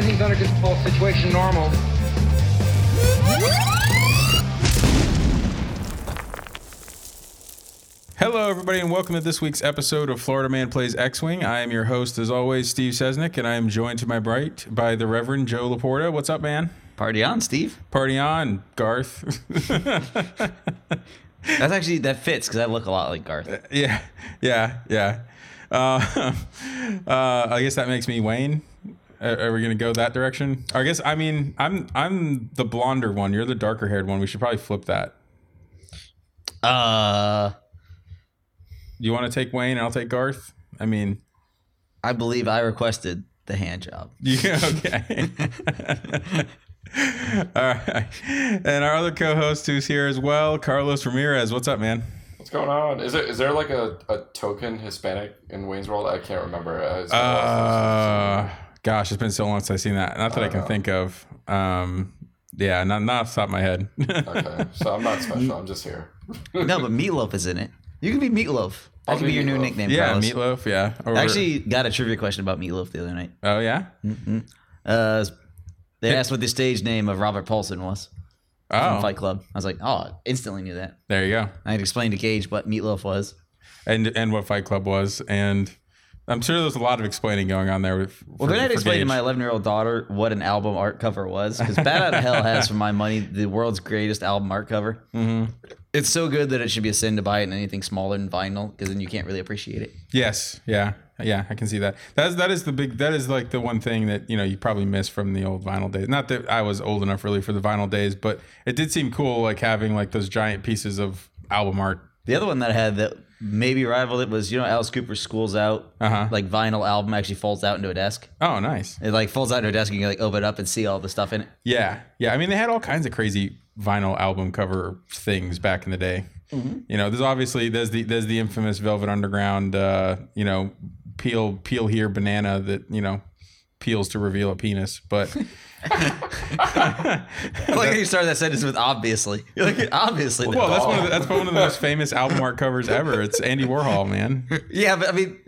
[0.00, 0.74] Everything's under control.
[0.76, 1.68] Situation normal.
[8.16, 11.44] Hello, everybody, and welcome to this week's episode of Florida Man Plays X Wing.
[11.44, 14.66] I am your host, as always, Steve Sesnick, and I am joined to my right
[14.70, 16.10] by the Reverend Joe Laporta.
[16.10, 16.70] What's up, man?
[16.96, 17.78] Party on, Steve.
[17.90, 19.42] Party on, Garth.
[19.68, 20.12] That's
[21.44, 23.66] actually that fits because I look a lot like Garth.
[23.70, 24.00] yeah,
[24.40, 25.20] yeah, yeah.
[25.70, 26.00] Uh,
[27.06, 28.62] uh, I guess that makes me Wayne.
[29.20, 30.64] Are, are we gonna go that direction?
[30.74, 31.00] I guess.
[31.04, 33.32] I mean, I'm I'm the blonder one.
[33.32, 34.18] You're the darker haired one.
[34.20, 35.14] We should probably flip that.
[36.62, 37.52] Uh,
[38.98, 39.72] You want to take Wayne?
[39.72, 40.52] and I'll take Garth.
[40.78, 41.20] I mean,
[42.02, 44.10] I believe I requested the hand job.
[44.20, 45.26] Yeah, okay.
[47.54, 48.06] All right.
[48.26, 51.52] And our other co host who's here as well, Carlos Ramirez.
[51.52, 52.02] What's up, man?
[52.36, 53.00] What's going on?
[53.00, 56.06] Is it is there like a, a token Hispanic in Wayne's World?
[56.06, 56.82] I can't remember.
[56.82, 59.94] Uh, it's been a while since Uh, gosh, it's been so long since I've seen
[59.94, 60.16] that.
[60.18, 60.66] Not that I, can know.
[60.66, 61.26] think of.
[61.48, 62.12] Um,
[62.56, 63.88] yeah, not, not off the top of my head.
[64.00, 64.28] I've seen it.
[64.28, 65.52] okay, so I'm not special.
[65.52, 66.10] I'm just here.
[66.54, 67.70] No, but Meatloaf is in it.
[68.00, 68.88] You can be Meatloaf.
[69.06, 69.90] That I'll could be be your new nickname.
[69.90, 70.24] yeah, Carlos.
[70.30, 70.66] meatloaf.
[70.66, 70.94] Yeah.
[71.04, 73.30] Or- I actually got a trivia question about Meatloaf the other night.
[73.42, 73.86] Oh, yeah?
[74.84, 75.24] Uh,
[76.00, 78.08] they asked what the stage name of Robert Paulson was
[78.70, 79.42] from Oh, Fight Club.
[79.54, 80.98] I was like, oh, instantly knew that.
[81.08, 81.48] there you go.
[81.64, 83.34] I had explained to Gage what Meatloaf was.
[83.86, 85.20] And and what Fight Club was.
[85.22, 85.74] And
[86.30, 87.98] I'm sure there's a lot of explaining going on there.
[87.98, 90.42] With, Well, then I had to explain to my 11 year old daughter what an
[90.42, 93.80] album art cover was because Bat Out of Hell has, for my money, the world's
[93.80, 95.02] greatest album art cover.
[95.12, 95.52] Mm-hmm.
[95.92, 98.16] It's so good that it should be a sin to buy it in anything smaller
[98.16, 99.92] than vinyl because then you can't really appreciate it.
[100.12, 101.96] Yes, yeah, yeah, I can see that.
[102.14, 104.56] That's that is the big that is like the one thing that you know you
[104.56, 106.08] probably miss from the old vinyl days.
[106.08, 109.10] Not that I was old enough really for the vinyl days, but it did seem
[109.10, 112.00] cool like having like those giant pieces of album art.
[112.26, 115.20] The other one that I had that maybe rival it was you know Alice Cooper's
[115.20, 116.28] Schools Out, Uh-huh.
[116.30, 118.28] like vinyl album actually folds out into a desk.
[118.40, 118.98] Oh, nice.
[119.00, 120.86] It like folds out into a desk and you like open it up and see
[120.86, 121.48] all the stuff in it.
[121.64, 122.32] Yeah, yeah.
[122.34, 125.96] I mean, they had all kinds of crazy vinyl album cover things back in the
[125.96, 126.24] day.
[126.52, 129.76] You know, there's obviously there's the there's the infamous Velvet Underground.
[129.76, 130.72] Uh, you know,
[131.16, 133.20] peel peel here banana that you know
[133.80, 135.34] peels to reveal a penis, but.
[135.82, 136.16] I
[137.68, 139.42] like how you started that sentence with obviously.
[139.54, 140.46] You're like obviously.
[140.46, 143.22] Well, that's one of the, that's one of the most famous album art covers ever.
[143.22, 144.46] It's Andy Warhol, man.
[144.70, 145.38] yeah, but I mean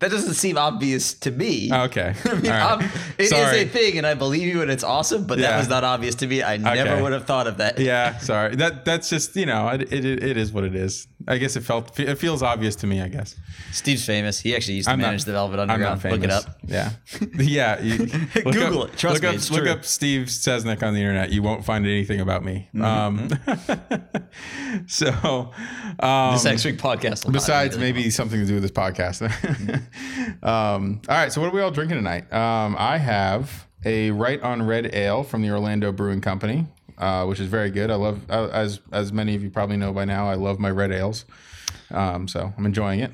[0.00, 1.72] that doesn't seem obvious to me.
[1.72, 2.90] Okay, I mean, All right.
[3.18, 3.60] it is Sorry.
[3.60, 5.26] a thing, and I believe you, and it's awesome.
[5.28, 5.52] But Yeah.
[5.52, 6.42] that was not obvious to me.
[6.42, 7.78] I never would have thought of that.
[7.78, 8.56] Yeah, sorry.
[8.56, 11.06] That that's just you know it, it it is what it is.
[11.28, 13.00] I guess it felt it feels obvious to me.
[13.00, 13.36] I guess
[13.70, 14.40] Steve's famous.
[14.40, 16.02] He actually used to I'm not- manage the Velvet I'm not Underground.
[16.02, 16.18] famous.
[16.18, 16.61] Look it up.
[16.64, 16.90] Yeah,
[17.38, 17.80] yeah.
[17.80, 17.98] You,
[18.34, 18.96] Google up, it.
[18.96, 19.70] Trust look me, up, look true.
[19.70, 21.30] up Steve Sesnick on the internet.
[21.30, 22.68] You won't find anything about me.
[22.74, 22.82] Mm-hmm.
[22.84, 25.50] Um, so,
[26.00, 27.24] um, This next week podcast.
[27.24, 29.22] will besides be- maybe something to do with this podcast.
[30.42, 32.32] um, all right, so what are we all drinking tonight?
[32.32, 36.66] Um, I have a Right on Red Ale from the Orlando Brewing Company,
[36.98, 37.90] uh, which is very good.
[37.90, 40.70] I love, uh, as as many of you probably know by now, I love my
[40.70, 41.24] red ales.
[41.90, 43.10] Um, so I'm enjoying it.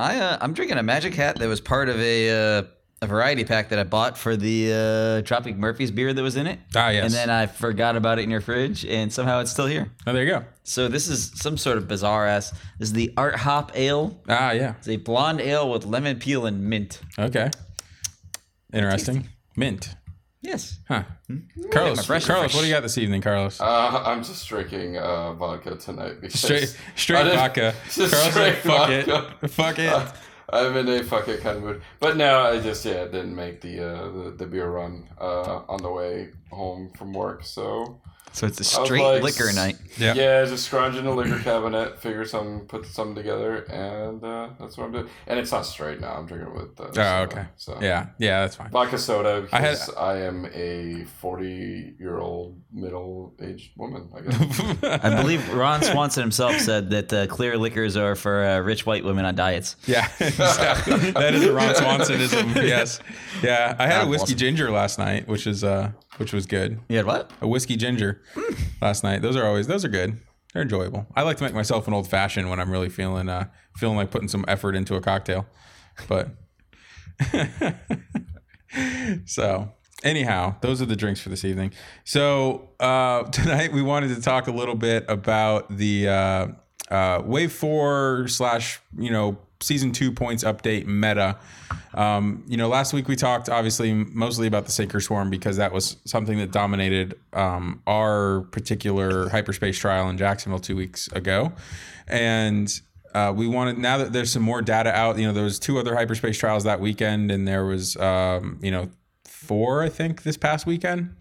[0.00, 2.62] I uh, I'm drinking a Magic Hat that was part of a uh,
[3.02, 6.46] a variety pack that I bought for the uh, Tropic Murphy's beer that was in
[6.46, 6.58] it.
[6.74, 7.04] Ah, yes.
[7.04, 9.90] And then I forgot about it in your fridge, and somehow it's still here.
[10.06, 10.44] Oh, there you go.
[10.64, 12.50] So this is some sort of bizarre ass.
[12.78, 14.20] This is the Art Hop Ale.
[14.28, 14.74] Ah, yeah.
[14.78, 17.00] It's a blonde ale with lemon peel and mint.
[17.18, 17.50] Okay.
[18.72, 19.28] Interesting.
[19.56, 19.94] Mint.
[20.42, 20.78] Yes.
[20.88, 21.02] Huh.
[21.28, 23.60] my Carlos, fresh- Carlos, what do you got this evening, Carlos?
[23.60, 27.74] Uh, I'm just drinking uh, vodka tonight because Straight, I straight vodka.
[27.90, 29.36] Just Carlos, like, fuck vodka.
[29.42, 30.12] it, fuck it.
[30.52, 31.82] I'm in a fuck it kind of mood.
[32.00, 35.80] But no, I just yeah didn't make the uh, the, the beer run uh, on
[35.82, 37.44] the way home from work.
[37.44, 38.00] So
[38.32, 39.76] So it's a straight like, liquor night.
[39.98, 40.14] Yeah.
[40.14, 44.78] yeah, just scrounge in the liquor cabinet, figure some, put some together, and uh, that's
[44.78, 45.08] what I'm doing.
[45.26, 46.14] And it's not straight now.
[46.14, 46.80] I'm drinking with.
[46.80, 47.46] Uh, Oh, soda, okay.
[47.56, 48.70] So Yeah, yeah, that's fine.
[48.70, 54.08] vodka soda I had- I, am a 40 year old middle aged woman.
[54.16, 54.84] I guess.
[55.04, 59.04] I believe Ron Swanson himself said that uh, clear liquors are for uh, rich white
[59.04, 59.76] women on diets.
[59.86, 61.10] Yeah, exactly.
[61.12, 62.54] that is a Ron Swansonism.
[62.56, 63.00] Yes,
[63.42, 63.74] yeah.
[63.78, 65.90] I had a whiskey bless ginger last night, which is uh,
[66.20, 66.78] which was good.
[66.88, 67.30] You had what?
[67.40, 68.20] A whiskey ginger
[68.82, 69.22] last night.
[69.22, 70.20] Those are always those are good.
[70.52, 71.06] They're enjoyable.
[71.16, 74.10] I like to make myself an old fashioned when I'm really feeling uh feeling like
[74.10, 75.46] putting some effort into a cocktail.
[76.08, 76.28] But
[79.24, 79.72] so
[80.04, 81.72] anyhow, those are the drinks for this evening.
[82.04, 86.46] So uh, tonight we wanted to talk a little bit about the uh,
[86.90, 91.36] uh, Wave Four slash you know season two points update meta.
[91.94, 95.72] Um, you know, last week we talked obviously mostly about the Sacred Swarm because that
[95.72, 101.52] was something that dominated um, our particular hyperspace trial in Jacksonville two weeks ago,
[102.08, 102.80] and
[103.14, 105.18] uh, we wanted now that there's some more data out.
[105.18, 108.70] You know, there was two other hyperspace trials that weekend, and there was um, you
[108.70, 108.88] know
[109.24, 111.14] four, I think, this past weekend,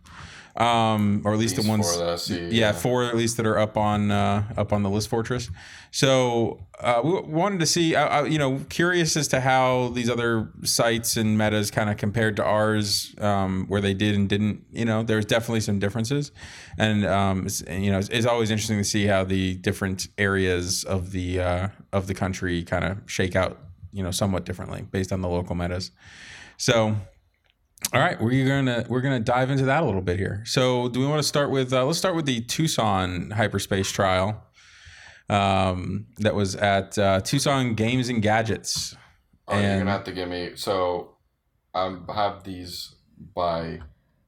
[0.60, 1.90] um, or at least These the ones.
[1.90, 2.72] four that I see, yeah, yeah.
[2.74, 5.50] four at least that are up on uh, up on the list fortress.
[5.92, 10.50] So uh, we wanted to see, uh, you know, curious as to how these other
[10.64, 14.66] sites and metas kind of compared to ours, um, where they did and didn't.
[14.72, 16.32] You know, there's definitely some differences,
[16.78, 21.12] and um, you know, it's, it's always interesting to see how the different areas of
[21.12, 23.58] the uh, of the country kind of shake out,
[23.94, 25.92] you know, somewhat differently based on the local metas.
[26.58, 26.98] So.
[27.94, 30.44] All right, we're gonna we're gonna dive into that a little bit here.
[30.46, 31.74] So, do we want to start with?
[31.74, 34.44] Uh, let's start with the Tucson hyperspace trial
[35.30, 38.96] um, that was at uh, Tucson Games and Gadgets.
[39.48, 40.52] Oh, you're gonna have to give me.
[40.56, 41.16] So,
[41.74, 42.94] I have these
[43.36, 43.80] by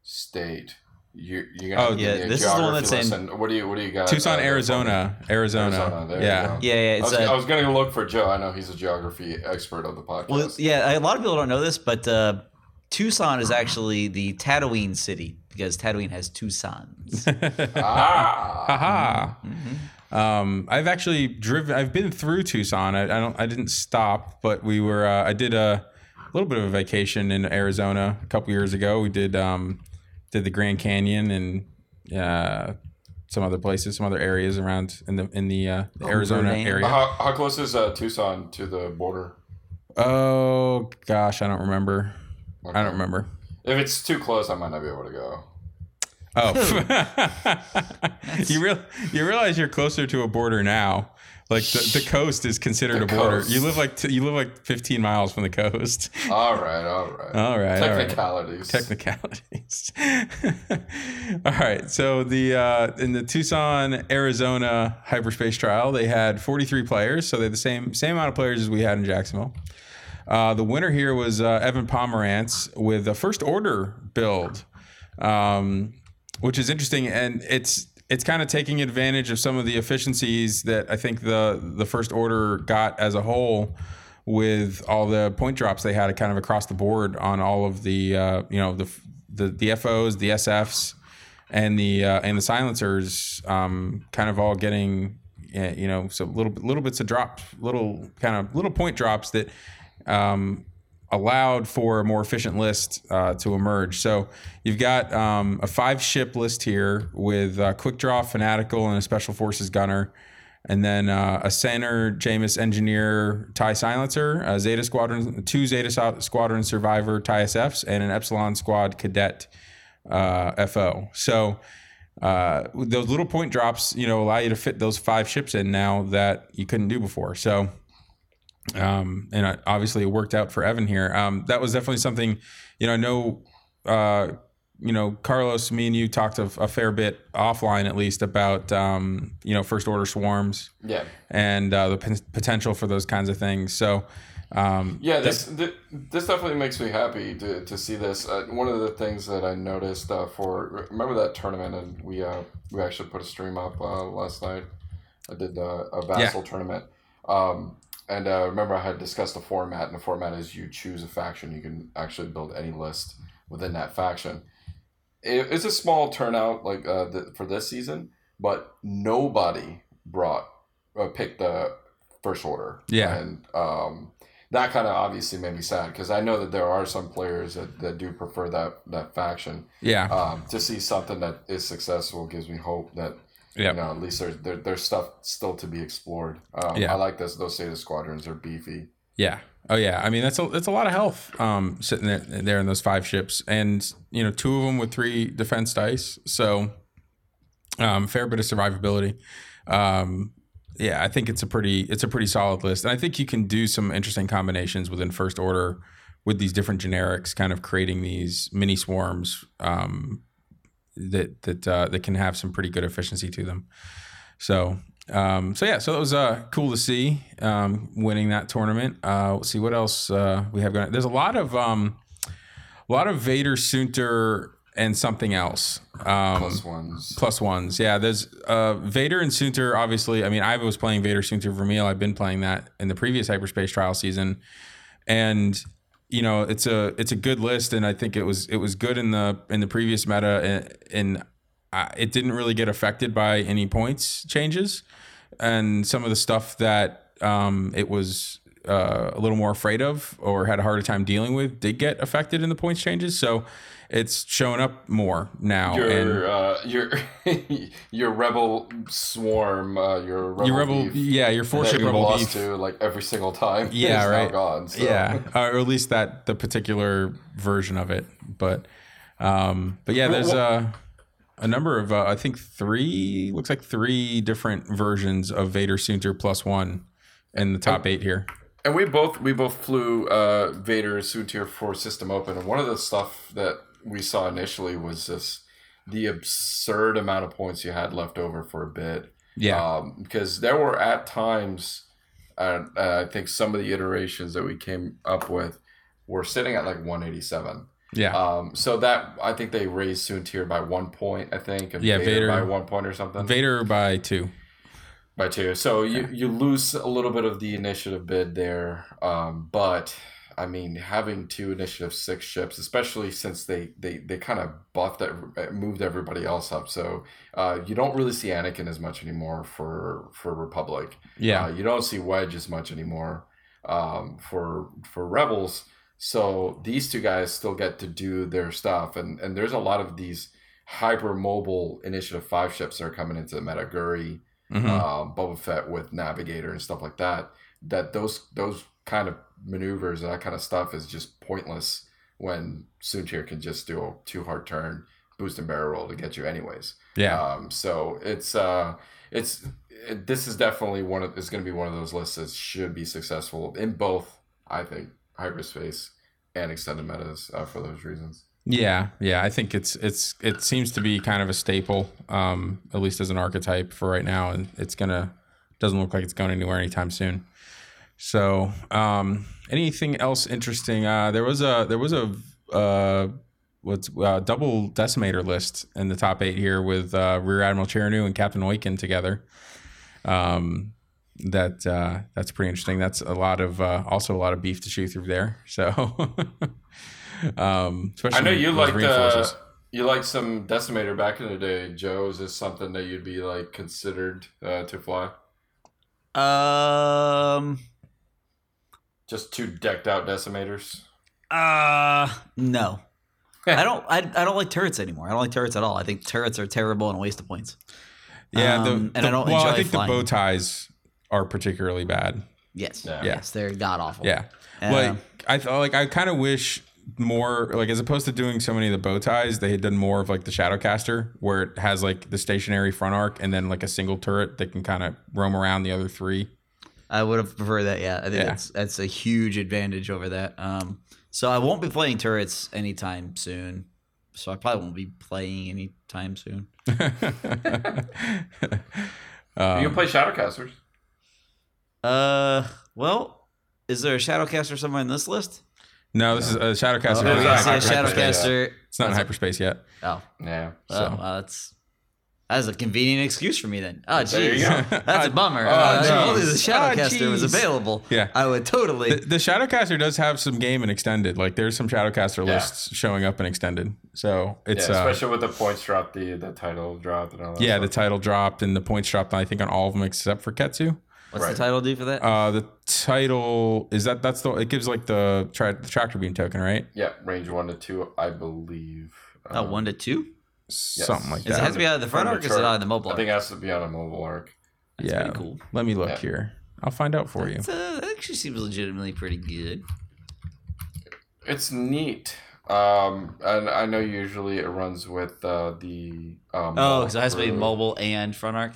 [0.01, 0.75] state.
[1.13, 3.11] You, you're gonna Oh, have to yeah, give me this is the one geography that's
[3.11, 4.07] in- What do you What do you got?
[4.07, 4.53] Tucson, uh, there for me?
[4.55, 5.75] Arizona, Arizona.
[5.75, 6.57] Arizona, there you yeah, go.
[6.61, 6.79] Yeah, yeah.
[6.79, 8.29] I It's was, I a, was gonna look for Joe.
[8.31, 10.29] I know he's a geography expert of the podcast.
[10.29, 10.97] well, yeah.
[10.97, 12.41] A lot of people don't know this, but uh,
[12.91, 17.25] Tucson is actually the Tatooine city because Tatooine has two sons.
[17.75, 19.27] ah, Haha.
[19.45, 20.15] Mm-hmm.
[20.15, 21.73] Um, I've actually driven.
[21.73, 22.95] I've been through Tucson.
[22.95, 23.39] I, I don't.
[23.39, 25.07] I didn't stop, but we were.
[25.07, 25.85] Uh, I did a
[26.33, 28.99] little bit of a vacation in Arizona a couple years ago.
[28.99, 29.79] We did um,
[30.31, 32.73] did the Grand Canyon and uh,
[33.27, 36.65] some other places, some other areas around in the in the, uh, the Arizona Bourdain.
[36.65, 36.87] area.
[36.87, 39.37] how, how close is uh, Tucson to the border?
[39.95, 42.13] Oh gosh, I don't remember.
[42.65, 43.27] I don't remember.
[43.63, 45.43] If it's too close, I might not be able to go.
[46.33, 46.53] Oh,
[48.47, 48.79] you real
[49.11, 51.11] you realize you're closer to a border now.
[51.49, 53.39] Like the, the coast is considered The a border.
[53.41, 53.49] coast.
[53.49, 56.09] You live like t- you live like 15 miles from the coast.
[56.31, 57.35] All right, all right.
[57.35, 57.97] All right, all right.
[58.07, 58.69] Technicalities.
[58.69, 59.91] Technicalities.
[61.45, 61.91] all right.
[61.91, 67.27] So the uh, in the Tucson, Arizona hyperspace trial, they had 43 players.
[67.27, 69.53] So they had the same same amount of players as we had in Jacksonville.
[70.27, 74.63] Uh, the winner here was uh, Evan Pomerantz with a first order build,
[75.19, 75.93] um,
[76.39, 80.63] which is interesting, and it's it's kind of taking advantage of some of the efficiencies
[80.63, 83.75] that I think the the first order got as a whole
[84.25, 87.83] with all the point drops they had kind of across the board on all of
[87.83, 88.89] the uh, you know the
[89.33, 90.93] the the FOs, the SFs,
[91.49, 95.17] and the uh, and the silencers, um, kind of all getting
[95.55, 99.31] uh, you know so little little bits of drops, little kind of little point drops
[99.31, 99.49] that
[100.07, 100.65] um,
[101.11, 103.99] allowed for a more efficient list uh, to emerge.
[103.99, 104.29] So
[104.63, 109.01] you've got um, a five ship list here with uh, Quick Draw, Fanatical, and a
[109.01, 110.13] Special Forces gunner.
[110.69, 116.63] And then uh, a center Jameis engineer tie silencer, a Zeta squadron, two Zeta squadron
[116.63, 119.47] survivor tie SFs, and an Epsilon squad cadet
[120.09, 121.09] uh, FO.
[121.13, 121.59] So
[122.21, 125.71] uh, those little point drops, you know, allow you to fit those five ships in
[125.71, 127.33] now that you couldn't do before.
[127.33, 127.69] So
[128.75, 131.13] um, and I, obviously it worked out for Evan here.
[131.13, 132.37] Um, that was definitely something,
[132.79, 133.43] you know, I know,
[133.85, 134.27] uh,
[134.83, 138.71] you know, Carlos, me and you talked a, a fair bit offline, at least, about
[138.71, 141.03] um, you know first order swarms Yeah.
[141.29, 143.73] and uh, the p- potential for those kinds of things.
[143.73, 144.03] So,
[144.53, 148.27] um, Yeah, this th- this definitely makes me happy to, to see this.
[148.27, 152.23] Uh, one of the things that I noticed uh, for remember that tournament, and we
[152.23, 152.41] uh,
[152.71, 154.63] we actually put a stream up uh, last night.
[155.29, 156.85] I did uh, a vassal tournament,
[157.29, 157.75] um,
[158.11, 161.07] and uh, remember I had discussed the format, and the format is you choose a
[161.07, 161.55] faction.
[161.55, 163.15] You can actually build any list
[163.49, 164.43] within that faction.
[165.23, 170.47] It, it's a small turnout like uh, th- for this season, but nobody brought
[170.99, 171.75] uh, picked the
[172.23, 172.81] first order.
[172.89, 173.17] Yeah.
[173.17, 174.11] and um,
[174.51, 177.53] that kind of obviously made me sad because I know that there are some players
[177.55, 179.65] that, that do prefer that that faction.
[179.81, 183.13] yeah, Um, to see something that is successful gives me hope that
[183.55, 183.75] Yep.
[183.75, 186.39] you know at least there's there, there's stuff still to be explored.
[186.53, 186.93] Um, Yeah.
[186.93, 187.35] I like this.
[187.35, 188.87] Those Zeta squadrons are beefy.
[189.17, 189.39] Yeah.
[189.69, 190.01] Oh yeah.
[190.03, 192.81] I mean that's a that's a lot of health um, sitting there, there in those
[192.81, 196.71] five ships, and you know two of them with three defense dice, so
[197.79, 199.17] um, fair bit of survivability.
[199.67, 200.33] Um,
[200.79, 203.25] yeah, I think it's a pretty it's a pretty solid list, and I think you
[203.25, 205.79] can do some interesting combinations within first order
[206.25, 210.23] with these different generics, kind of creating these mini swarms um,
[211.09, 213.67] that that uh, that can have some pretty good efficiency to them.
[214.37, 214.79] So
[215.09, 218.97] um, so yeah, so it was uh, cool to see um, winning that tournament.
[219.03, 220.91] Uh, let's see what else uh, we have going.
[220.91, 225.81] There's a lot of um, a lot of Vader Soontir and something else.
[225.99, 227.13] Um, Plus ones.
[227.17, 227.77] plus ones.
[227.79, 229.75] Yeah, there's uh, Vader and Soontir.
[229.75, 231.85] Obviously, I mean, I was playing Vader Soontir Vermeil.
[231.85, 234.39] I've been playing that in the previous hyperspace trial season,
[235.07, 235.61] and
[236.11, 238.75] you know, it's a it's a good list, and I think it was it was
[238.75, 241.23] good in the in the previous meta, and, and
[241.73, 244.83] uh, it didn't really get affected by any points changes,
[245.39, 250.17] and some of the stuff that um, it was uh, a little more afraid of
[250.21, 253.17] or had a harder time dealing with did get affected in the points changes.
[253.17, 253.45] So
[253.91, 255.75] it's showing up more now.
[255.75, 256.91] Your and uh, your
[257.91, 262.33] your rebel swarm, uh, your rebel, your rebel, beef yeah, your you've rebel lost beef.
[262.33, 263.69] to like every single time.
[263.81, 264.31] Yeah, right.
[264.31, 264.67] Gone.
[264.67, 264.83] So.
[264.83, 268.05] Yeah, or at least that the particular version of it.
[268.25, 268.67] But
[269.19, 270.71] um, but yeah, there's uh,
[271.37, 276.17] a number of uh, I think three looks like three different versions of Vader Soontir
[276.17, 276.85] plus one
[277.33, 278.25] in the top eight here.
[278.63, 282.67] And we both we both flew uh, Vader Soontir for System Open, and one of
[282.67, 285.41] the stuff that we saw initially was just
[285.87, 289.09] the absurd amount of points you had left over for a bid.
[289.37, 291.83] Yeah, um, because there were at times,
[292.37, 295.57] uh, uh, I think some of the iterations that we came up with
[296.07, 297.65] were sitting at like 187.
[297.93, 301.83] yeah, Um, so that I think they raised Soontir by one point, I think, and
[301.83, 304.29] Yeah, Vader- by one point or something Vader by two.
[305.17, 305.55] by two.
[305.55, 309.95] So you you lose a little bit of the initiative bid there, um, but
[310.37, 315.01] I mean having two initiative six ships, especially since they they they kind of buffed
[315.01, 316.67] it, moved everybody else up.
[316.69, 320.97] So uh, you don't really see Anakin as much anymore for for Republic.
[321.17, 323.25] Yeah, Uh, you don't see Wedge as much anymore
[323.65, 325.65] um, for for Rebels.
[325.97, 329.79] So these two guys still get to do their stuff, and and there's a lot
[329.81, 330.29] of these
[330.65, 333.65] hyper mobile Initiative Five ships that are coming into the meta.
[333.65, 334.19] Guri,
[334.51, 334.67] Mhm.
[334.69, 337.31] um, Boba Fett with Navigator and stuff like that.
[337.61, 341.85] That those those kind of maneuvers and that kind of stuff is just pointless
[342.17, 344.83] when Soontir can just do a two hard turn,
[345.17, 346.73] boost and barrel roll to get you anyways.
[346.97, 348.75] yeah, Um, so it's uh,
[349.09, 349.47] it's
[349.87, 352.29] it, this is definitely one of it's going to be one of those lists that
[352.31, 354.19] should be successful in both.
[354.45, 355.91] I think hyperspace
[356.35, 358.25] and extended metas uh, for those reasons.
[358.43, 359.23] yeah, yeah.
[359.23, 362.99] I think it's it's it seems to be kind of a staple, um, at least
[362.99, 365.13] as an archetype for right now, and it's gonna
[365.59, 367.23] doesn't look like it's going anywhere anytime soon.
[368.03, 370.87] So, um, anything else interesting?
[370.87, 372.11] Uh, there was a there was a
[372.51, 373.09] uh,
[373.61, 378.07] what's uh, double decimator list in the top eight here with uh, Rear Admiral Chiraneau
[378.07, 379.23] and Captain Oicunn together.
[380.03, 380.73] Um,
[381.25, 382.79] that uh, that's pretty interesting.
[382.79, 385.37] That's a lot of uh, also a lot of beef to chew through there.
[385.45, 385.69] So,
[387.37, 389.33] um, especially I know you those liked reinforcers.
[389.35, 389.37] uh,
[389.71, 392.07] you liked some decimator back in the day, Joe.
[392.07, 395.11] Is this something that you'd be like considered uh, to fly?
[396.15, 397.59] Um.
[399.11, 400.79] Just two decked out decimators.
[401.29, 402.07] Uh.
[402.37, 402.79] No.
[403.45, 403.83] I don't.
[403.89, 405.07] I, I don't like turrets anymore.
[405.07, 405.75] I don't like turrets at all.
[405.75, 407.57] I think turrets are terrible and a waste of points.
[408.31, 409.91] Yeah, the, Um, and the- I don't well, I enjoy think flying.
[409.91, 410.69] the bow ties
[411.11, 412.21] are particularly bad.
[412.53, 412.85] Yes.
[412.85, 413.03] Yeah.
[413.03, 413.31] Yes.
[413.31, 414.05] They're god awful.
[414.05, 414.23] Yeah.
[414.61, 416.63] Uh, like I thought like I kind of wish
[416.97, 419.75] more like as opposed to doing so many of the bow ties, they had done
[419.75, 423.49] more of like the Shadowcaster where it has like the stationary front arc and then
[423.49, 426.29] like a single turret that can kind of roam around the other three.
[426.91, 427.79] I would have preferred that.
[427.79, 428.23] Yeah, I think Yeah.
[428.25, 430.35] that's that's a huge advantage over that.
[430.37, 433.65] Um, so I won't be playing turrets anytime soon.
[434.13, 436.47] So I probably won't be playing anytime soon.
[436.67, 436.73] you
[439.35, 440.51] can play Shadowcasters.
[441.83, 443.27] Uh, well,
[443.67, 445.41] is there a Shadowcaster somewhere in this list?
[445.93, 447.05] no, this is a Shadowcaster.
[447.05, 447.73] Oh, is yeah, not see a.
[447.75, 448.51] Shadowcaster.
[448.67, 449.57] It's not in hyperspace yet.
[449.83, 450.51] Oh, Yeah.
[450.69, 451.53] oh, So- well, that's
[452.31, 453.83] that's a convenient excuse for me then.
[453.87, 455.45] Oh, There you jeez, that's a bummer.
[455.45, 456.07] Oh, Uh, if jeez.
[456.07, 457.83] only the Shadowcaster was available.
[457.89, 458.07] Yeah.
[458.15, 458.89] I would totally.
[458.95, 461.17] The, the Shadowcaster does have some game and extended.
[461.17, 462.33] Like there's some Shadowcaster Yeah.
[462.35, 463.73] lists showing up in extended.
[463.93, 467.33] So it's yeah, uh, especially with the points drop, the the title dropped and all
[467.33, 467.41] that.
[467.41, 469.13] yeah, the title dropped and the points dropped.
[469.13, 470.77] I think on all of them except for Ketsu.
[471.11, 471.31] What's right.
[471.33, 472.01] the title do for that?
[472.01, 476.13] Uh, the title is that that's the it gives like the, tra- the tractor beam
[476.13, 476.65] token, right?
[476.73, 478.93] yeah, range one to two, I believe.
[479.29, 480.07] oh, Um, one to two.
[480.53, 481.43] Something like Does it that.
[481.43, 482.45] have to be out of the front From arc the or is it chart.
[482.49, 484.35] out of the mobile I think it has to be on a mobile arc.
[484.81, 485.39] yeah, pretty cool.
[485.53, 485.97] Let me look Yeah.
[485.97, 486.31] here.
[486.63, 487.35] I'll find out for you.
[487.35, 489.63] It's, uh, that actually seems legitimately pretty good.
[491.25, 492.15] It's neat.
[492.49, 496.17] Um, and I know usually it runs with uh, the.
[496.33, 498.53] Um, Oh, because it has to be mobile and front arc.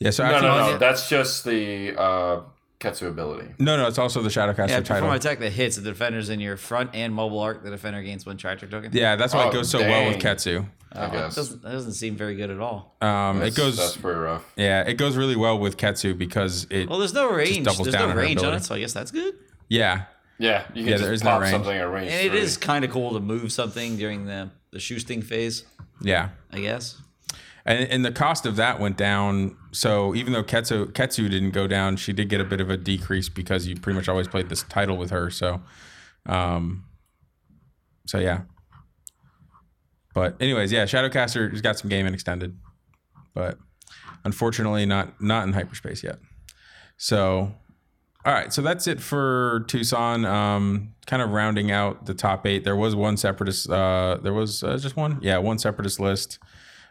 [0.00, 0.78] Yeah, so No, after, no, no, no.
[0.78, 2.40] That's just the uh,
[2.80, 3.48] Ketsu ability.
[3.58, 4.96] no, no, It's also the Shadowcaster Yeah, title.
[4.96, 7.64] perform attack that hits the defenders in your front and mobile arc.
[7.64, 8.90] The defender gains one tractor token.
[8.92, 10.18] Yeah, that's why Oh, it goes so well with.
[10.18, 10.64] Ketsu.
[10.94, 11.34] Oh, I guess.
[11.34, 12.96] That doesn't, that doesn't seem very good at all.
[13.00, 13.76] Um, it goes.
[13.76, 14.44] That's pretty rough.
[14.56, 16.88] yeah, it goes really well with Ketsu because it.
[16.88, 17.64] Well, there's no range.
[17.66, 19.34] doubles There's down no range on it, so I guess that's good.
[19.68, 20.04] yeah,
[20.38, 21.50] Yeah, you can Yeah, there is just no pop range.
[21.52, 22.12] something at range.
[22.12, 22.40] And it three.
[22.40, 25.64] is kind of cool to move something during the the shoosting phase.
[26.00, 26.28] yeah.
[26.52, 26.96] I guess.
[27.68, 29.54] And, and the cost of that went down.
[29.72, 32.78] So even though Ketsu Ketsu didn't go down, she did get a bit of a
[32.78, 35.28] decrease because you pretty much always played this title with her.
[35.28, 35.60] So,
[36.24, 36.86] um,
[38.06, 38.42] so yeah.
[40.14, 42.56] But anyways, yeah, Shadowcaster has got some game and extended,
[43.34, 43.58] but
[44.24, 46.18] unfortunately not not in hyperspace yet.
[46.96, 47.52] So
[48.24, 50.24] all right, so that's it for Tucson.
[50.24, 52.64] Um, kind of rounding out the top eight.
[52.64, 53.68] There was one separatist.
[53.68, 55.18] Uh, there was uh, just one.
[55.20, 56.38] Yeah, one separatist list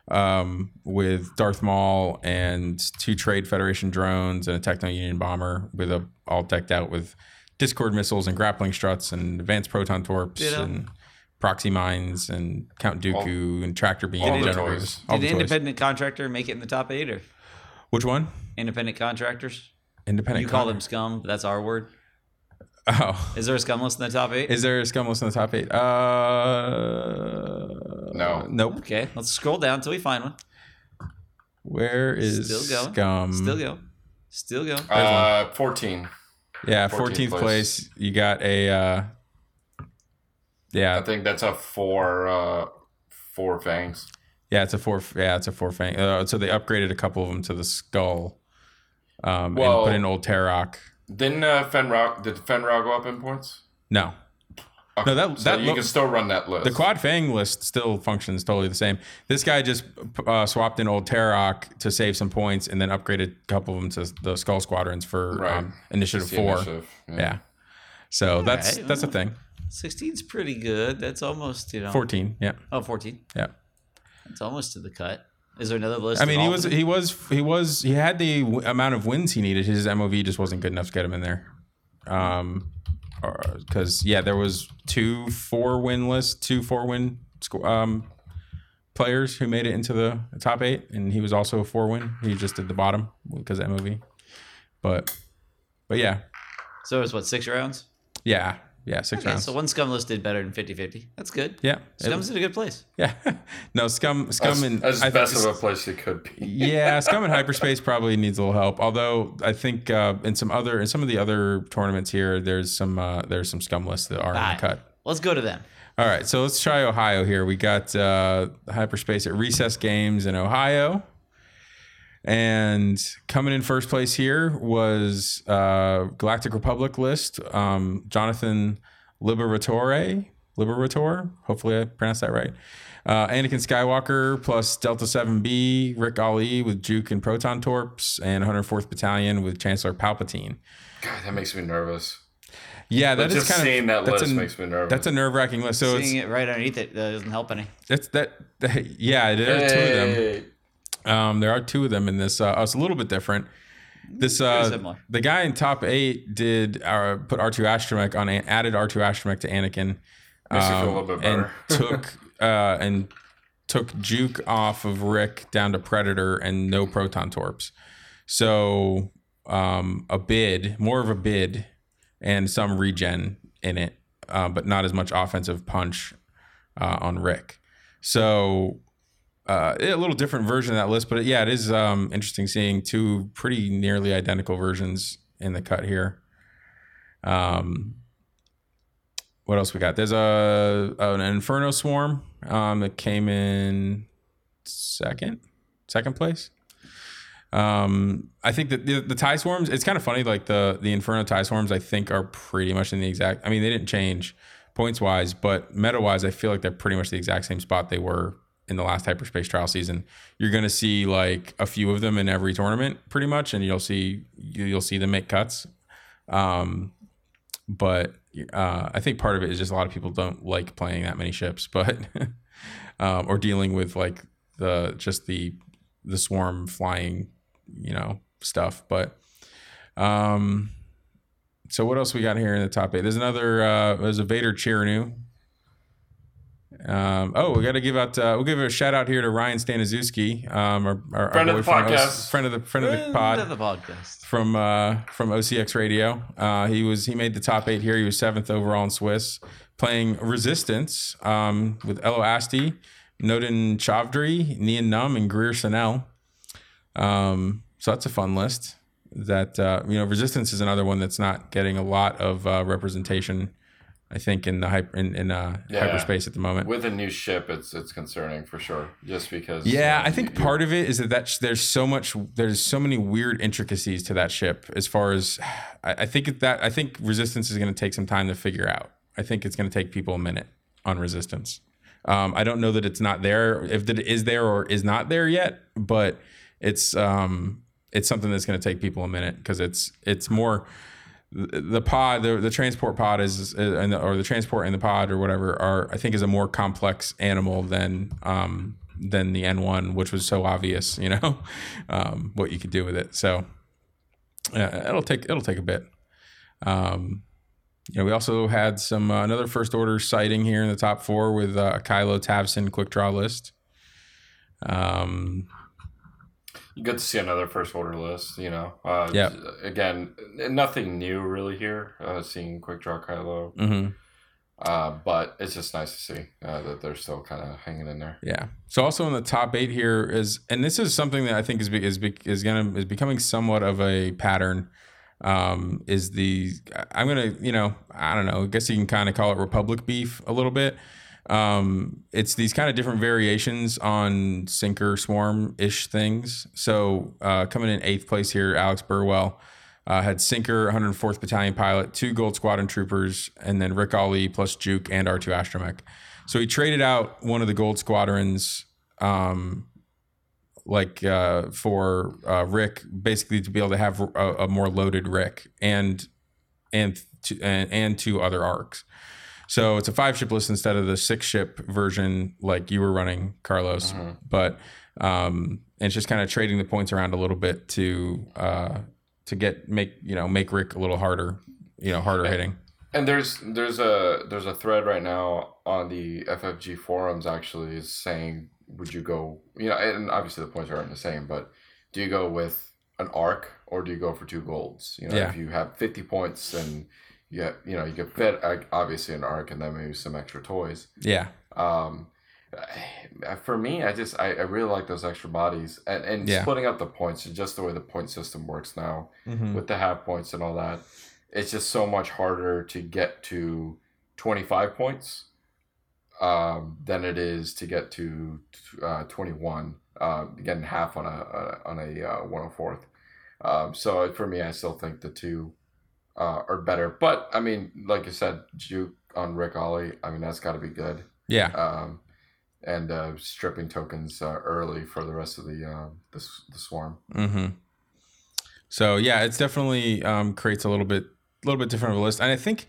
[0.09, 5.91] um, with Darth Maul and two Trade Federation drones and a Techno Union bomber with
[5.91, 7.15] a all decked out with
[7.57, 10.63] Discord missiles and grappling struts and advanced proton torps Ditto.
[10.63, 10.87] and
[11.39, 14.95] proxy mines and Count Dooku and tractor beam all the generators.
[14.97, 15.03] toys.
[15.09, 15.41] All Did the the toys.
[15.41, 17.21] independent contractor make it in the top eight or
[17.89, 18.27] Which one?
[18.57, 19.71] independent contractors?
[20.05, 20.43] Independent.
[20.43, 21.89] You call them scum, but that's our word.
[22.89, 23.34] Oh.
[23.36, 24.50] Is there a scum list in the top eight?
[24.50, 25.70] Is there a scum list in the top eight?
[25.72, 27.67] Uh,
[28.13, 28.48] No.
[28.50, 28.77] Nope.
[28.77, 30.34] okay, let's scroll down until we find one.
[31.63, 32.94] Where is Still going.
[32.94, 33.34] scum?
[33.34, 33.79] Still go.
[34.29, 34.75] Still go.
[34.94, 36.08] Uh, 14.
[36.67, 37.41] Yeah, 14th 14th place.
[37.41, 37.89] place.
[37.98, 38.70] You got a.
[38.70, 39.03] Uh,
[40.72, 40.98] yeah.
[40.98, 42.65] I think that's a four, uh,
[43.36, 44.08] four fangs.
[44.50, 45.01] yeah, it's a four.
[45.15, 45.98] Yeah, it's a four fang.
[45.98, 48.39] Uh, so they upgraded a couple of them to the skull,
[49.24, 50.75] um, Well- and put in old Teroch.
[51.13, 53.61] Didn't uh, Fenn Rau, did Fenn Rau go up in points?
[53.89, 54.13] No,
[54.99, 56.63] Okay, No, that- so that you lo- can still run that list.
[56.65, 58.97] the quad fang list still functions totally the same.
[59.27, 59.83] This guy just
[60.25, 63.81] uh, swapped in old Teroch to save some points, and then upgraded a couple of
[63.81, 65.57] them to the skull squadrons for Right.
[65.57, 66.55] um, initiative four.
[66.55, 67.37] initiative, Yeah.
[68.09, 69.35] So that's right, that's a thing.
[69.69, 70.99] 16's pretty good.
[70.99, 71.91] That's almost, you know.
[71.91, 72.37] 14.
[72.41, 72.53] Yeah.
[72.71, 73.19] Oh, 14.
[73.35, 73.47] Yeah.
[74.31, 75.26] It's almost to the cut.
[75.59, 76.21] Is there another list?
[76.21, 79.31] I mean, he was he was he was he had the w- amount of wins
[79.33, 79.65] he needed.
[79.65, 81.47] His MOV just wasn't good enough to get him in there.
[82.05, 82.71] Um,
[83.21, 87.19] because yeah, there was two four win lists, two four win
[87.63, 88.03] um
[88.93, 92.11] players who made it into the top eight, and he was also a four win.
[92.21, 94.01] He just did the bottom because of MOV.
[94.81, 95.15] But
[95.87, 96.19] but yeah,
[96.85, 97.85] So it was what, six rounds?
[98.23, 98.57] yeah,
[98.88, 99.44] yeah, six Okay, rounds.
[99.44, 101.08] so one scum list did better than 50 50.
[101.15, 101.58] That's good.
[101.62, 102.86] yeah, it- Scum's in a good place.
[102.98, 103.13] yeah.
[103.74, 106.32] no scum scum as, and as I best s- of a place it could be.
[106.46, 108.79] yeah, Scum in hyperspace probably needs a little help.
[108.79, 112.75] Although I think uh, in some other in some of the other tournaments here, there's
[112.75, 114.79] some uh, there's some scum lists that are in the cut.
[115.06, 115.62] Let's go to them.
[116.00, 117.44] All right, so let's try Ohio here.
[117.44, 121.02] We got uh, hyperspace at Recess Games in Ohio,
[122.27, 127.39] and coming in first place here was uh, Galactic Republic list.
[127.53, 128.79] Um, Jonathan
[129.21, 130.25] Liberatore,
[130.57, 131.29] Liberator.
[131.43, 132.51] Hopefully, I pronounced that right.
[133.05, 138.43] Uh, Anakin Skywalker plus Delta Seven B, Ric Olié with Juke and Proton Torps, and
[138.43, 140.57] 104th Battalion with Chancellor Palpatine.
[141.01, 142.19] God, that makes me nervous.
[142.89, 144.89] Yeah, But that is just kind seeing of that that's list a, makes me nervous.
[144.89, 145.79] That's a nerve wracking list.
[145.79, 147.67] So Seeing it's it right underneath it uh, doesn't help any.
[147.87, 148.33] That's that,
[148.99, 150.45] yeah, there are two of them.
[151.08, 151.13] Hey.
[151.13, 152.41] Um, there are two of them in this.
[152.41, 153.48] Uh, it's a little bit different.
[154.10, 158.76] This uh, the guy in top eight did uh, put R two astromech on added
[158.76, 159.98] R two astromech to Anakin,
[160.52, 163.10] Makes a um, and took uh, and
[163.67, 167.72] took Juke off of Rick down to Predator and no proton torps.
[168.26, 169.12] So
[169.46, 171.65] um, a bid, more of a bid,
[172.22, 176.13] and some regen in it, uh, but not as much offensive punch
[176.80, 177.60] uh, on Rick.
[178.00, 178.80] So
[179.47, 182.81] uh, a little different version of that list, but yeah, it is um, interesting seeing
[182.81, 186.19] two pretty nearly identical versions in the cut here.
[187.23, 187.95] Um,
[189.45, 189.95] what else we got?
[189.95, 194.05] There's a an Inferno Swarm um, that came in
[194.65, 195.39] second,
[195.88, 196.49] second place.
[197.53, 199.69] Um, I think that the, the tie swarms.
[199.69, 200.23] It's kind of funny.
[200.23, 203.45] Like the the Inferno tie swarms, I think are pretty much in the exact.
[203.45, 204.36] I mean, they didn't change
[204.75, 207.89] points wise, but meta wise, I feel like they're pretty much the exact same spot
[207.89, 210.03] they were in the last hyperspace trial season.
[210.38, 213.63] You're going to see like a few of them in every tournament, pretty much, and
[213.63, 215.65] you'll see you- you'll see them make cuts.
[216.27, 216.91] Um,
[217.69, 218.13] but
[218.53, 221.03] uh, I think part of it is just a lot of people don't like playing
[221.03, 221.97] that many ships, but
[222.99, 224.23] um, or dealing with like
[224.58, 225.53] the just the
[226.03, 227.30] the swarm flying,
[227.73, 228.84] you know, stuff.
[228.88, 229.17] But
[229.95, 230.71] um,
[231.69, 233.01] so what else we got here in the top eight?
[233.01, 233.63] There's another.
[233.63, 235.13] Uh, there's a Vader Chiraneau.
[236.88, 238.17] Um, oh, we got to give out.
[238.17, 241.58] Uh, we'll give a shout out here to Ryan Staniszewski, um, our, our, Friend our
[241.58, 242.23] of the boy podcast.
[242.26, 244.26] OC friend of the friend of the End pod of the podcast.
[244.26, 246.23] from uh, from OCX Radio.
[246.38, 247.97] Uh, he was he made the top eight here.
[247.97, 249.41] He was seventh overall in Swiss,
[249.78, 252.78] playing Resistance um, with Elo Asty,
[253.21, 256.08] Nodin Chavdri, Nien Nunb, and Greer Sonnel.
[256.95, 258.76] Um, so that's a fun list.
[259.12, 262.63] That uh, you know, Resistance is another one that's not getting a lot of uh,
[262.65, 263.52] representation.
[264.10, 265.82] I think in the hyper in, in uh, Yeah.
[265.86, 266.67] hyperspace at the moment.
[266.67, 268.89] With a new ship, it's it's concerning for sure.
[269.06, 269.65] Just because.
[269.65, 272.15] Yeah, uh, I think you- part of it is that, that sh- there's so much,
[272.36, 274.65] there's so many weird intricacies to that ship.
[274.76, 275.39] As far as,
[275.84, 278.67] I, I think that I think Resistance is going to take some time to figure
[278.70, 278.91] out.
[279.17, 280.48] I think it's going to take people a minute
[280.86, 281.60] on Resistance.
[282.06, 284.84] Um, I don't know that it's not there, if that it is there or is
[284.86, 286.17] not there yet, but
[286.62, 290.65] it's um, it's something that's going to take people a minute because it's it's more
[291.38, 295.19] the pod, the, the transport pod is, the, or the transport and the pod or
[295.19, 300.12] whatever are, I think, is a more complex animal than um, than the N1, which
[300.12, 301.38] was so obvious, you know,
[301.89, 303.13] um, what you could do with it.
[303.13, 303.45] So
[304.56, 305.86] uh, it'll take it'll take a bit.
[306.65, 307.21] Um,
[307.91, 311.04] you know, we also had some uh, another first order sighting here in the top
[311.04, 313.52] four with uh, Kylo Tavson quick draw list.
[314.65, 315.47] Um,
[316.83, 318.73] Get to see another first order list, you know.
[318.85, 319.31] Uh, Yeah.
[319.63, 320.15] Again,
[320.49, 321.95] nothing new really here.
[321.99, 323.95] Uh, seeing Quick Draw Kylo, mhm.
[324.59, 327.99] uh, but it's just nice to see uh, that they're still kind of hanging in
[327.99, 328.17] there.
[328.21, 328.47] Yeah.
[328.67, 331.61] So also in the top eight here is, and this is something that I think
[331.61, 334.69] is be, is be, is gonna is becoming somewhat of a pattern.
[335.21, 336.51] Um, is the
[336.91, 339.37] I'm gonna you know I don't know I guess you can kind of call it
[339.39, 340.77] Republic beef a little bit.
[341.29, 346.47] Um, it's these kind of different variations on sinker swarm ish things.
[346.53, 349.39] So uh, coming in eighth place here, Alex Burwell.
[349.85, 354.57] Uh, had Sinker, 104th Battalion pilot, two Gold Squadron troopers, and then Ric Olié plus
[354.57, 355.79] Juke and R2 Astromech.
[356.25, 358.65] So he traded out one of the Gold Squadrons,
[358.99, 359.67] um,
[360.65, 365.07] like uh, for uh, Rick, basically to be able to have a, a more loaded
[365.07, 366.05] Rick and
[366.73, 368.83] and two, and, and two other arcs.
[369.47, 372.91] So it's a five ship list instead of the six ship version like you were
[372.91, 373.93] running, Carlos.
[374.29, 374.60] But
[374.99, 378.79] um, and it's just kind of trading the points around a little bit to uh,
[379.25, 381.39] to get make you know make Rick a little harder,
[381.79, 382.57] you know, harder hitting.
[382.93, 387.91] And there's there's a there's a thread right now on the FFG forums actually is
[387.91, 391.51] saying would you go you know and obviously the points aren't the same but
[391.93, 395.15] do you go with an arc or do you go for two golds you know
[395.15, 395.29] Yeah.
[395.29, 396.86] if you have 50 points and
[397.29, 398.39] you have, you know you could fit
[398.71, 402.07] obviously an arc and then maybe some extra toys Yeah, um
[403.43, 406.41] for me i just i, I really like those extra bodies and, and Yeah.
[406.41, 409.53] splitting up the points and just the way the point system works now Mhm.
[409.53, 410.79] with the half points and all that
[411.31, 413.77] it's just so much harder to get to
[414.15, 415.25] 25 points
[416.21, 418.39] um, than it is to get to
[418.81, 422.83] uh, 21 uh, getting half on a, a on a uh, 104th
[423.41, 425.51] um, so for me i still think the two
[426.17, 430.21] uh, are better but i mean like you said juke on Ric Olié i mean
[430.21, 431.99] that's got to be good yeah, um,
[432.63, 436.97] and uh, stripping tokens uh, early for the rest of the uh, the, the swarm.
[437.13, 437.47] hmm
[438.69, 442.03] So yeah, it's definitely um, creates a little bit, a little bit different of a
[442.03, 442.67] list, and I think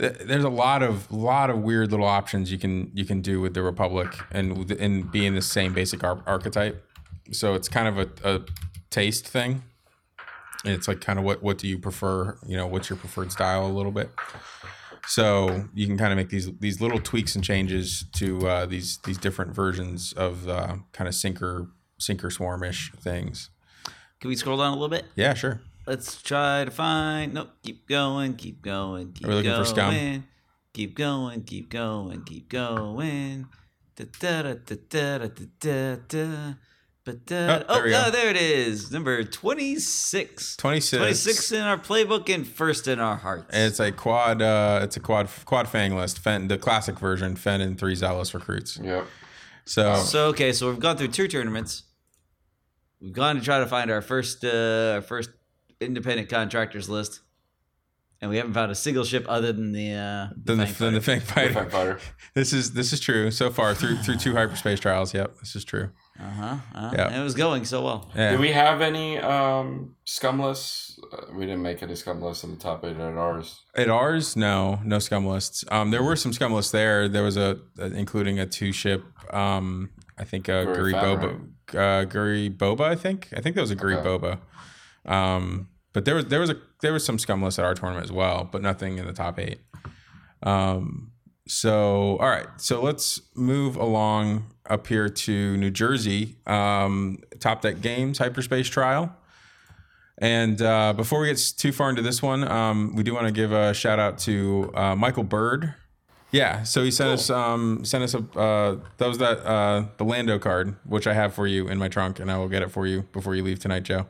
[0.00, 3.40] th- there's a lot of, lot of weird little options you can you can do
[3.40, 6.84] with the Republic and and being the same basic ar- archetype.
[7.30, 8.40] So it's kind of a, a
[8.88, 9.62] taste thing.
[10.64, 12.38] And it's like kind of what what do you prefer?
[12.46, 14.10] You know, what's your preferred style a little bit.
[15.06, 18.98] So you can kind of make these these little tweaks and changes to uh, these
[19.04, 21.68] these different versions of uh, kind of sinker
[21.98, 23.50] sinker swarmish things.
[24.20, 25.04] Can we scroll down a little bit?
[25.14, 25.60] Yeah, sure.
[25.86, 27.32] Let's try to find.
[27.32, 27.50] Nope.
[27.62, 28.34] Keep going.
[28.34, 29.12] Keep going.
[29.12, 29.64] Keep Are we looking going.
[29.64, 30.24] for scum?
[30.74, 31.42] Keep going.
[31.44, 32.24] Keep going.
[32.24, 33.46] Keep going.
[33.96, 34.76] Da, da, da, da,
[35.18, 36.54] da, da, da, da.
[37.08, 38.92] But, da, Oh, there oh, we oh, there it is.
[38.92, 40.56] Number 26.
[40.56, 40.98] 26.
[40.98, 43.46] 26 in our playbook and first in our hearts.
[43.48, 44.42] And it's a quad.
[44.42, 46.18] Uh, it's a quad quad fang list.
[46.18, 47.34] Fenn, the classic version.
[47.34, 48.78] Fenn and three zealous recruits.
[48.82, 49.06] Yep.
[49.64, 51.84] So So okay, so we've gone through two tournaments.
[53.00, 55.30] We've gone to try to find our first uh our first
[55.80, 57.20] independent contractors list.
[58.20, 60.94] And we haven't found a single ship other than the uh then the Fang then
[60.94, 61.48] the Fighter.
[61.48, 61.54] The.
[61.54, 62.00] Fang fighter.
[62.34, 65.14] This is this is true so far through through two hyperspace trials.
[65.14, 65.88] Yep, this is true.
[66.20, 66.56] Uh-huh.
[66.74, 67.20] uh Yeah.
[67.20, 68.10] It was going so well.
[68.14, 68.32] Yeah.
[68.32, 70.98] Do we have any um, scum lists?
[71.12, 73.60] Uh, we didn't make any scum lists in the top eight at ours.
[73.76, 75.64] At ours, no, no scum lists.
[75.70, 77.08] Um, there were some scum lists there.
[77.08, 79.04] There was a, a- including a two ship.
[79.32, 81.40] Um, I think a Guri Guri Fan, Boba,
[81.74, 82.80] uh, Guri Boba.
[82.82, 84.08] I think I think that was a Guri Okay.
[84.08, 85.10] Boba.
[85.10, 88.04] Um, but there was there was a there was some scum lists at our tournament
[88.04, 89.60] as well, but nothing in the top eight.
[90.42, 91.12] Um,
[91.46, 96.36] so all right, so let's move along up here to New Jersey.
[96.46, 99.14] Um, Top Deck Games Hyperspace Trial.
[100.18, 103.32] And uh, before we get too far into this one, um, we do want to
[103.32, 105.74] give a shout out to uh, Michael Bird.
[106.30, 110.04] Yeah, so he sent us um, sent us a uh, that was that uh, the
[110.04, 112.70] Lando card, which I have for you in my trunk, and I will get it
[112.70, 114.06] for you before you leave tonight, Joe.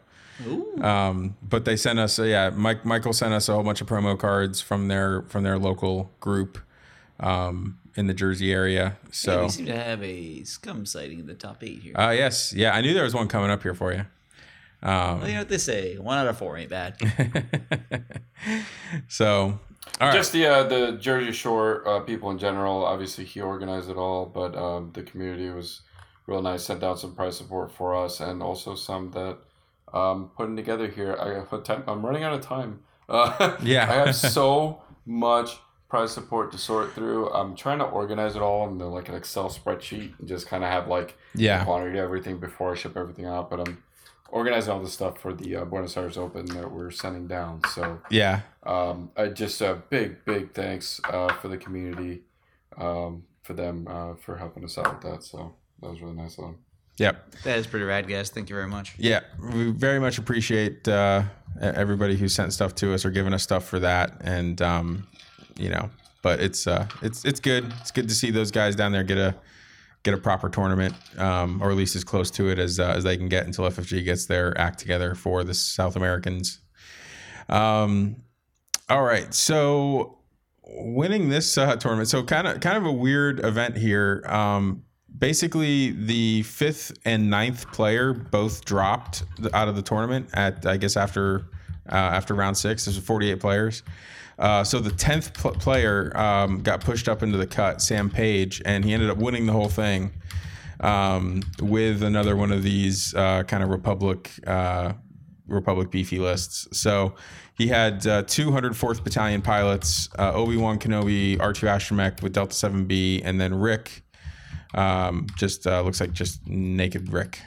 [0.81, 3.87] Um, but they sent us, uh, yeah, Mike Michael sent us a whole bunch of
[3.87, 6.59] promo cards from their from their local group
[7.21, 8.97] um, in the Jersey area.
[9.05, 11.99] Hey, So, we seem to have a scum sighting in the top eight here.
[11.99, 14.05] uh, yes, yeah, I knew there was one coming up here for you.
[14.81, 15.97] Um, well, you know what they say.
[15.99, 16.95] One out of four ain't bad.
[19.09, 19.59] so,
[20.01, 22.85] all right, Just the uh, the Jersey Shore uh, people in general.
[22.85, 25.83] Obviously, he organized it all, but um, the community was
[26.29, 26.65] real nice.
[26.65, 29.39] Sent out some price support for us, and also some that
[29.93, 31.17] um, putting together here.
[31.21, 32.81] I have time, I'm running out of time.
[33.09, 33.91] Uh, Yeah.
[33.91, 35.59] I have so much
[35.89, 37.31] prize support to sort through.
[37.33, 40.71] I'm trying to organize it all into like an Excel spreadsheet and just kind of
[40.71, 41.65] have like Yeah.
[41.65, 43.49] quantity of everything before I ship everything out.
[43.49, 43.83] But I'm
[44.31, 47.63] organizing all the stuff for the uh, Buenos Aires Open that we're sending down.
[47.75, 48.41] So Yeah.
[48.65, 52.23] um, I just a big, big thanks uh, for the community,
[52.77, 55.23] um, for them uh, for helping us out with that.
[55.23, 56.59] So that was really nice of them.
[56.99, 57.37] Yep.
[57.45, 58.29] That is pretty rad, guys.
[58.29, 58.95] Thank you very much.
[58.99, 61.23] Yeah, we very much appreciate uh,
[61.61, 65.07] everybody who sent stuff to us or given us stuff for that, and um,
[65.59, 65.91] you know,
[66.23, 67.73] but it's uh, it's it's good.
[67.81, 69.35] It's good to see those guys down there get a
[70.03, 73.05] get a proper tournament, um, or at least as close to it as uh, as
[73.05, 76.61] they can get until FFG gets their act together for the South Americans.
[77.49, 78.23] Um,
[78.89, 80.19] all right, so
[80.65, 84.23] winning this uh, tournament, so kind of kind of a weird event here.
[84.27, 84.85] Um,
[85.19, 90.97] basically, the fifth and ninth player both dropped out of the tournament at I guess
[90.97, 91.51] after
[91.91, 92.85] uh, after round six.
[92.85, 93.83] There's 48 players.
[94.39, 98.63] Uh, so the tenth pl- player um, got pushed up into the cut, Sam Page,
[98.65, 100.13] and he ended up winning the whole thing
[100.81, 104.93] um, with another one of these uh, kind of Republic uh,
[105.49, 106.69] Republic beefy lists.
[106.79, 107.15] So
[107.55, 113.23] he had uh, 204th Battalion pilots, uh, Obi Wan Kenobi, R2 Astromech with Delta 7B,
[113.25, 114.03] and then Rick.
[114.75, 117.41] Um, just uh, looks like just naked Rick.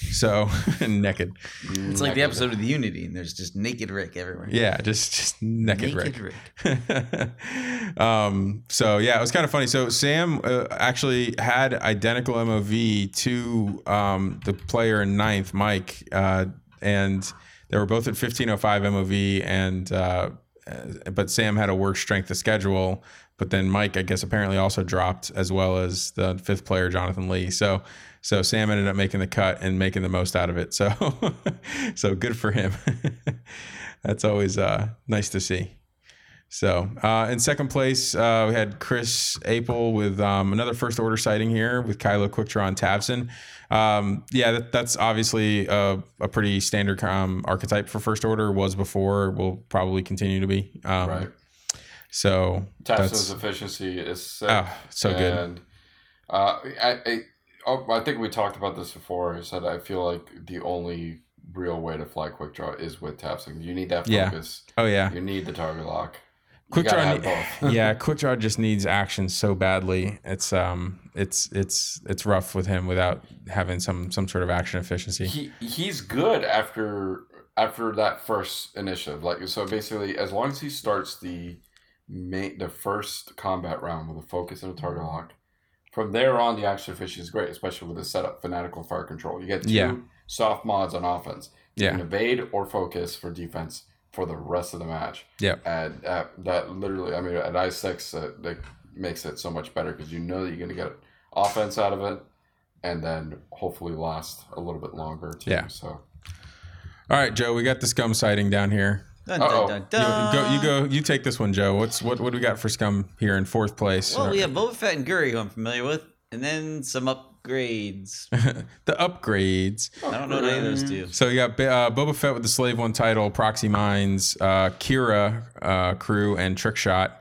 [0.00, 0.48] So
[0.80, 1.32] naked,
[1.62, 4.48] It's like the episode of the Unity, and there's just naked Rick everywhere.
[4.50, 6.34] yeah, just just naked, naked Rick.
[6.64, 7.98] Rick.
[8.00, 9.66] um, so yeah, it was kind of funny.
[9.66, 16.46] So Sam uh, actually had identical MOV to um, the player in ninth, Mike, uh,
[16.80, 17.30] and
[17.68, 20.30] they were both at 1505 MOV, and uh,
[20.66, 23.04] uh, but Sam had a worse strength of schedule.
[23.36, 27.28] But then Mike, I guess, apparently also dropped as well as the fifth player, Jonathan
[27.30, 27.50] Lee.
[27.50, 27.82] So
[28.20, 30.74] so Sam ended up making the cut and making the most out of it.
[30.74, 30.90] So
[31.94, 32.72] so good for him.
[34.02, 35.72] That's always uh, nice to see.
[36.48, 41.16] So uh, in second place, uh, we had Chris Apel with um, another first order
[41.16, 43.28] sighting here with Kylo Quicktron and Tavson.
[43.70, 48.50] Um, yeah, that, that's obviously a, a pretty standard um, archetype for first order.
[48.50, 50.72] Was before, will probably continue to be.
[50.84, 51.28] Um, Right.
[52.10, 54.48] So Tavson's that's efficiency is sick.
[54.50, 55.60] oh, so good.
[56.28, 57.18] Uh, I, I,
[57.66, 59.36] I think we talked about this before.
[59.36, 61.20] I said I feel like the only
[61.52, 63.62] real way to fly quick draw is with Tavson.
[63.62, 64.30] You need that Yeah.
[64.30, 64.62] focus.
[64.78, 66.16] Oh yeah, You need the target lock.
[66.70, 67.18] Quick draw.
[67.68, 70.20] yeah, quick draw just needs action so badly.
[70.24, 74.78] It's um, it's it's it's rough with him without having some some sort of action
[74.78, 75.26] efficiency.
[75.26, 77.24] he he's good after
[77.56, 79.24] after that first initiative.
[79.24, 81.58] Like so, basically, as long as he starts the
[82.08, 85.32] main the first combat round with a focus and a target lock,
[85.90, 89.40] from there on, the action efficiency is great, especially with the setup fanatical fire control.
[89.40, 89.96] You get two Yeah.
[90.26, 91.50] soft mods on offense.
[91.76, 91.90] You Yeah.
[91.92, 95.26] can evade or focus for defense for the rest of the match.
[95.40, 95.56] Yeah.
[95.64, 98.58] And uh, that literally, I mean, at I six, uh, that
[98.94, 100.92] makes it so much better because you know that you're going to get
[101.34, 102.22] offense out of it,
[102.82, 105.50] and then hopefully last a little bit longer too.
[105.50, 105.66] Yeah.
[105.68, 106.00] So
[107.08, 109.04] All right, Joe, we got the scum sighting down here.
[109.26, 109.86] Dun, Uh-oh.
[109.90, 111.74] dun, You go, you go, you take this one, Joe.
[111.74, 112.20] What's what?
[112.20, 114.16] What do we got for scum here in fourth place?
[114.16, 118.28] Well, we have Boba Fett and Guri, who I'm familiar with, and then some upgrades.
[118.30, 119.90] the upgrades.
[120.04, 121.08] I don't know any of those two.
[121.08, 125.44] So you got uh, Boba Fett with the Slave One title, Proxy Mines, uh, Qi'ra
[125.62, 127.18] uh, crew, and Trick Shot.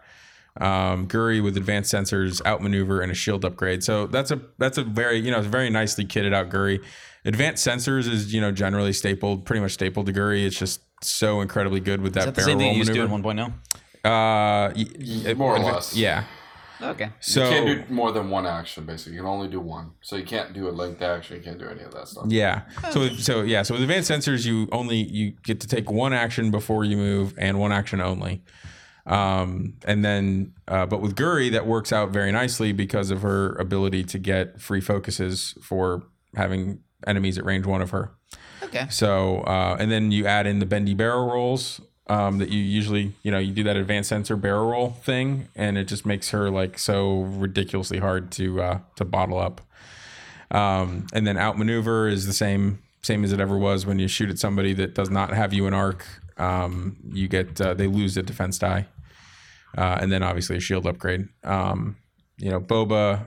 [0.60, 3.84] Um, Guri with advanced sensors, outmaneuver, and a shield upgrade.
[3.84, 6.84] So that's a that's a very you know it's a very nicely kitted out Guri.
[7.24, 10.46] Advanced sensors is you know generally stapled, pretty much stapled to Guri.
[10.46, 12.78] It's just so incredibly good with that, Is that the barrel same thing roll you
[12.80, 13.30] used to do maneuver.
[13.32, 13.54] in 1.0?
[14.06, 14.86] Uh, y-
[15.28, 15.96] y- More or adva- less.
[15.96, 16.24] Yeah.
[16.82, 17.10] Okay.
[17.20, 18.86] So you can't do more than one action.
[18.86, 19.92] Basically, you can only do one.
[20.02, 21.36] So you can't do a linked action.
[21.36, 22.26] You can't do any of that stuff.
[22.30, 22.62] Yeah.
[22.92, 23.64] So so yeah.
[23.64, 27.34] So with advanced sensors, you only you get to take one action before you move,
[27.38, 28.44] and one action only.
[29.06, 33.56] Um, and then, uh, but with Guri, that works out very nicely because of her
[33.56, 36.04] ability to get free focuses for
[36.36, 38.12] having enemies at range one of her.
[38.64, 38.88] Okay.
[38.90, 43.14] So, uh, and then you add in the bendy barrel rolls um, that you usually,
[43.24, 46.50] you know, you do that advanced sensor barrel roll thing, and it just makes her
[46.50, 49.62] like so ridiculously hard to uh, to bottle up.
[50.52, 54.30] Um, and then outmaneuver is the same same as it ever was when you shoot
[54.30, 56.06] at somebody that does not have you in arc.
[56.38, 58.88] Um, you get uh, they lose a defense die,
[59.78, 61.28] uh, and then obviously a shield upgrade.
[61.44, 61.98] Um,
[62.38, 63.26] you know, Boba,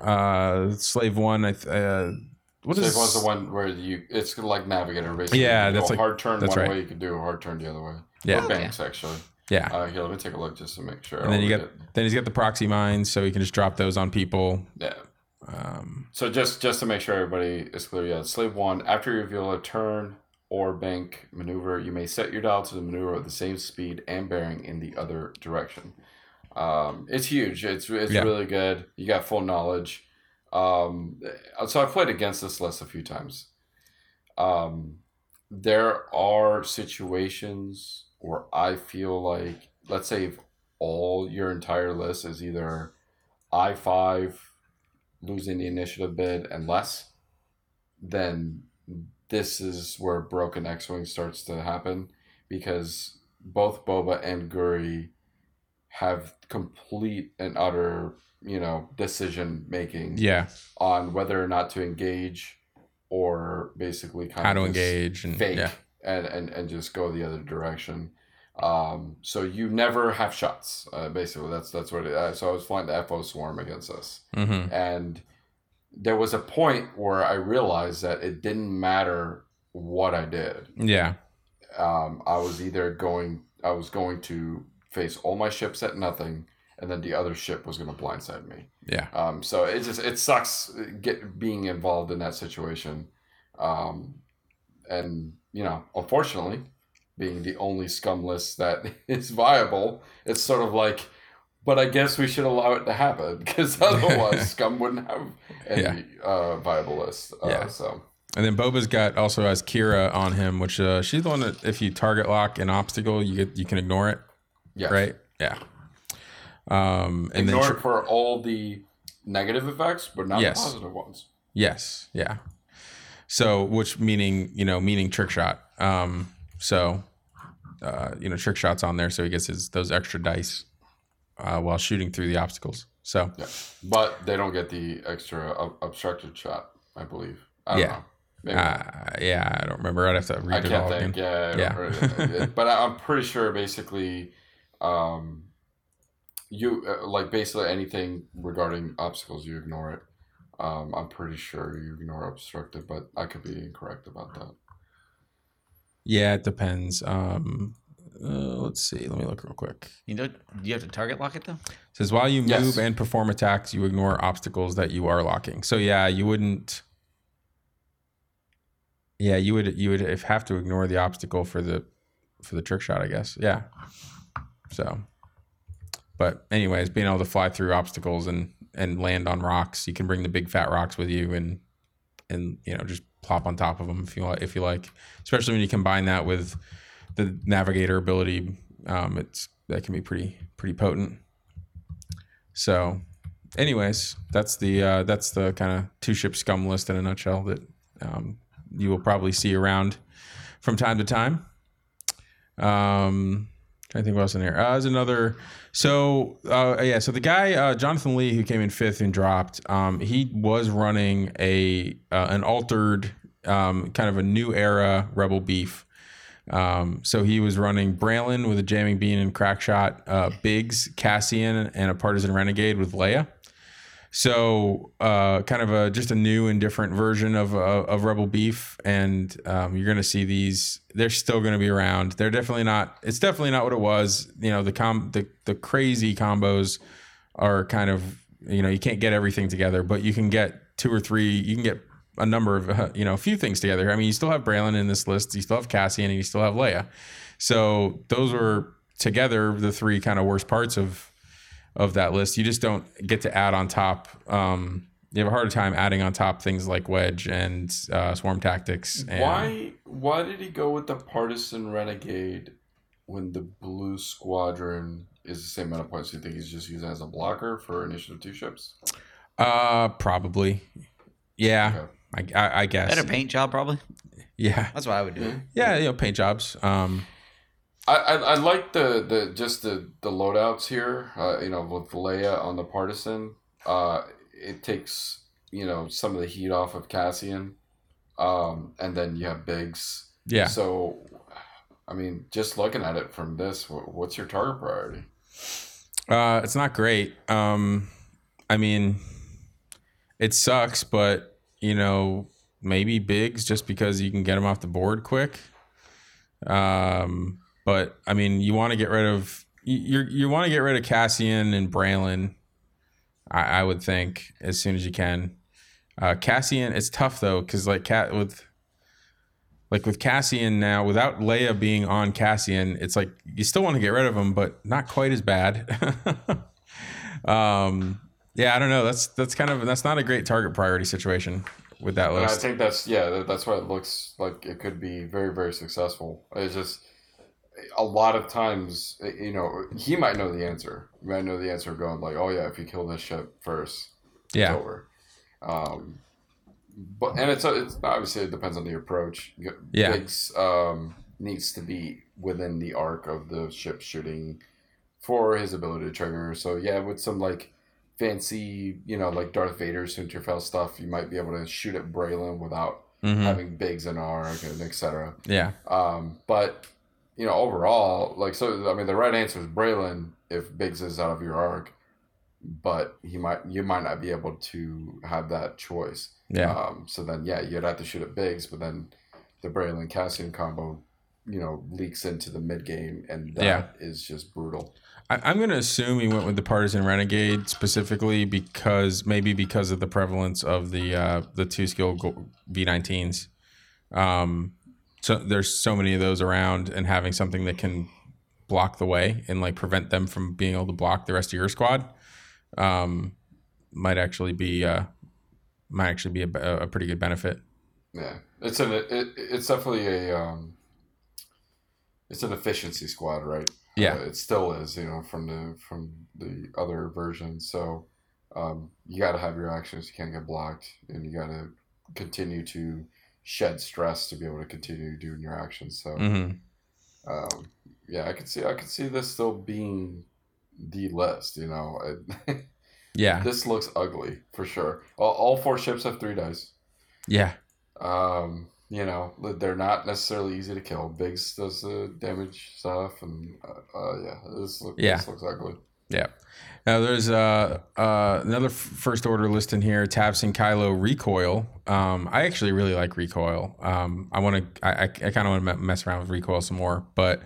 [0.00, 1.44] uh, Slave One.
[1.44, 2.12] I th- uh,
[2.64, 5.42] what So is if one's the one where you, it's like Navigator basically.
[5.42, 6.70] Yeah, You that's go like- hard turn that's one right.
[6.70, 6.80] way.
[6.80, 7.94] You can do a hard turn the other way.
[8.24, 8.44] Yeah.
[8.44, 9.16] Or banks actually.
[9.50, 9.68] yeah?
[9.70, 11.20] Uh, here, let me take a look just to make sure.
[11.20, 11.94] And then you don't get forget.
[11.94, 14.64] then he's got the proxy mines, so he can just drop those on people.
[14.78, 14.94] yeah.
[15.46, 18.86] Um, So just just to make sure everybody is clear, yeah, slave one.
[18.86, 20.16] After you reveal a turn
[20.48, 24.02] or bank maneuver, you may set your dial to the maneuver at the same speed
[24.08, 25.92] and bearing in the other direction.
[26.56, 27.64] Um, it's huge.
[27.64, 28.22] It's it's Yeah.
[28.22, 28.86] really good.
[28.96, 30.03] You got full knowledge.
[30.54, 31.20] Um,
[31.66, 33.48] so I've played against this list a few times.
[34.38, 34.98] Um,
[35.50, 40.38] there are situations where I feel like, let's say, if
[40.78, 42.92] all your entire list is either
[43.52, 44.52] I five
[45.22, 47.10] losing the initiative bid and less,
[48.00, 48.62] then
[49.28, 52.10] this is where broken X Wing starts to happen
[52.48, 55.10] because both Boba and Guri
[56.00, 60.48] have complete and utter, you know, decision making Yeah.
[60.78, 62.58] on whether or not to engage
[63.10, 65.70] or basically kind How of to engage and fake yeah.
[66.04, 68.10] and, and, and just go the other direction.
[68.60, 70.88] Um, so you never have shots.
[70.92, 72.12] Uh, basically, that's that's what it.
[72.14, 74.72] Uh, so I was flying the FO swarm against us, Mm-hmm.
[74.72, 75.20] and
[75.96, 80.68] there was a point where I realized that it didn't matter what I did.
[80.76, 81.14] Yeah.
[81.78, 86.46] Um, I was either going, I was going to face all my ships at nothing,
[86.78, 88.66] and then the other ship was going to blindside me.
[88.86, 89.08] Yeah.
[89.12, 93.08] Um, so it just it sucks get being involved in that situation,
[93.58, 94.14] um,
[94.88, 96.60] and you know, unfortunately,
[97.18, 101.00] being the only scum list that is viable, it's sort of like,
[101.64, 105.26] but I guess we should allow it to happen because otherwise, scum wouldn't have
[105.66, 107.34] any uh, viable list.
[107.42, 107.68] Uh, Yeah.
[107.68, 108.02] So
[108.36, 111.62] And then Boba's got also has Qi'ra on him, which uh, she's the one that
[111.64, 114.18] if you target lock an obstacle, you get you can ignore it,
[114.74, 115.16] yeah, right?
[115.40, 115.58] Yeah.
[116.68, 118.82] Um, and Ignore then it for all the
[119.24, 120.58] negative effects, but not Yes.
[120.58, 121.26] the positive ones.
[121.52, 122.38] yes, yeah.
[123.26, 125.62] So, which meaning you know meaning trick shot.
[125.78, 127.02] Um, so,
[127.82, 130.64] uh, you know, trick shots on there, so he gets his those extra dice
[131.38, 132.86] uh, while shooting through the obstacles.
[133.02, 133.46] So, Yeah,
[133.82, 136.70] but they don't get the extra ob- obstructed shot.
[136.96, 137.40] I believe.
[137.66, 138.02] I don't Yeah.
[138.44, 138.52] know.
[138.52, 140.06] Uh, yeah, I don't remember.
[140.06, 141.16] I'd have to I read it can't all think.
[141.16, 141.58] again.
[141.58, 142.46] Yeah, I Yeah.
[142.46, 144.32] but I'm pretty sure basically,
[144.84, 145.44] um,
[146.50, 150.00] you uh, like basically anything regarding obstacles, you ignore it.
[150.60, 154.54] Um, I'm pretty sure you ignore obstructed, but I could be incorrect about that.
[156.04, 157.02] Yeah, it depends.
[157.04, 157.74] Um,
[158.22, 159.08] uh, let's see.
[159.08, 159.90] Let me look real quick.
[160.06, 161.58] You know, do you have to target lock it though?
[161.92, 162.78] says while you move Yes.
[162.78, 165.62] and perform attacks, you ignore obstacles that you are locking.
[165.62, 166.82] So yeah, you wouldn't.
[169.18, 171.84] Yeah, you would you would have to ignore the obstacle for the
[172.42, 173.36] for the trick shot, I guess.
[173.40, 173.62] Yeah.
[174.74, 174.98] So,
[176.18, 180.06] but anyways, being able to fly through obstacles and and land on rocks, you can
[180.06, 181.60] bring the big fat rocks with you and
[182.28, 184.90] and you know just plop on top of them if you like if you like.
[185.22, 186.56] Especially when you combine that with
[187.16, 188.56] the navigator ability,
[188.86, 191.18] um, it's that can be pretty pretty potent.
[192.52, 193.00] So,
[193.56, 197.42] anyways, that's the uh, that's the kind of two ship scum list in a nutshell
[197.44, 197.62] that
[198.02, 198.38] um,
[198.76, 199.96] you will probably see around
[200.60, 201.46] from time to time.
[202.58, 203.48] Um,
[204.00, 204.56] to think what else in here.
[204.56, 205.36] Uh, there's another.
[205.72, 209.60] So uh, yeah, so the guy uh, Jonathan Lee who came in fifth and dropped,
[209.70, 213.10] um, he was running a uh, an altered
[213.44, 215.86] um, kind of a new era Rebel beef.
[216.50, 220.90] Um, so he was running Braylen with a jamming beam and crack shot, uh, Biggs,
[220.96, 223.26] Cassian, and a partisan renegade with Leia.
[224.16, 228.28] So uh, kind of a just a new and different version of uh, of Rebel
[228.28, 230.78] Beef, and um, you're going to see these.
[230.94, 232.12] They're still going to be around.
[232.12, 232.96] They're definitely not.
[233.02, 234.30] It's definitely not what it was.
[234.38, 236.78] You know, the com the the crazy combos
[237.34, 240.92] are kind of you know you can't get everything together, but you can get two
[240.92, 241.30] or three.
[241.30, 241.80] You can get
[242.16, 243.90] a number of uh, you know a few things together.
[243.90, 245.34] I mean, you still have Braylen in this list.
[245.34, 246.86] You still have Cassian, and you still have Leia.
[247.38, 251.10] So those were together the three kind of worst parts of
[251.76, 252.36] of that list.
[252.36, 254.08] You just don't get to add on top.
[254.30, 258.40] Um, you have a harder time adding on top things like Wedge and uh, Swarm
[258.40, 259.04] Tactics.
[259.08, 259.72] And, Why?
[259.84, 262.52] Why did he go with the partisan renegade
[263.06, 266.10] when the blue squadron is the same amount of points?
[266.10, 268.74] Do you think he's just using it as a blocker for initiative two ships?
[269.38, 270.62] Uh, probably.
[271.36, 272.94] Yeah, I, I, I guess.
[272.94, 273.78] Better paint job, probably.
[274.36, 275.40] Yeah, That's what I would do.
[275.54, 275.76] yeah.
[275.78, 276.56] You know, paint jobs.
[276.60, 277.06] Um,
[277.86, 281.12] I, I, I like the, the just the, the loadouts here.
[281.16, 283.34] Uh, you know, with Leia on the partisan,
[283.66, 285.20] uh, it takes
[285.50, 287.56] you know some of the heat off of Cassian,
[288.18, 290.10] um, and then you have Biggs.
[290.26, 290.46] yeah.
[290.46, 291.06] So,
[291.86, 295.04] I mean, just looking at it from this, what's your target priority?
[296.08, 297.14] Uh, it's not great.
[297.30, 297.88] Um,
[298.48, 298.96] I mean,
[300.18, 302.28] it sucks, but you know,
[302.62, 305.38] maybe Biggs just because you can get him off the board quick.
[306.46, 310.02] Um, but I mean, you want to get rid of you.
[310.02, 312.34] You, want to get rid of Cassian and Braylen.
[313.30, 315.36] I, I would think as soon as you can.
[316.00, 318.44] Uh, Cassian, it's tough though because like cat with
[319.70, 323.80] like with Cassian now, without Leia being on Cassian, it's like you still want to
[323.80, 325.68] get rid of him, but not quite as bad.
[327.24, 328.00] um,
[328.34, 328.84] yeah, I don't know.
[328.84, 331.44] That's that's kind of that's not a great target priority situation
[331.80, 332.22] with that list.
[332.22, 335.52] And I think that's yeah, that's why it looks like it could be very very
[335.52, 336.26] successful.
[336.36, 336.80] It's just
[337.76, 340.88] a lot of times, you know, he might know the answer.
[341.00, 343.90] He might know the answer, going like, "Oh yeah, if you kill this ship first,
[344.26, 344.88] it's Yeah, over."
[345.42, 345.98] Um,
[346.98, 349.34] but and it's it's obviously it depends on the approach.
[349.72, 349.92] Yeah.
[349.92, 354.40] Biggs um, needs to be within the arc of the ship shooting
[355.00, 356.34] for his ability to trigger.
[356.34, 357.52] So yeah, with some like
[357.98, 361.74] fancy, you know, like Darth Vader Soontir Fel stuff, you might be able to shoot
[361.76, 363.22] at Braylen without Mhm.
[363.22, 365.14] having Biggs and arc and etc.
[365.26, 366.66] yeah, Um, but
[367.16, 370.98] you know, overall, like so, I mean, the right answer is Braylen if Biggs is
[370.98, 371.72] out of your arc,
[372.62, 376.10] but he might you might not be able to have that choice.
[376.28, 378.88] yeah, Um, so then, yeah, you'd have to shoot at Biggs, but then
[379.42, 380.78] the Braylen Cassian combo,
[381.26, 384.14] you know, leaks into the mid game, and that is Yeah.
[384.16, 384.74] just brutal.
[385.10, 389.70] I, I'm going to assume he went with the partisan renegade specifically because maybe because
[389.70, 393.28] of the prevalence of the uh, the two skill go- V19s.
[393.92, 394.54] Um,
[395.04, 397.90] so there's so many of those around, and having something that can
[398.48, 401.34] block the way and like prevent them from being able to block the rest of
[401.34, 401.86] your squad
[402.56, 403.12] um,
[403.70, 404.84] might actually be uh,
[405.68, 407.38] might actually be a, a pretty good benefit.
[407.92, 410.54] Yeah, it's an it, it's definitely a um,
[412.08, 413.50] it's an efficiency squad, right?
[413.76, 413.96] Yeah.
[413.96, 417.40] Uh, it still is, you know, from the from the other version.
[417.40, 417.88] So
[418.34, 419.86] um, you got to have your actions.
[419.86, 421.50] You can't get blocked, and you got to
[421.94, 422.86] continue to
[423.24, 425.82] shed stress to be able to continue doing your actions.
[425.82, 426.30] So hmm
[427.06, 427.50] um,
[427.88, 430.04] yeah, I could see I could see this still being
[430.58, 431.36] the list.
[431.36, 431.78] You know,
[432.28, 432.46] It-
[432.96, 434.82] Yeah, this looks ugly for sure.
[434.98, 436.52] All, all four ships have three dice.
[437.08, 437.32] yeah,
[437.80, 440.88] Um, you know, they're not necessarily easy to kill.
[440.90, 444.96] Biggs does the damage stuff, and uh, uh yeah, this, look, Yeah.
[444.98, 445.54] this looks ugly.
[445.88, 446.06] Yeah.
[446.66, 449.86] Now there's uh, uh, another first order list in here.
[449.86, 451.46] Tabs and Kylo recoil.
[451.66, 453.54] Um, I actually really like recoil.
[453.60, 454.66] Um, I want to.
[454.66, 457.22] I, I, I kind of want to mess around with recoil some more, but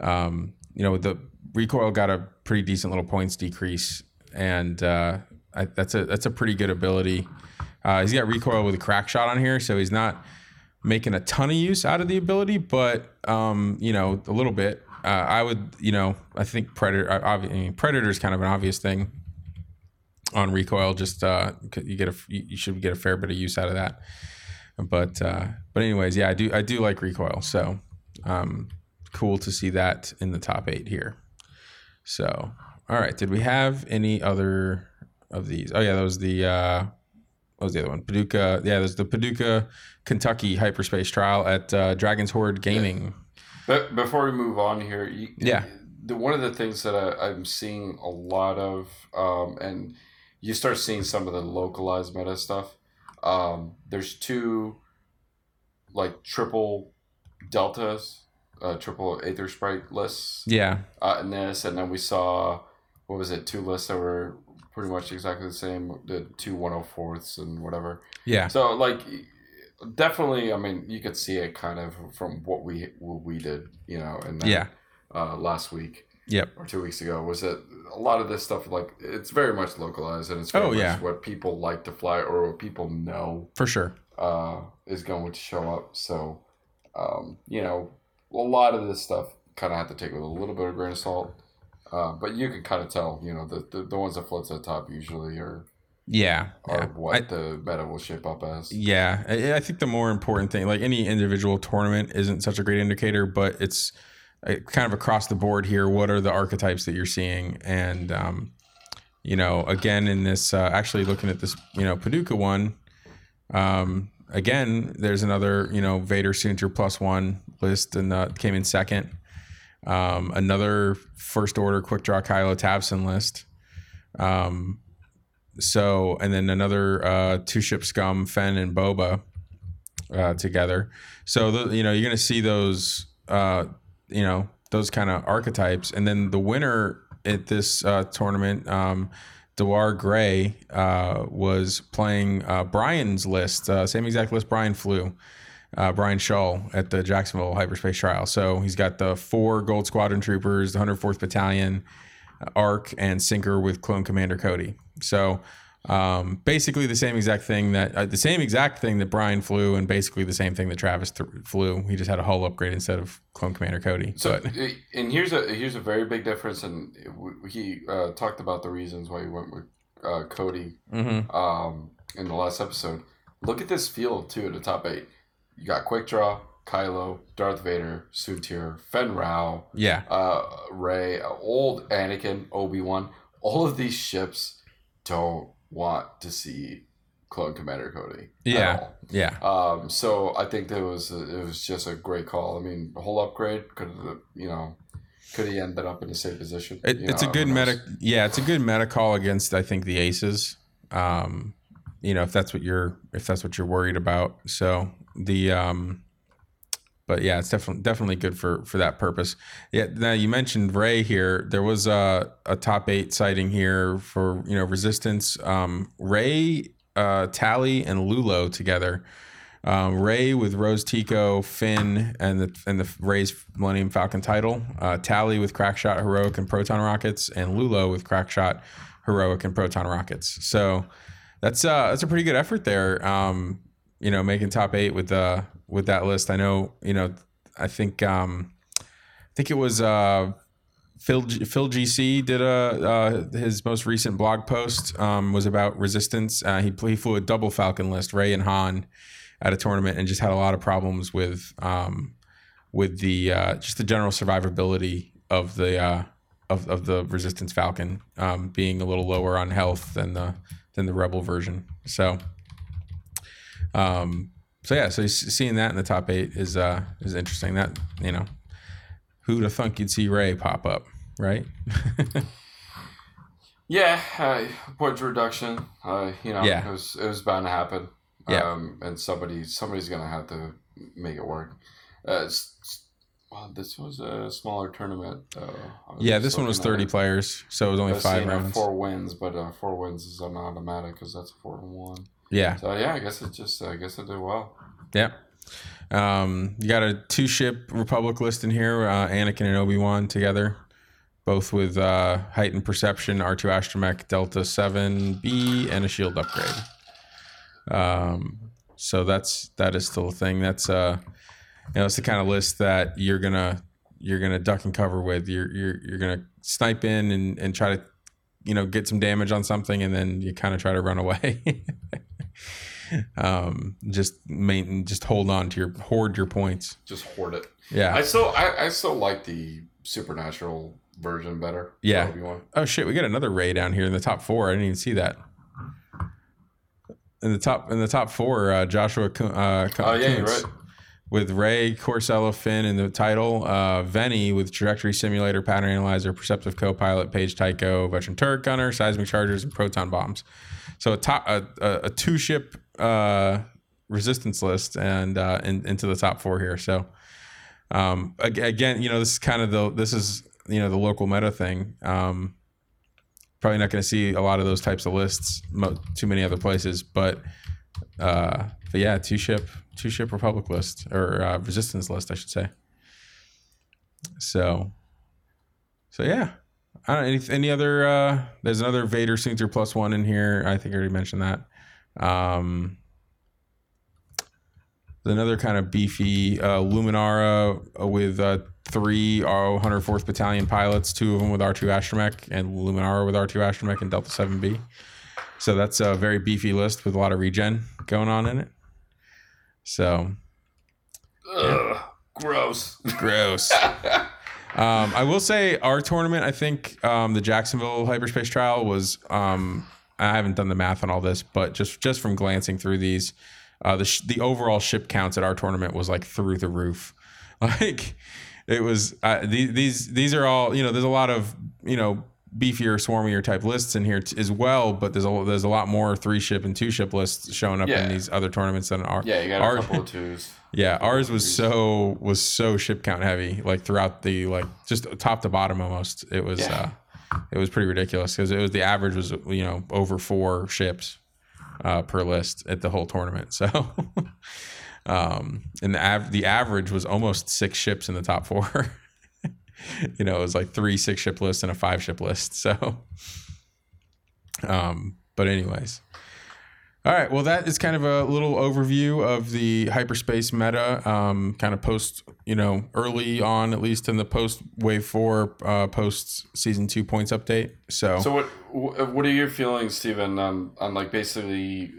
[0.00, 1.18] um, you know the
[1.52, 5.18] recoil got a pretty decent little points decrease, and uh,
[5.52, 7.26] I, that's a that's a pretty good ability.
[7.84, 10.24] Uh, he's got recoil with a crack shot on here, so he's not
[10.84, 14.52] making a ton of use out of the ability, but um, you know, a little
[14.52, 14.85] bit.
[15.06, 17.24] Uh, I would, you know, I think predator.
[17.24, 19.12] I, mean, predator is kind of an obvious thing
[20.34, 20.94] on recoil.
[20.94, 21.52] Just uh,
[21.84, 24.00] you get a, you should get a fair bit of use out of that.
[24.76, 27.40] But uh, but anyways, yeah, I do I do like recoil.
[27.40, 27.78] So
[28.24, 28.68] um,
[29.12, 31.16] cool to see that in the top eight here.
[32.02, 32.50] So
[32.88, 34.88] all right, did we have any other
[35.30, 35.70] of these?
[35.72, 36.46] Oh yeah, that was the.
[36.46, 36.86] Uh,
[37.58, 38.02] what was the other one?
[38.02, 38.60] Paducah.
[38.64, 39.68] Yeah, there's the Paducah,
[40.04, 43.14] Kentucky hyperspace trial at uh, Dragon's Horde Gaming.
[43.66, 45.64] But before we move on here, you, Yeah.
[46.04, 49.94] the, one of the things that I, I'm seeing a lot of, um, and
[50.40, 52.76] you start seeing some of the localized meta stuff.
[53.22, 54.76] Um, there's two,
[55.92, 56.92] like triple
[57.50, 58.22] deltas,
[58.62, 60.44] uh, triple Aether Sprite lists.
[60.46, 62.60] Yeah, uh, in this, and then we saw
[63.06, 63.46] what was it?
[63.46, 64.36] Two lists that were
[64.72, 66.00] pretty much exactly the same.
[66.06, 68.02] The two one hundred fourths and whatever.
[68.24, 69.00] yeah, So like,
[69.94, 73.68] definitely, I mean, you could see it kind of from what we what we did,
[73.86, 74.66] you know, and yeah,
[75.14, 77.62] uh, last week yep, or two weeks ago was that
[77.94, 80.78] a lot of this stuff like it's very much localized and it's very Oh, much
[80.78, 81.00] yeah.
[81.00, 83.94] what people like to fly or what people know for sure.
[84.18, 85.96] uh, is going to show up.
[85.96, 86.40] So,
[86.94, 87.90] um, you know,
[88.32, 90.74] a lot of this stuff kind of have to take with a little bit of
[90.74, 91.34] grain of salt.
[91.92, 94.46] Uh, but you can kind of tell, you know, the, the, the ones that float
[94.48, 95.64] to the top usually are,
[96.06, 96.86] Yeah, or yeah.
[96.86, 98.72] what I- the meta will shape up as.
[98.72, 102.62] Yeah, I, I think the more important thing, like any individual tournament, isn't such a
[102.62, 103.92] great indicator, but it's
[104.46, 105.88] uh, kind of across the board here.
[105.88, 107.58] What are the archetypes that you're seeing?
[107.64, 108.52] And um,
[109.24, 112.76] you know, again, in this, uh, actually looking at this, you know, Paducah one,
[113.52, 118.62] um, again, there's another, you know, Vader Soontir plus one list, and uh, came in
[118.62, 119.10] second.
[119.84, 123.44] Um, another first order quick draw Kylo Tavson list.
[124.18, 124.78] Um,
[125.58, 129.22] so and then another uh, two ship scum Fenn and Boba
[130.12, 130.90] uh, together.
[131.24, 133.64] So the, you know you're gonna see those uh,
[134.08, 139.10] you know those kind of archetypes, and then the winner at this uh, tournament, um,
[139.56, 145.14] Dewar Gray, uh, was playing uh, Brian's list, same exact list Brian flew.
[145.94, 148.24] Brian Shull at the Jacksonville Hyperspace Trial.
[148.24, 151.84] So he's got the four Gold Squadron Troopers, the 104th Battalion,
[152.54, 154.76] ARC, and Sinker with Clone Commander Cody.
[155.00, 155.40] So
[155.88, 159.76] Um, basically the same exact thing that uh, the same exact thing that Brian flew,
[159.76, 161.84] and basically the same thing that Travis th- flew.
[161.88, 164.12] He just had a hull upgrade instead of Clone Commander Cody.
[164.16, 166.92] So, but uh, and here's a here's a very big difference, and
[167.48, 169.64] he uh, talked about the reasons why he went with
[170.02, 171.32] uh, Cody Mhm.
[171.32, 173.02] um, in the last episode.
[173.42, 174.46] Look at this field too.
[174.48, 175.06] At the top eight,
[175.56, 180.42] you got Quick Draw, Kylo, Darth Vader, Soontir, Fenn Rau, yeah, uh,
[180.72, 183.10] Rey, old Anakin, Obi Wan.
[183.40, 184.55] All of these ships
[185.06, 186.82] don't want to see
[187.30, 188.28] Clone Commander Cody.
[188.44, 188.88] Yeah.
[189.10, 192.58] yeah, Um, so I think that was it was just a great call.
[192.58, 194.76] I mean, the whole upgrade could have you know
[195.34, 196.80] could he ended up in the same position?
[196.84, 197.80] It, it's a good meta.
[197.98, 200.56] Yeah, it's a good meta call against I think the aces.
[200.90, 201.54] Um,
[202.00, 204.38] you know if that's what you're if that's what you're worried about.
[204.46, 206.02] So the um,
[207.06, 209.36] but yeah, it's definitely definitely good for for that purpose.
[209.72, 209.86] Yeah.
[209.94, 211.46] Now you mentioned Rey here.
[211.50, 215.38] There was a a top eight sighting here for you know resistance.
[215.42, 219.04] Um, Rey, uh, Tallie, and L'ulo together.
[219.62, 224.62] Um, Rey with Rose Tico, Finn, and the and the Rey's Millennium Falcon title.
[224.78, 228.62] Uh, Tallie with Crackshot, Heroic, and Proton rockets, and L'ulo with Crackshot,
[229.06, 230.44] Heroic, and Proton rockets.
[230.44, 230.86] So
[231.40, 233.04] that's uh that's a pretty good effort there.
[233.06, 233.60] Um,
[234.00, 236.30] you know, making top eight with uh with that list.
[236.30, 236.72] I know.
[236.82, 237.14] You know,
[237.58, 238.84] I think um, I
[239.34, 240.32] think it was uh.
[240.98, 246.42] Phil Phil GC did a uh, his most recent blog post um, was about resistance.
[246.42, 248.86] Uh, he he flew a double Falcon list, Rey and Han,
[249.42, 252.14] at a tournament, and just had a lot of problems with um,
[252.72, 256.02] with the uh, just the general survivability of the uh,
[256.48, 260.34] of of the Resistance Falcon um, being a little lower on health than the
[260.74, 261.66] than the Rebel version.
[261.84, 262.18] So,
[263.74, 264.30] um,
[264.66, 267.54] so yeah, so seeing that in the top eight is uh, is interesting.
[267.54, 268.24] That you know,
[269.20, 270.86] who'd have thunk you'd see Rey pop up,
[271.18, 271.46] right?
[273.68, 274.46] Yeah, uh,
[274.78, 275.58] points reduction.
[275.84, 276.68] Uh, you know, Yeah.
[276.68, 277.88] it was it was bound to happen.
[278.28, 278.42] Yeah.
[278.52, 280.52] Um, and somebody somebody's gonna have to
[280.94, 281.56] make it work.
[282.06, 282.28] Uh,
[283.30, 285.22] well, this was a smaller tournament.
[285.34, 285.52] Though.
[285.98, 286.90] Yeah, this one was thirty it.
[286.90, 288.54] players, so it was only five uh, rounds.
[288.54, 292.06] Four wins, but uh, four wins is an automatic because that's a four to one.
[292.30, 294.56] Yeah, So yeah, I guess it just I guess it did well.
[294.94, 295.12] Yeah.
[295.90, 300.08] Um, you got a two ship Republic list in here, uh, Anakin and Obi Wan
[300.08, 300.56] together,
[301.24, 306.64] both with uh, heightened perception, R2 Astromech Delta 7B, and a shield upgrade.
[307.70, 310.40] Um, so that's that is still a thing.
[310.40, 310.98] That's uh,
[311.74, 313.62] you know, it's the kind of list that you're gonna
[313.98, 315.28] you're gonna duck and cover with.
[315.28, 317.82] You're you're you're gonna snipe in and, and try to
[318.44, 320.98] you know get some damage on something, and then you kind of try to run
[320.98, 321.42] away.
[323.16, 326.76] um, just main, just hold on to your hoard your points.
[326.84, 327.46] Just hoard it.
[327.70, 327.94] Yeah.
[327.94, 331.72] I still I, I still like the supernatural version better.
[331.82, 332.12] Yeah.
[332.54, 334.48] Oh shit, we got another Rey down here in the top four.
[334.48, 335.16] I didn't even see that.
[337.22, 339.06] In the top in the top four, uh, Joshua.
[339.06, 340.44] Uh, Oh yeah, you're right.
[341.08, 346.56] With Rey, Corsello, Finn in the title, uh, Vennie with Trajectory Simulator, Pattern Analyzer, Perceptive
[346.56, 350.24] Co-Pilot, Paige Tico, Veteran Turret Gunner, Seismic Chargers, and Proton Bombs.
[350.78, 353.38] So a top a, a, a two ship uh,
[353.88, 356.56] resistance list and uh, in, into the top four here.
[356.56, 356.86] So
[357.70, 361.06] um, again, you know, this is kind of the this is you know the local
[361.06, 361.74] meta thing.
[361.82, 362.34] Um,
[363.40, 366.22] probably not going to see a lot of those types of lists mo- too many
[366.22, 367.20] other places, but
[367.98, 372.30] uh, but yeah, two ship two ship Republic list or uh, resistance list, I should
[372.30, 372.48] say.
[374.18, 374.72] So
[375.90, 376.30] so yeah.
[376.88, 380.44] I don't any any other uh there's another Vader Soontir plus one in here.
[380.46, 381.40] I think I already mentioned that.
[381.98, 382.78] Um
[385.10, 391.20] another kind of beefy uh, Luminara with uh, three RO 104th Battalion pilots, two of
[391.20, 394.58] them with R2 Astromech, and Luminara with R2 Astromech and Delta 7B.
[395.38, 398.48] So that's a very beefy list with a lot of regen going on in it.
[399.64, 400.12] So
[401.36, 401.76] Ugh,
[402.14, 402.76] gross.
[402.98, 403.52] gross.
[403.52, 406.24] Um, I will say our tournament.
[406.24, 408.98] I think um, the Jacksonville hyperspace trial was.
[409.10, 409.66] Um,
[409.98, 413.12] I haven't done the math on all this, but just just from glancing through these,
[413.64, 416.94] uh, the sh- the overall ship counts at our tournament was like through the roof.
[417.38, 417.96] Like
[418.46, 418.94] it was.
[419.02, 420.54] Uh, these these these are all.
[420.54, 422.02] You know, there's a lot of you know
[422.38, 424.72] beefier, swarmier type lists in here t- as well.
[424.72, 427.68] But there's a there's a lot more three ship and two ship lists showing up
[427.68, 427.84] Yeah.
[427.84, 429.02] in these other tournaments than our.
[429.04, 430.32] Yeah, you got a our- couple of twos.
[430.52, 435.22] yeah, ours was so was so ship count heavy, like throughout the like just top
[435.22, 436.04] to bottom almost.
[436.12, 436.70] It was Yeah.
[437.12, 440.48] uh it was pretty ridiculous because it was the average was you know over four
[440.48, 440.98] ships
[441.64, 443.32] uh, per list at the whole tournament.
[443.32, 443.46] So
[444.86, 448.66] um and the av- the average was almost six ships in the top four.
[449.98, 452.34] you know, it was like three six ship lists and a five ship list.
[452.46, 452.78] So
[454.46, 455.80] um but anyways.
[456.86, 457.10] All right.
[457.10, 461.60] Well, that is kind of a little overview of the hyperspace meta, um, kind of
[461.60, 466.68] post, you know, early on, at least in the post wave four, uh, post season
[466.68, 467.54] two points update.
[467.68, 468.26] So, So what
[468.94, 471.72] what are your feelings, Stephen, on on like basically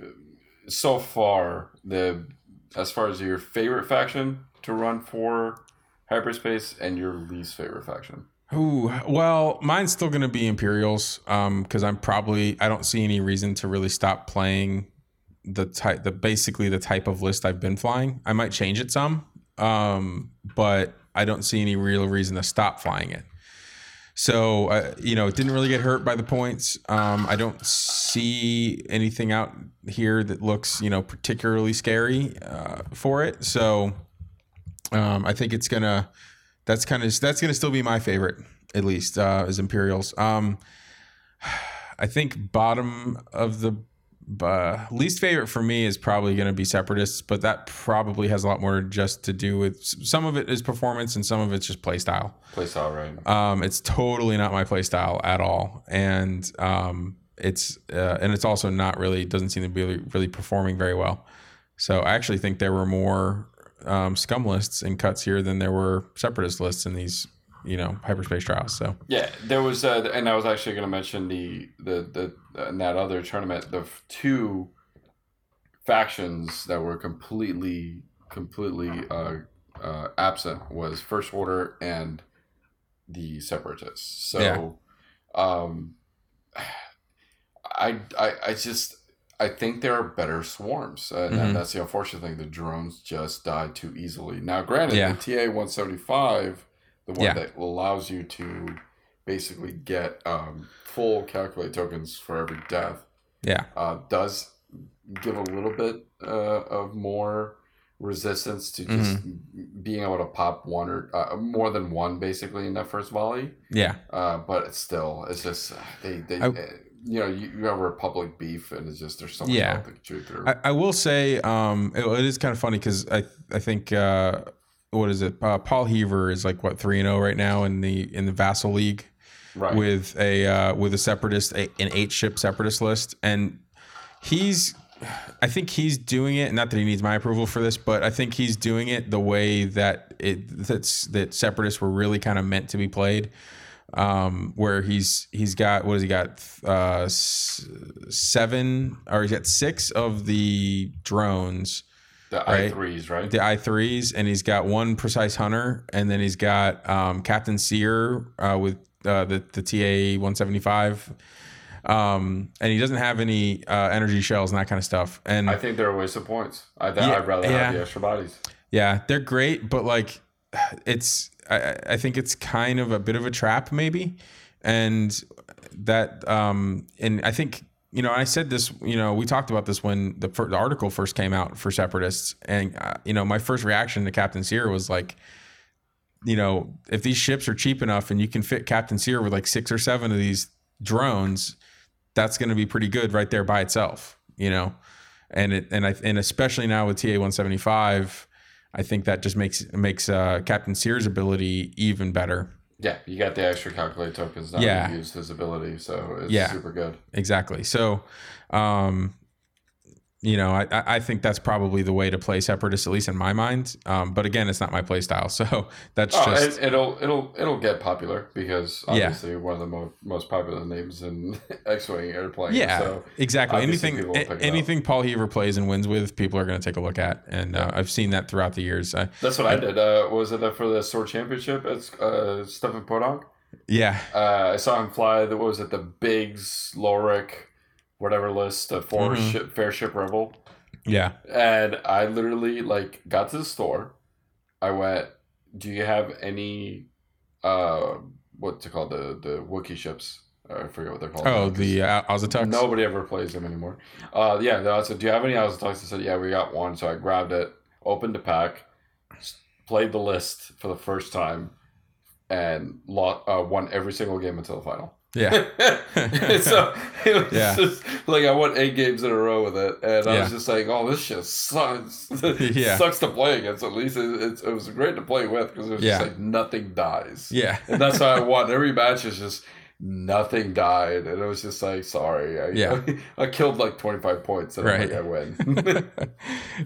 [0.68, 2.28] so far the
[2.76, 5.64] as far as your favorite faction to run for
[6.10, 8.26] hyperspace and your least favorite faction?
[8.54, 13.20] Ooh, well, mine's still going to be Imperials because I'm probably I don't see any
[13.20, 14.88] reason to really stop playing
[15.44, 18.22] the type the basically the type of list I've been flying.
[18.26, 19.26] I might change it some,
[19.58, 23.24] um, but I don't see any real reason to stop flying it.
[24.16, 26.78] So uh, you know, it didn't really get hurt by the points.
[26.88, 29.54] Um, I don't see anything out
[29.90, 33.44] here that looks you know particularly scary uh, for it.
[33.44, 33.94] So
[34.92, 36.10] um, I think it's gonna
[36.66, 38.38] that's kind of that's gonna still be my favorite
[38.76, 40.14] at least uh, as Imperials.
[40.18, 40.58] Um,
[42.00, 43.76] I think bottom of the
[44.42, 48.44] uh, least favorite for me is probably going to be Separatists, but that probably has
[48.44, 51.54] a lot more just to do with some of it is performance and some of
[51.54, 52.36] it's just play style.
[52.54, 53.28] Playstyle, right?
[53.28, 58.46] Um, it's totally not my play style at all, and um, it's uh, and it's
[58.46, 61.26] also not really doesn't seem to be really, really performing very well.
[61.78, 63.48] So I actually think there were more
[63.88, 67.28] um, scum lists and cuts here than there were separatist lists in these
[67.66, 68.76] you know hyperspace trials.
[68.78, 72.70] So Yeah, there was, uh, and I was actually going to mention the the the
[72.70, 74.70] in that other tournament the two
[75.86, 79.38] factions that were completely completely uh,
[79.82, 82.22] uh, absent was First Order and
[83.08, 84.30] the Separatists.
[84.30, 84.80] So,
[85.36, 85.44] Yeah.
[85.44, 85.96] um,
[87.76, 88.97] I, I I just
[89.40, 91.40] I think there are better swarms, uh, Mhm.
[91.40, 92.38] and that's the unfortunate thing.
[92.38, 94.40] The drones just die too easily.
[94.42, 95.12] Now, granted, Yeah.
[95.14, 96.66] the TA one seventy five,
[97.06, 97.34] the one Yeah.
[97.34, 98.76] that allows you to
[99.26, 103.04] basically get um, full calculate tokens for every death,
[103.44, 104.52] yeah, uh, does
[105.22, 107.58] give a little bit uh, of more
[108.00, 109.82] resistance to just Mm-hmm.
[109.84, 113.54] being able to pop one or uh, more than one basically in that first volley.
[113.70, 116.40] yeah, Uh, but it's still, it's just they they.
[116.42, 116.68] I- uh,
[117.08, 119.76] you know, you, you have Republic beef, and it's just there's so much Yeah.
[119.78, 119.82] yeah.
[119.82, 120.46] to chew through.
[120.48, 123.92] I, I will say um, it, it is kind of funny because I I think
[123.94, 124.44] uh,
[124.92, 125.36] what is it?
[125.42, 128.32] Uh, Paul Heaver is like what three and zero right now in the in the
[128.32, 129.06] Vassal League.
[129.56, 129.76] right.
[129.76, 133.60] with a uh, with a separatist a, an eight ship separatist list and
[134.22, 134.76] he's
[135.42, 138.10] I think he's doing it not that he needs my approval for this but I
[138.10, 142.46] think he's doing it the way that it that's that separatists were really kind of
[142.46, 143.30] meant to be played
[143.94, 147.08] um where he's he's got what has he got uh
[148.10, 151.84] seven or he's got six of the drones
[152.30, 152.50] the right.
[152.66, 153.32] I threes, right?
[153.32, 158.26] the i3s and he's got one precise hunter and then he's got um, captain sear
[158.40, 158.76] uh, with
[159.06, 161.14] uh, the, the ta 175
[161.86, 165.50] um, and he doesn't have any uh, energy shells and that kind of stuff and
[165.50, 166.66] I think they're a waste of points.
[166.78, 167.66] I th- Yeah, I'd rather yeah.
[167.66, 168.38] have the extra bodies.
[168.72, 170.20] yeah they're great but like
[170.86, 174.16] it's I, I think it's kind of a bit of a trap maybe.
[174.62, 175.24] And
[175.80, 179.66] that um and i think you know i said this you know we talked about
[179.66, 182.36] this when the, fir- the article first came out for separatists.
[182.46, 185.16] And uh, you know my first reaction to captain sear was like
[186.26, 189.34] you know if these ships are cheap enough and you can fit captain sear with
[189.34, 190.48] like six or seven of these
[190.82, 191.56] drones
[192.14, 194.74] that's going to be pretty good right there by itself you know?
[195.30, 198.27] And it and i and especially now with ta 175
[198.78, 202.50] i think that just makes makes uh captain sear's ability even better
[202.80, 204.88] Yeah, you got the extra calculate tokens now Yeah.
[204.88, 206.52] to use his ability, so it's Yeah.
[206.52, 206.96] super good.
[207.14, 208.04] exactly so
[208.52, 209.14] um
[210.24, 213.08] you know I, I I think that's probably the way to play separatist at least
[213.08, 216.58] in my mind um but again it's not my play style so that's Oh, just
[216.58, 218.94] it, it'll it'll it'll get popular because Yeah.
[218.94, 222.56] obviously one of the mo- most popular names in X-wing airplane.
[222.56, 225.88] yeah So exactly anything people will pick it a- anything paul heaver plays and wins
[225.88, 228.54] with people are going to take a look at and uh, i've seen that throughout
[228.54, 229.78] the years uh, that's what I did.
[229.78, 231.64] Uh, was it for the sword championship?
[231.66, 233.24] It's uh, Stefan Podolak.
[233.68, 235.26] yeah Uh, I saw him fly.
[235.26, 235.70] The, what was it?
[235.70, 237.47] The Biggs, Lorick,
[237.98, 239.32] whatever list, the 4 Mhm.
[239.32, 240.34] ship, fair ship rebel.
[240.86, 243.96] yeah And I literally like got to the store.
[244.62, 245.08] I went,
[245.58, 246.86] "Do you have any
[247.44, 247.98] uh
[248.40, 250.22] what's it called the the Wookiee ships?
[250.50, 251.28] I forget what they're called.
[251.28, 252.48] oh the uh, Auzitucks?
[252.48, 253.78] nobody ever plays them anymore.
[254.14, 256.78] Uh, yeah, I said, "Do you have any Auzitucks?" I said, "Yeah, we got one."
[256.78, 257.52] So I grabbed it,
[257.84, 258.66] opened the pack,
[259.68, 261.50] played the list for the first time,
[262.30, 264.94] and lo- uh, won every single game until the final.
[265.18, 265.48] Yeah
[266.40, 266.74] so
[267.06, 267.56] it was Yeah.
[267.56, 270.22] just like I won eight games in a row with it, and I Yeah.
[270.24, 272.08] was just like, "Oh, this shit sucks.
[272.40, 272.78] Yeah.
[272.78, 273.64] sucks to play against.
[273.64, 275.98] At least it, it's it was great to play with because it was Yeah.
[276.00, 277.30] just like nothing dies.
[277.32, 278.52] yeah and that's how I won.
[278.52, 279.44] Every match is just
[279.80, 282.82] nothing died, and it was just like, sorry, I, Yeah.
[283.18, 284.90] I, killed like twenty five points, and Right.
[284.90, 285.92] Like, I win.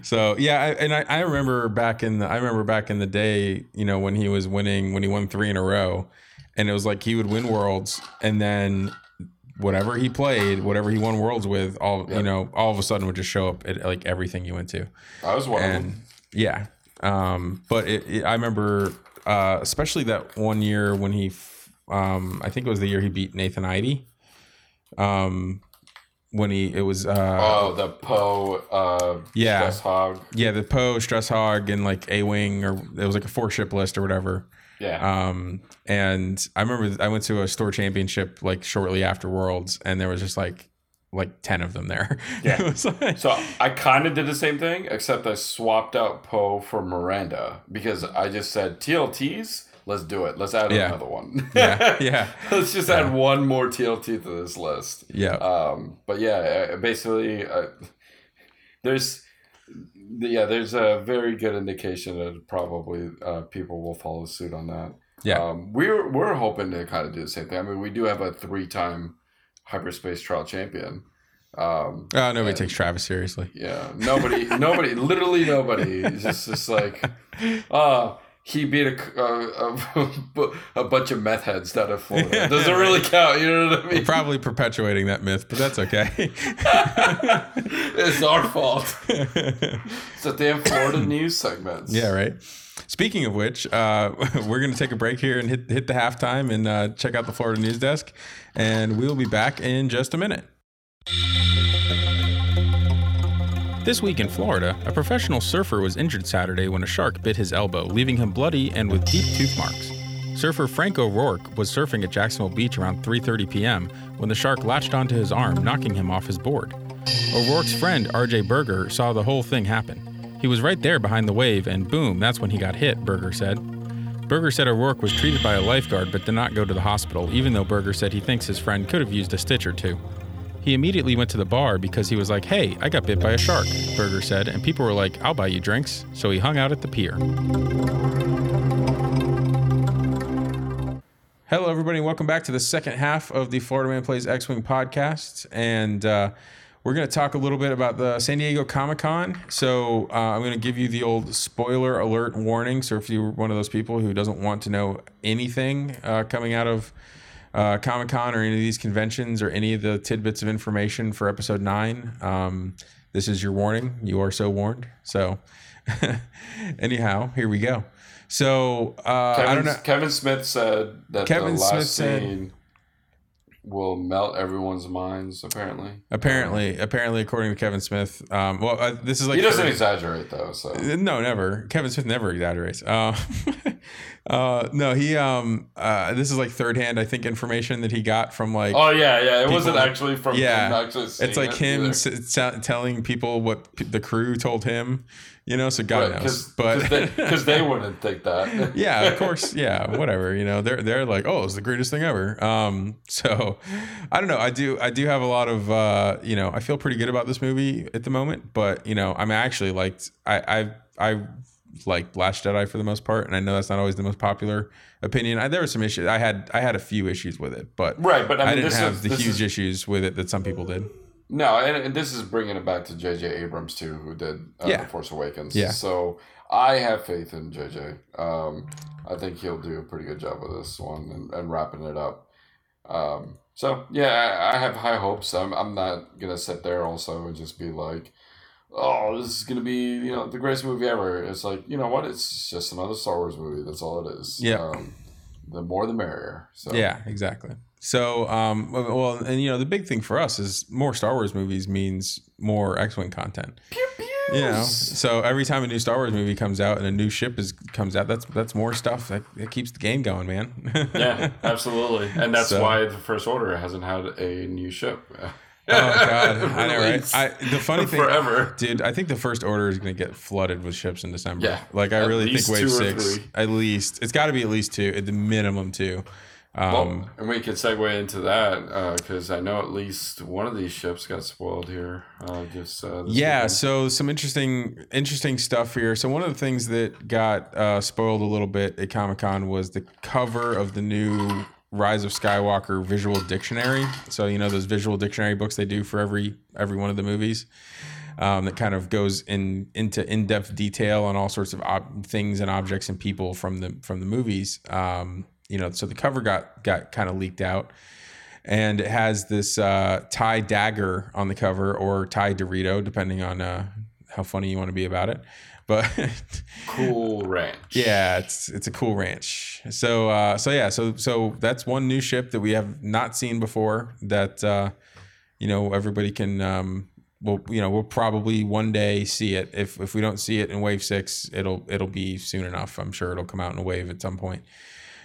[0.02, 3.06] so yeah, I, and I, I remember back in the I remember back in the
[3.06, 6.08] day, you know, when he was winning when he won three in a row,
[6.56, 8.92] and it was like he would win worlds, and then
[9.58, 13.06] whatever he played, whatever he won worlds with, all you know, all of a sudden
[13.06, 14.86] would just show up at like everything you went to.
[15.24, 15.94] I was one and
[16.34, 16.66] yeah
[17.02, 18.90] um but it, it- i remember
[19.26, 21.30] uh especially that one year when he
[21.88, 24.06] um i think it was the year he beat nathan Eide.
[24.98, 25.60] um
[26.30, 29.58] when he it was uh Oh, the Poe, uh, Yeah.
[29.58, 30.20] Stress Hog.
[30.34, 33.50] yeah the poe stress hog and like a wing or it was like a four
[33.50, 34.46] ship list or whatever
[34.82, 35.28] Yeah.
[35.28, 40.00] um and i remember i went to a store championship like shortly after worlds and
[40.00, 40.68] there was just like
[41.14, 42.72] like 10 of them there Yeah.
[43.00, 46.80] like, So I kind of did the same thing, except I swapped out Poe for
[46.82, 49.68] Miranda because I just said TLTs.
[49.84, 50.38] Let's do it.
[50.38, 50.86] Let's add Yeah.
[50.86, 51.50] another one.
[51.54, 55.04] yeah yeah Let's just add one more TLT to this list.
[55.12, 57.66] yeah Um, but yeah, uh, basically, uh,
[58.82, 59.22] there's
[60.18, 64.94] yeah, there's a very good indication that probably uh, people will follow suit on that.
[65.24, 67.58] yeah Um, we're we're hoping to kind of do the same thing.
[67.58, 69.16] I mean, we do have a three-time
[69.64, 71.04] hyperspace trial champion.
[71.56, 76.00] Um, oh nobody and- takes travis seriously yeah, nobody, nobody, literally nobody.
[76.02, 77.04] It's just, just like,
[77.70, 79.76] uh, he beat a, a,
[80.36, 82.48] a, a bunch of meth heads down in Florida.
[82.48, 84.04] Doesn't really count, you know what I mean?
[84.04, 86.10] probably perpetuating that myth, but that's okay.
[86.16, 88.96] it's our fault.
[90.14, 91.92] It's a damn Florida news segments.
[91.92, 92.34] yeah, right.
[92.86, 94.12] Speaking of which, uh,
[94.46, 97.16] we're going to take a break here and hit hit the halftime and uh, check
[97.16, 98.12] out the Florida news desk,
[98.54, 100.44] and we'll be back in just a minute.
[103.84, 107.52] This week in Florida, a professional surfer was injured Saturday when a shark bit his
[107.52, 109.90] elbow, leaving him bloody and with deep tooth marks.
[110.40, 113.88] Surfer Frank O'Rourke was surfing at Jacksonville Beach around 3:30 p.m.
[114.18, 116.72] when the shark latched onto his arm, knocking him off his board.
[117.34, 120.00] O'Rourke's friend RJ Berger saw the whole thing happen.
[120.40, 123.32] He was right there behind the wave, and boom, that's when he got hit, Berger
[123.32, 123.58] said.
[124.28, 127.28] Berger said O'Rourke was treated by a lifeguard but did not go to the hospital,
[127.34, 129.98] even though Berger said he thinks his friend could have used a stitch or two.
[130.62, 133.32] He immediately went to the bar because he was like, hey, I got bit by
[133.32, 136.04] a shark, Berger said, and people were like, I'll buy you drinks.
[136.14, 137.16] So he hung out at the pier.
[141.48, 142.00] Hello, everybody.
[142.00, 145.46] Welcome back to the second half of the Florida Man Plays X Wing podcast.
[145.50, 146.30] And uh,
[146.84, 149.40] we're going to talk a little bit about the San Diego Comic Con.
[149.48, 152.82] So uh, I'm going to give you the old spoiler alert warning.
[152.82, 156.54] So if you're one of those people who doesn't want to know anything uh, coming
[156.54, 156.92] out of
[157.54, 161.12] uh, Comic Con or any of these conventions or any of the tidbits of information
[161.12, 162.74] for episode nine, um,
[163.12, 163.94] this is your warning.
[164.02, 164.86] You are so warned.
[165.02, 165.38] So,
[166.78, 167.84] anyhow, here we go.
[168.28, 169.76] So uh, Kevin, I don't know.
[169.84, 172.52] Kevin Smith said that Kevin the last Smith said- scene
[173.64, 175.44] will melt everyone's minds.
[175.44, 179.66] Apparently, Apparently, apparently, according to Kevin Smith, um, well, uh, this is like he doesn't
[179.66, 180.52] exaggerate though.
[180.52, 181.66] So No, never.
[181.70, 182.82] Kevin Smith never exaggerates.
[182.82, 183.16] Uh,
[184.26, 185.16] uh, no, he.
[185.16, 188.74] Um, uh, this is like third hand, I think, information that he got from like.
[188.74, 190.84] oh yeah, yeah, it wasn't actually from yeah,
[191.20, 191.90] it's like it him either.
[191.90, 195.04] s- s- telling people what p- the crew told him.
[195.44, 196.48] You know, so God Right, knows.
[196.52, 198.76] But 'cause they, they wouldn't think that.
[198.76, 200.34] yeah, of course, yeah, whatever.
[200.36, 202.42] You know, they're they're like, oh, it's the greatest thing ever.
[202.42, 203.58] Um, so
[204.12, 204.38] I don't know.
[204.38, 207.08] I do I do have a lot of uh, you know, I feel pretty good
[207.08, 208.52] about this movie at the moment.
[208.54, 210.12] But you know, I'm actually liked.
[210.24, 210.60] I
[210.98, 211.20] I I
[211.86, 214.18] like Last Jedi for the most part, and I know that's not always the most
[214.18, 214.70] popular
[215.02, 215.38] opinion.
[215.38, 216.06] I, there were some issues.
[216.06, 218.66] I had I had a few issues with it, but Right, but I I, didn't
[218.70, 220.88] this have is- the huge is- issues with it that some people did.
[221.34, 223.26] No, and, and this is bringing it back to J.J.
[223.42, 224.82] Abrams too, who did uh, Yeah.
[224.82, 225.56] The Force Awakens.
[225.56, 225.70] Yeah.
[225.70, 226.20] So
[226.50, 227.94] I have faith in J.J.
[228.18, 228.66] Um,
[229.08, 231.96] I think he'll do a pretty good job with this one and, and wrapping it
[231.96, 232.28] up.
[232.86, 235.32] Um, so yeah, I, I have high hopes.
[235.32, 238.12] I'm I'm not gonna sit there also and just be like,
[238.70, 241.24] oh, this is gonna be you know the greatest movie ever.
[241.24, 242.04] It's like you know what?
[242.04, 243.62] It's just another Star Wars movie.
[243.62, 244.38] That's all it is.
[244.42, 244.56] Yeah.
[244.56, 244.94] Um,
[245.48, 246.50] the more the merrier.
[246.52, 247.56] So Yeah, exactly.
[247.84, 251.34] So, um, well, and you know, the big thing for us is more Star Wars
[251.34, 253.60] movies means more X-wing content.
[253.70, 254.06] Pew, pew.
[254.34, 257.10] You know, so every time a new Star Wars movie comes out and a new
[257.10, 260.90] ship is comes out, that's that's more stuff that, that keeps the game going, man.
[260.94, 265.00] Yeah, absolutely, and that's So- why the First Order hasn't had a new ship.
[265.20, 265.32] Oh
[265.66, 267.14] God, I know, right?
[267.14, 268.54] I, the funny thing, forever.
[268.58, 271.46] dude, I think the first order is going to get flooded with ships in December.
[271.46, 273.24] Yeah, like I at really least think Wave Six, three.
[273.34, 276.04] at least it's got to be at least two, at the minimum two.
[276.54, 280.54] Um, Well, and we could segue into that because I know at least one of
[280.54, 282.04] these ships got spoiled here.
[282.20, 283.52] Uh, just uh, yeah weekend.
[283.52, 288.20] so some interesting interesting stuff here so one of the things that got uh, spoiled
[288.20, 293.18] a little bit at comic-con was the cover of the new Rise of Skywalker visual
[293.22, 293.86] dictionary.
[294.10, 297.02] So you know those visual dictionary books they do for every every one of the
[297.02, 297.46] movies.
[298.18, 302.04] Um, that kind of goes in into in depth detail on all sorts of ob-
[302.06, 304.60] things and objects and people from the from the movies.
[304.68, 307.70] Um, you know, so the cover got got kind of leaked out,
[308.42, 313.42] and it has this uh, tie dagger on the cover or tie Dorito, depending on
[313.42, 313.66] uh,
[314.08, 315.20] how funny you want to be about it.
[315.66, 315.88] But
[316.66, 317.56] Cool ranch.
[317.72, 319.60] yeah, it's it's a cool ranch.
[319.68, 323.38] So uh, so yeah, so so that's one new ship that we have not seen
[323.38, 323.94] before.
[324.00, 324.70] That uh,
[325.38, 326.40] you know everybody can.
[326.40, 326.88] Um,
[327.24, 329.50] well, you know, we'll probably one day see it.
[329.52, 332.78] If if we don't see it in Wave Six, it'll it'll be soon enough.
[332.78, 334.42] I'm sure it'll come out in a wave at some point.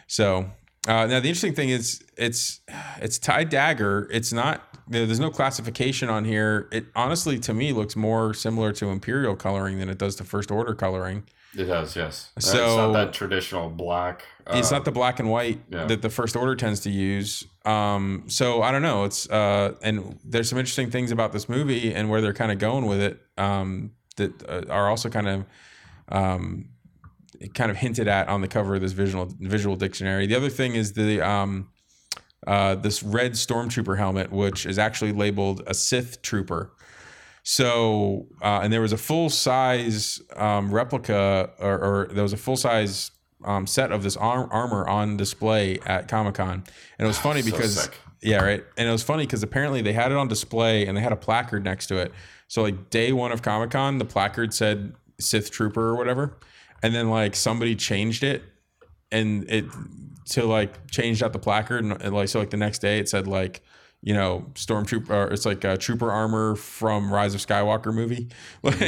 [0.08, 0.50] So
[0.88, 2.62] uh, now the interesting thing is it's
[3.00, 4.08] it's tie dagger.
[4.12, 6.70] It's not there's no classification on here.
[6.72, 10.50] It honestly to me looks more similar to Imperial coloring than it does to First
[10.50, 11.24] Order coloring.
[11.58, 12.32] It does, yes.
[12.36, 14.24] it's So- not that traditional black.
[14.52, 15.86] it's uh, not the black and white yeah.
[15.86, 20.18] that the first order tends to use um so i don't know it's uh and
[20.24, 23.20] there's some interesting things about this movie and where they're kind of going with it
[23.38, 25.46] um that uh, are also kind of
[26.10, 26.70] um
[27.54, 30.26] kind of hinted at on the cover of this visual visual dictionary.
[30.28, 31.70] The other thing is the um
[32.46, 36.72] uh this red stormtrooper helmet which is actually labeled a sith trooper.
[37.44, 42.38] So, uh, and there was a full size um, replica, or, or there was a
[42.38, 43.12] full size
[43.46, 46.52] um, set of this ar- armor on display at Comic Con,
[47.00, 47.94] and it was funny So because sick.
[48.22, 51.02] yeah, right, and it was funny because apparently they had it on display and they
[51.02, 52.12] had a placard next to it.
[52.50, 56.38] So like day one of Comic Con, the placard said Sith Trooper or whatever,
[56.84, 58.44] and then like somebody changed it
[59.12, 59.66] and it
[60.26, 63.08] to like changed out the placard and, and, like so like the next day it
[63.08, 63.62] said like
[64.02, 68.28] you know stormtrooper or it's like a trooper armor from rise of skywalker movie.
[68.64, 68.82] Like,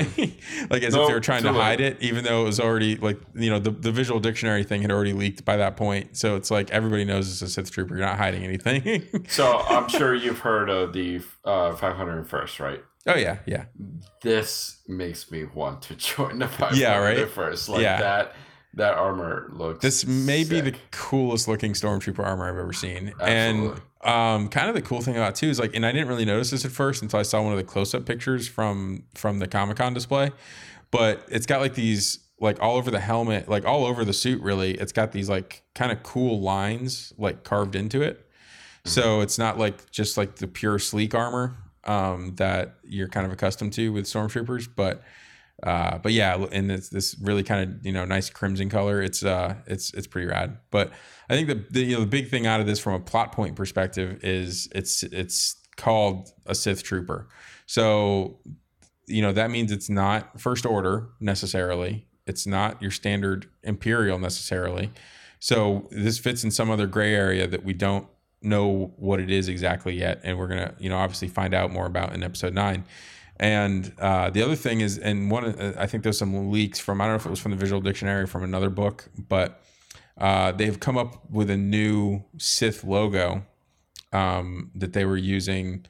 [0.70, 1.62] like as if they were trying to late.
[1.62, 4.82] hide it even though it was already like you know the, the visual dictionary thing
[4.82, 6.18] had already leaked by that point.
[6.18, 7.96] So it's like everybody knows it's a sith trooper.
[7.96, 9.04] You're not hiding anything.
[9.30, 12.84] So I'm sure you've heard of the uh, 501st, right?
[13.08, 13.66] Oh yeah yeah
[14.22, 16.76] This makes me want to join the 501st.
[16.76, 17.30] Yeah, right?
[17.30, 18.00] First, Like Yeah.
[18.00, 18.36] that.
[18.76, 19.82] That armor looks.
[19.82, 23.14] This may be the coolest looking stormtrooper armor I've ever seen.
[23.20, 23.82] And Absolutely.
[24.04, 26.24] um, kind of the cool thing about it too is like, and I didn't really
[26.24, 29.40] notice this at first until I saw one of the close up pictures from from
[29.40, 30.32] the Comic Con display.
[30.92, 34.40] But it's got like these like all over the helmet, like all over the suit.
[34.44, 38.24] Really, it's got these like kind of cool lines like carved into it.
[38.86, 43.32] So it's not like just like the pure sleek armor um, that you're kind of
[43.32, 45.04] accustomed to with stormtroopers, but
[45.64, 49.02] uh, but yeah, and it's this really kind of you know nice crimson color.
[49.02, 50.58] It's uh, it's it's pretty rad.
[50.72, 50.92] But
[51.30, 53.32] I think the, the you know the big thing out of this from a plot
[53.32, 57.28] point perspective is it's it's called a Sith trooper.
[57.66, 58.40] So
[59.08, 62.08] you know that means it's not First Order necessarily.
[62.26, 64.92] It's not your standard Imperial necessarily.
[65.40, 68.08] So this fits in some other gray area that we don't
[68.42, 71.86] know what it is exactly yet, and we're gonna you know obviously find out more
[71.86, 72.86] about in episode nine.
[73.42, 77.00] And uh, the other thing is, and one, uh, I think there's some leaks from
[77.00, 79.62] I don't know if it was from the Visual Dictionary or from another book, but
[80.18, 83.46] uh, they've come up with a new Sith logo
[84.12, 85.86] um, that they were using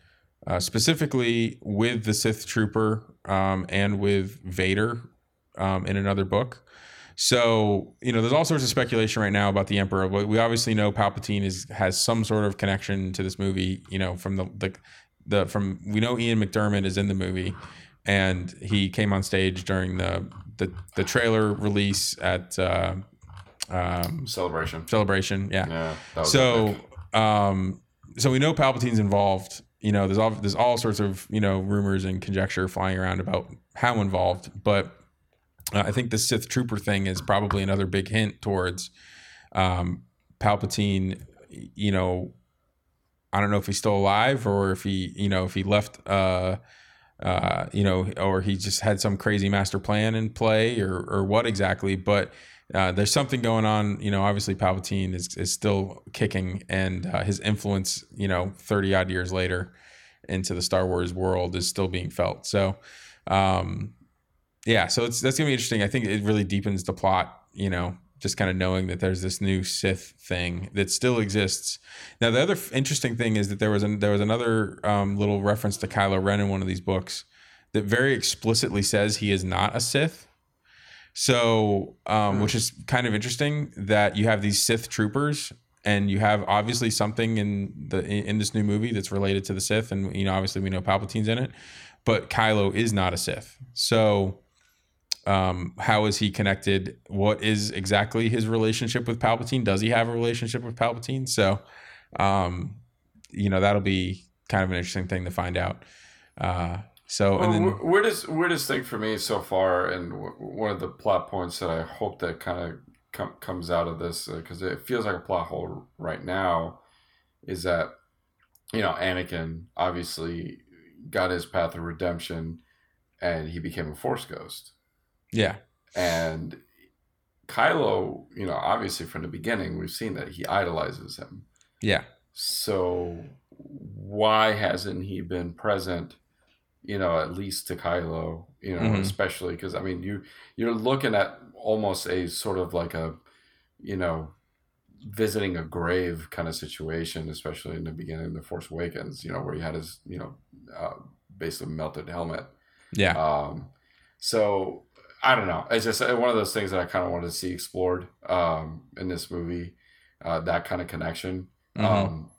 [0.46, 5.02] uh, specifically with the Sith Trooper um, and with Vader
[5.58, 6.64] um, in another book.
[7.22, 10.08] So you know, there's all sorts of speculation right now about the Emperor.
[10.08, 13.84] But we obviously know Palpatine is has some sort of connection to this movie.
[13.90, 14.74] You know, from the the,
[15.26, 17.54] the from we know Ian McDiarmid is in the movie,
[18.06, 22.96] and he came on stage during the the, the trailer release at uh,
[23.68, 24.88] um, celebration.
[24.88, 25.50] celebration.
[25.52, 25.96] Yeah.
[26.16, 26.24] Yeah.
[26.24, 27.20] So, epic.
[27.20, 27.82] um,
[28.18, 29.62] so we know Palpatine's involved.
[29.82, 33.20] You know, there's all there's all sorts of you know rumors and conjecture flying around
[33.20, 34.99] about how involved, but
[35.74, 38.90] uh, I think the Sith Trooper thing is probably another big hint towards
[39.54, 40.04] um,
[40.40, 41.22] Palpatine.
[41.50, 42.34] You know,
[43.34, 46.00] I don't know if he's still alive or if he, you know, if he left.
[46.08, 46.58] Uh,
[47.22, 51.24] uh, you know, or he just had some crazy master plan in play, or or
[51.24, 51.98] what exactly.
[51.98, 52.32] But
[52.74, 54.00] uh, there's something going on.
[54.00, 58.96] You know, obviously Palpatine is is still kicking, and uh, his influence, you know, 30
[58.96, 59.74] odd years later
[60.30, 62.46] into the Star Wars world is still being felt.
[62.46, 62.78] So,
[63.28, 63.94] um,
[64.70, 65.82] yeah, so it's that's gonna be interesting.
[65.82, 67.44] I think it really deepens the plot.
[67.54, 71.80] You know, just kind of knowing that there's this new Sith thing that still exists.
[72.22, 75.18] Now, the other f- interesting thing is that there was an, there was another um,
[75.18, 77.26] little reference to Kylo Ren in one of these books
[77.74, 80.28] that very explicitly says he is not a Sith.
[81.14, 85.52] So, um, which is kind of interesting that you have these Sith troopers,
[85.84, 89.54] and you have obviously something in the in in this new movie that's related to
[89.54, 91.50] the Sith, and you know obviously we know Palpatine's in it,
[92.06, 93.58] but Kylo is not a Sith.
[93.74, 94.42] So,
[95.28, 96.98] um, how is he connected?
[97.08, 99.64] What is exactly his relationship with Palpatine?
[99.64, 101.28] Does he have a relationship with Palpatine?
[101.28, 101.60] So,
[102.20, 102.76] um,
[103.30, 105.84] you know, that'll be kind of an interesting thing to find out.
[106.40, 110.72] Uh, so, Well, and then weirdest weirdest thing for me so far, and w- one
[110.72, 112.80] of the plot points that I hope that kind of
[113.12, 116.82] com- comes out of this because it feels like a plot hole right now,
[117.44, 117.96] is that
[118.74, 120.60] you know Anakin obviously
[121.10, 122.60] got his path of redemption,
[123.22, 124.74] and he became a Force ghost,
[125.32, 125.58] yeah,
[125.96, 126.62] and
[127.48, 131.46] Kylo, you know, obviously from the beginning we've seen that he idolizes him.
[131.82, 132.04] yeah,
[132.34, 136.18] So why hasn't he been present?
[136.84, 138.48] You know, at least to Kylo.
[138.62, 139.00] You know, Mhm.
[139.00, 140.24] especially because I mean, you
[140.58, 143.18] you're looking at almost a sort of like a,
[143.80, 144.34] you know,
[145.08, 149.24] visiting a grave kind of situation, especially in the beginning of the Force Awakens.
[149.24, 150.38] You know, where he had his you know,
[150.76, 150.96] uh,
[151.38, 152.46] basically melted helmet.
[152.96, 153.72] yeah, Um,
[154.18, 154.88] so
[155.22, 155.66] I don't know.
[155.72, 158.08] It's just uh, one of those things that I kind of wanted to see explored
[158.28, 159.74] um, in this movie.
[160.24, 161.48] Uh, that kind of connection.
[161.78, 161.84] Mhm.
[161.86, 162.32] Um,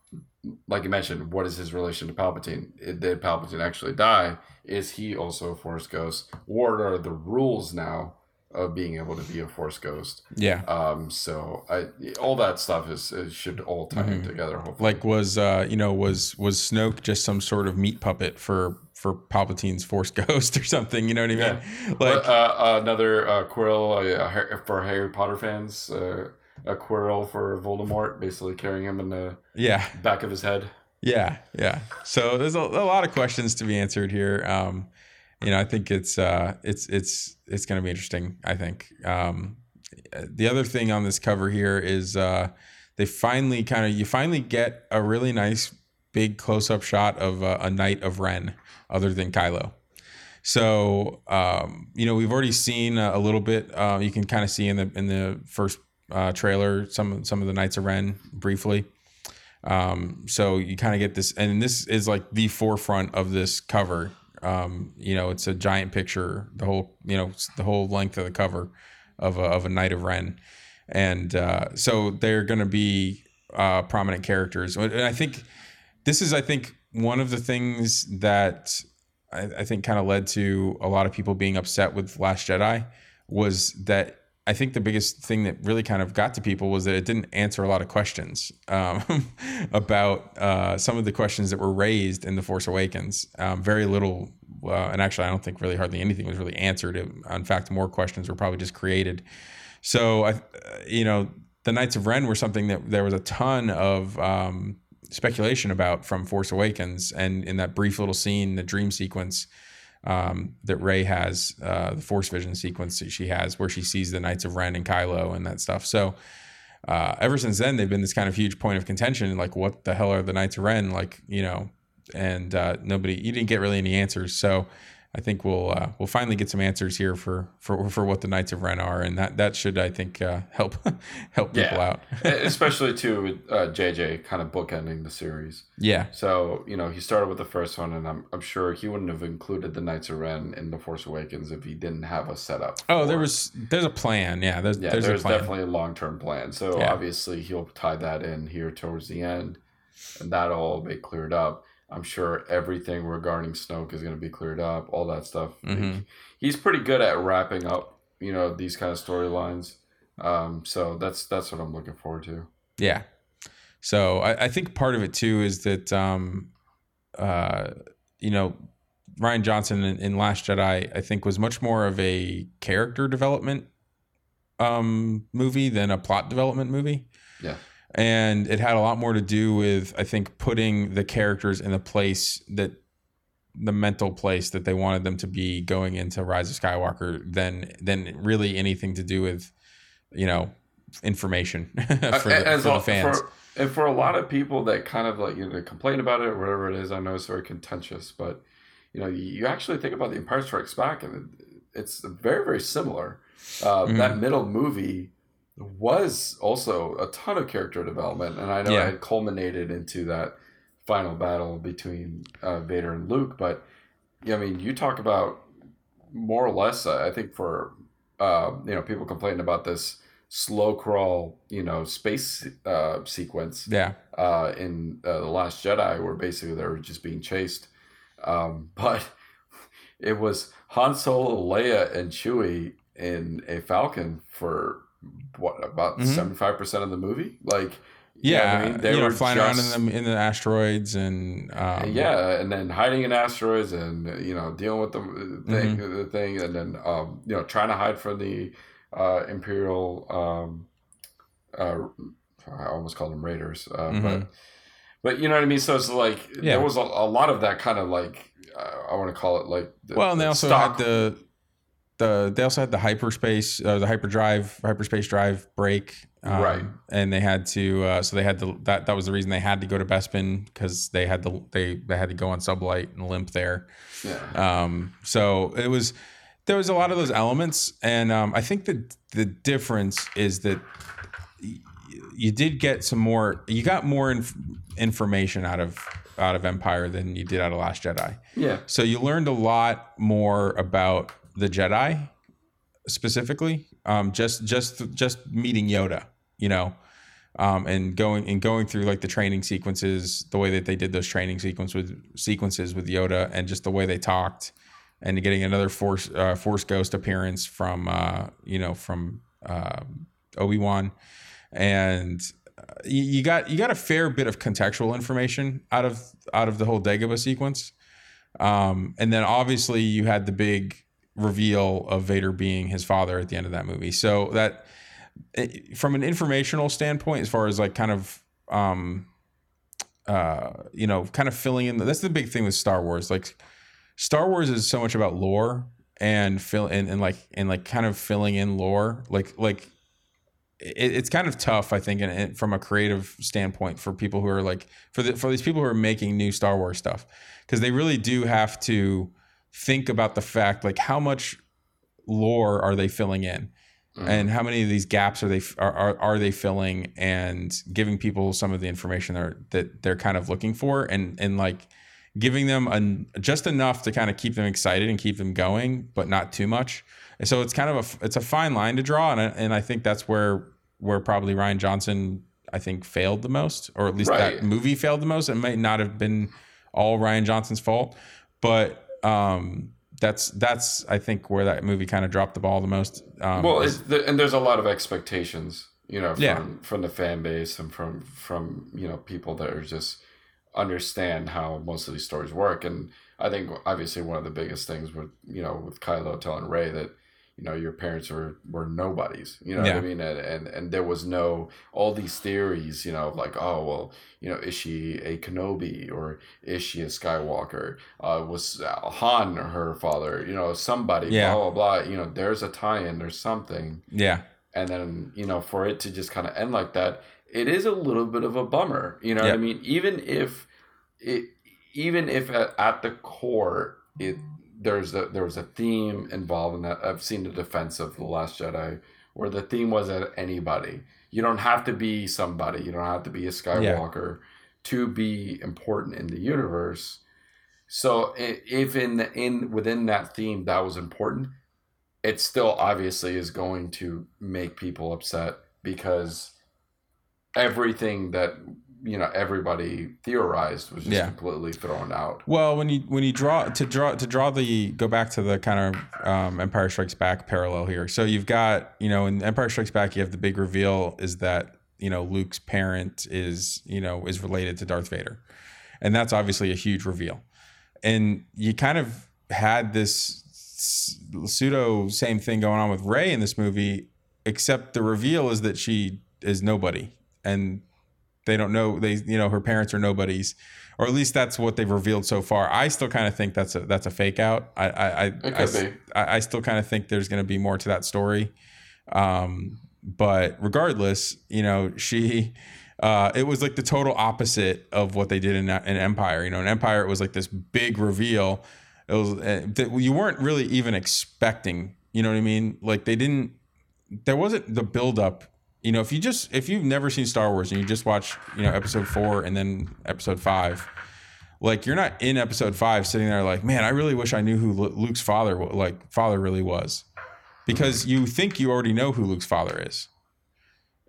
[0.69, 2.71] like you mentioned, what is his relation to Palpatine?
[3.01, 4.37] Did Palpatine actually die?
[4.65, 6.31] Is he also a Force ghost?
[6.47, 8.15] What are the rules now
[8.53, 10.23] of being able to be a Force ghost?
[10.37, 10.63] yeah.
[10.65, 11.87] Um, so I,
[12.19, 14.27] all that stuff is, should all tie in Mhm.
[14.27, 14.57] together.
[14.59, 18.39] Hopefully, Like was uh, you know was was Snoke just some sort of meat puppet
[18.39, 21.09] for for Palpatine's Force ghost or something?
[21.09, 21.97] You know what I mean?
[21.99, 25.91] Like uh, another uh, Quirrell uh, for Harry Potter fans.
[25.91, 26.31] Uh,
[26.67, 30.71] a Quirrell for Voldemort, basically carrying him in the yeah, back of his head.
[31.01, 31.79] Yeah, yeah.
[32.05, 34.45] So there's a, a lot of questions to be answered here.
[34.47, 34.89] Um,
[35.43, 38.37] you know, I think it's uh, it's it's it's going to be interesting.
[38.45, 39.57] I think um,
[40.13, 42.49] the other thing on this cover here is uh,
[42.97, 45.75] they finally kind of you finally get a really nice
[46.13, 48.55] big close up shot of uh, a knight of Ren,
[48.89, 49.73] other than Kylo.
[50.43, 53.71] So um, you know we've already seen a, little bit.
[53.77, 55.79] Uh, you can kind of see in the in the first
[56.11, 58.85] uh, trailer some some of the Knights of Ren briefly.
[59.65, 63.61] Um, so you kind of get this, and this is like the forefront of this
[63.61, 64.13] cover.
[64.43, 68.25] Um, you know, it's a giant picture, the whole, you know, the whole length of
[68.25, 68.71] the cover
[69.19, 70.41] of a, of a Knight of Ren.
[70.89, 73.23] And uh, so they're going to be
[73.55, 74.77] uh, prominent characters.
[74.77, 75.45] And I think
[76.05, 78.83] this is, I think, one of the things that
[79.33, 82.49] I, I think kind of led to a lot of people being upset with Last
[82.49, 82.87] Jedi
[83.29, 86.85] was that I think the biggest thing that really kind of got to people was
[86.87, 89.03] that it didn't answer a lot of questions um,
[89.73, 93.29] about uh, some of the questions that were raised in The Force Awakens.
[93.39, 94.33] Um, very little,
[94.65, 96.97] uh, and actually, I don't think really hardly anything was really answered.
[96.97, 99.23] It, in fact, more questions were probably just created.
[99.83, 100.41] So, I,
[100.87, 101.31] you know,
[101.65, 104.79] the Knights of Ren were something that there was a ton of um,
[105.11, 109.47] speculation about from Force Awakens, and in that brief little scene, the dream sequence
[110.05, 114.11] um, that Rey has, uh, the Force Vision sequence that she has, where she sees
[114.11, 115.85] the Knights of Ren and Kylo and that stuff.
[115.85, 116.15] So
[116.89, 119.37] uh, ever since then, they've been this kind of huge point of contention.
[119.37, 120.91] Like, what the hell are the Knights of Ren?
[120.91, 121.71] Like, you know,
[122.15, 124.35] and uh, nobody, you didn't get really any answers.
[124.35, 124.67] So
[125.13, 128.29] I think we'll uh, we'll finally get some answers here for for for what the
[128.29, 130.77] Knights of Ren are, and that that should I think uh, help
[131.33, 131.89] help people Yeah.
[131.91, 132.01] out.
[132.25, 135.65] especially too with uh, JJ kind of bookending the series.
[135.79, 138.87] yeah, So you know he started with the first one, and I'm I'm sure he
[138.87, 142.29] wouldn't have included the Knights of Ren in the Force Awakens if he didn't have
[142.29, 142.79] a setup.
[142.89, 144.43] Oh, there was there's a plan.
[144.43, 145.39] Yeah, there's yeah, there's, there's, a plan.
[145.41, 146.53] definitely a long term plan.
[146.53, 146.93] So Yeah.
[146.93, 149.59] obviously he'll tie that in here towards the end,
[150.21, 151.65] and that'll all be cleared up.
[151.91, 154.89] I'm sure everything regarding Snoke is going to be cleared up.
[154.93, 155.61] All that stuff.
[155.63, 156.05] Mhm.
[156.39, 159.77] He's pretty good at wrapping up, you know, these kind of storylines.
[160.21, 162.47] Um, so that's that's what I'm looking forward to.
[162.79, 163.03] Yeah.
[163.81, 166.51] So I, I think part of it too is that um
[167.19, 167.71] uh
[168.19, 168.55] you know
[169.19, 173.67] Rian Johnson in, in Last Jedi I think was much more of a character development
[174.59, 177.07] um movie than a plot development movie.
[177.43, 177.57] Yeah.
[177.95, 181.73] And it had a lot more to do with I think putting the characters in
[181.73, 182.73] the place that
[183.55, 187.73] the mental place that they wanted them to be going into Rise of Skywalker than
[187.81, 189.53] than really anything to do with
[190.13, 190.51] you know
[191.03, 193.19] information for the, As for the fans.
[193.19, 196.21] For, and for a lot of people that kind of like you know complain about
[196.21, 198.43] it or whatever it is, I know it's very contentious, but
[198.93, 201.37] you know you, actually think about the Empire Strikes Back and
[201.75, 203.21] it's very very similar.
[203.63, 203.97] Uh, Mhm.
[203.97, 205.11] That middle movie
[205.57, 208.89] was also a ton of character development, and I know Yeah.
[208.89, 210.37] it culminated into that
[210.87, 213.37] final battle between uh, Vader and Luke.
[213.37, 213.63] But
[214.25, 215.43] yeah, I mean, you talk about
[216.13, 216.87] more or less.
[216.87, 217.73] uh, I think for
[218.19, 219.97] uh, you know people complaining about this
[220.29, 223.95] slow crawl, you know, space uh, sequence yeah.
[224.17, 227.69] uh, in uh, the Last Jedi, where basically they were just being chased.
[228.25, 229.03] Um, but
[229.99, 234.83] it was Han Solo, Leia, and Chewie in a Falcon for
[235.39, 236.07] what about Mhm.
[236.07, 237.39] 75 percent of the movie?
[237.45, 237.73] Like,
[238.17, 238.81] you know Yeah, I mean?
[238.81, 242.39] They you know, were flying just- around in the in the asteroids and um, yeah,
[242.41, 245.97] and then hiding in asteroids, and you know dealing with the thing, Mm-hmm.
[245.97, 248.53] the thing, and then um, you know trying to hide from the
[248.93, 250.07] uh, Imperial.
[250.11, 250.67] Um,
[251.59, 251.79] uh,
[252.51, 254.03] I almost called them Raiders, uh, Mhm.
[254.03, 254.27] but
[255.03, 255.59] but you know what I mean.
[255.61, 256.57] So it's like Yeah.
[256.57, 259.41] there was a, a lot of that kind of like uh, I want to call
[259.41, 261.17] it like the, Well, and they the also stock- had the
[262.01, 266.65] the they also had the hyperspace, uh, the hyperdrive, hyperspace drive break, um, Right.
[266.91, 269.41] And they had to, uh, so they had to that that was the reason they
[269.41, 272.41] had to go to Bespin because they had to they they had to go on
[272.41, 273.67] sublight and limp there.
[274.05, 274.19] yeah.
[274.35, 275.95] Um, so it was
[276.47, 280.41] there was a lot of those elements, and um, I think that the difference is
[280.41, 280.59] that
[282.17, 283.45] you did get some more.
[283.47, 284.35] You got more inf-
[284.77, 285.79] information out of
[286.19, 288.19] out of Empire than you did out of Last Jedi.
[288.37, 292.09] yeah, So you learned a lot more about the Jedi
[292.87, 293.67] specifically.
[293.87, 296.05] Um, just just just meeting Yoda,
[296.39, 296.75] you know,
[297.39, 300.93] um, and going and going through like the training sequences, the way that they did
[300.93, 304.53] those training sequence with sequences with Yoda, and just the way they talked,
[305.01, 309.81] and getting another Force uh, Force Ghost appearance from uh, you know from uh,
[310.37, 310.93] Obi Wan,
[311.53, 312.21] and
[312.85, 316.01] you, you got you got a fair bit of contextual information out of
[316.35, 317.73] out of the whole Dagobah sequence.
[318.39, 320.77] Um, and then obviously you had the big
[321.23, 323.93] reveal of Vader being his father at the end of that movie.
[323.93, 324.67] So that
[325.75, 329.07] from an informational standpoint, as far as like kind of um,
[330.07, 331.77] uh, you know, kind of filling in.
[331.77, 333.11] That's the big thing with Star Wars.
[333.11, 333.37] Like
[333.97, 335.67] Star Wars is so much about lore
[335.99, 339.05] and fill and, and like and like kind of filling in lore.
[339.09, 339.69] Like like
[340.59, 344.21] it, it's kind of tough, I think, and, and from a creative standpoint for people
[344.21, 347.07] who are like for the for these people who are making new Star Wars stuff
[347.47, 349.13] because they really do have to
[349.53, 351.39] think about the fact like how much
[352.07, 353.51] lore are they filling in?
[353.97, 354.09] Mm-hmm.
[354.09, 357.99] And how many of these gaps are they are, are, are they filling and giving
[357.99, 361.67] people some of the information they're, that they're kind of looking for and and like
[362.19, 365.89] giving them an, just enough to kind of keep them excited and keep them going
[365.95, 366.85] but not too much.
[367.19, 369.53] And so it's kind of a it's a fine line to draw and I, and
[369.53, 370.45] I think that's where
[370.79, 372.23] where probably Rian Johnson
[372.53, 374.37] I think failed the most or at least Right.
[374.37, 375.29] that movie failed the most.
[375.29, 376.31] It might not have been
[376.73, 377.97] all Rian Johnson's fault
[378.41, 379.71] but um
[380.01, 383.43] that's that's I think where that movie kind of dropped the ball the most um
[383.43, 386.45] well, is- the, and there's a lot of expectations, you know, from Yeah.
[386.63, 389.99] from the fan base and from from you know people that are just
[390.55, 392.65] understand how most of these stories work.
[392.65, 396.47] And I think obviously one of the biggest things with you know with Kylo telling
[396.49, 396.91] Rey that
[397.41, 400.71] you know your parents were were nobodies, you know what I mean, and, and and
[400.71, 404.55] there was no all these theories, you know, of like oh well, you know, is
[404.55, 407.79] she a Kenobi or is she a Skywalker?
[407.99, 410.23] Uh, was Han her father?
[410.27, 411.33] You know, somebody, Yeah.
[411.33, 411.91] blah blah blah.
[411.91, 414.21] You know, there's a tie-in, there's something yeah
[414.53, 417.65] and then you know for it to just kind of end like that it is
[417.65, 420.49] a little bit of a bummer you know what i mean even if
[420.99, 421.27] it
[421.73, 424.17] even if at, at the core it
[424.61, 426.85] there's a there was a theme involved in that.
[426.85, 428.81] I've seen the defense of the last jedi
[429.15, 430.81] where the theme was at anybody.
[431.11, 432.63] You don't have to be somebody.
[432.63, 434.21] You don't have to be a skywalker
[434.65, 437.01] to be important in the universe.
[437.67, 441.29] So if in the, in within that theme that was important
[442.03, 446.33] it still obviously is going to make people upset because
[447.37, 448.35] everything that
[448.83, 451.07] you know everybody theorized was just Yeah.
[451.07, 452.23] completely thrown out.
[452.27, 455.39] Well, when you when you draw to draw to draw the go back to the
[455.39, 457.89] kind of um, Empire Strikes Back parallel here.
[457.89, 461.19] So you've got you know in Empire Strikes Back you have the big reveal is
[461.19, 465.21] that you know Luke's parent is you know is related to Darth Vader,
[465.81, 467.21] and that's obviously a huge reveal.
[467.83, 470.25] And you kind of had this
[471.27, 473.89] pseudo same thing going on with Rey in this movie,
[474.27, 476.93] except the reveal is that she is nobody
[477.25, 477.63] and
[478.31, 480.35] they don't know they you know her parents are nobodies
[480.81, 482.51] or at least that's what they've revealed so far.
[482.51, 484.51] I still kind of think that's a that's a fake out.
[484.57, 485.13] I I I,
[485.95, 486.17] I.
[486.17, 488.33] I- still kind of think there's going to be more to that story.
[488.91, 492.33] Um, but regardless, you know, she
[492.83, 496.25] uh, it was like the total opposite of what they did in in Empire.
[496.25, 498.43] You know, in Empire it was like this big reveal.
[498.89, 501.75] It was uh, that you weren't really even expecting.
[501.93, 502.57] You know what I mean?
[502.63, 503.33] Like they didn't.
[504.07, 505.25] There wasn't the build up.
[505.63, 508.17] You know, if you just if you've never seen Star Wars and you just watch
[508.37, 510.67] you know Episode four and then Episode five,
[511.41, 514.37] like you're not in Episode five sitting there like, man, I really wish I knew
[514.37, 516.85] who Luke's father like father really was,
[517.47, 519.89] because you think you already know who Luke's father is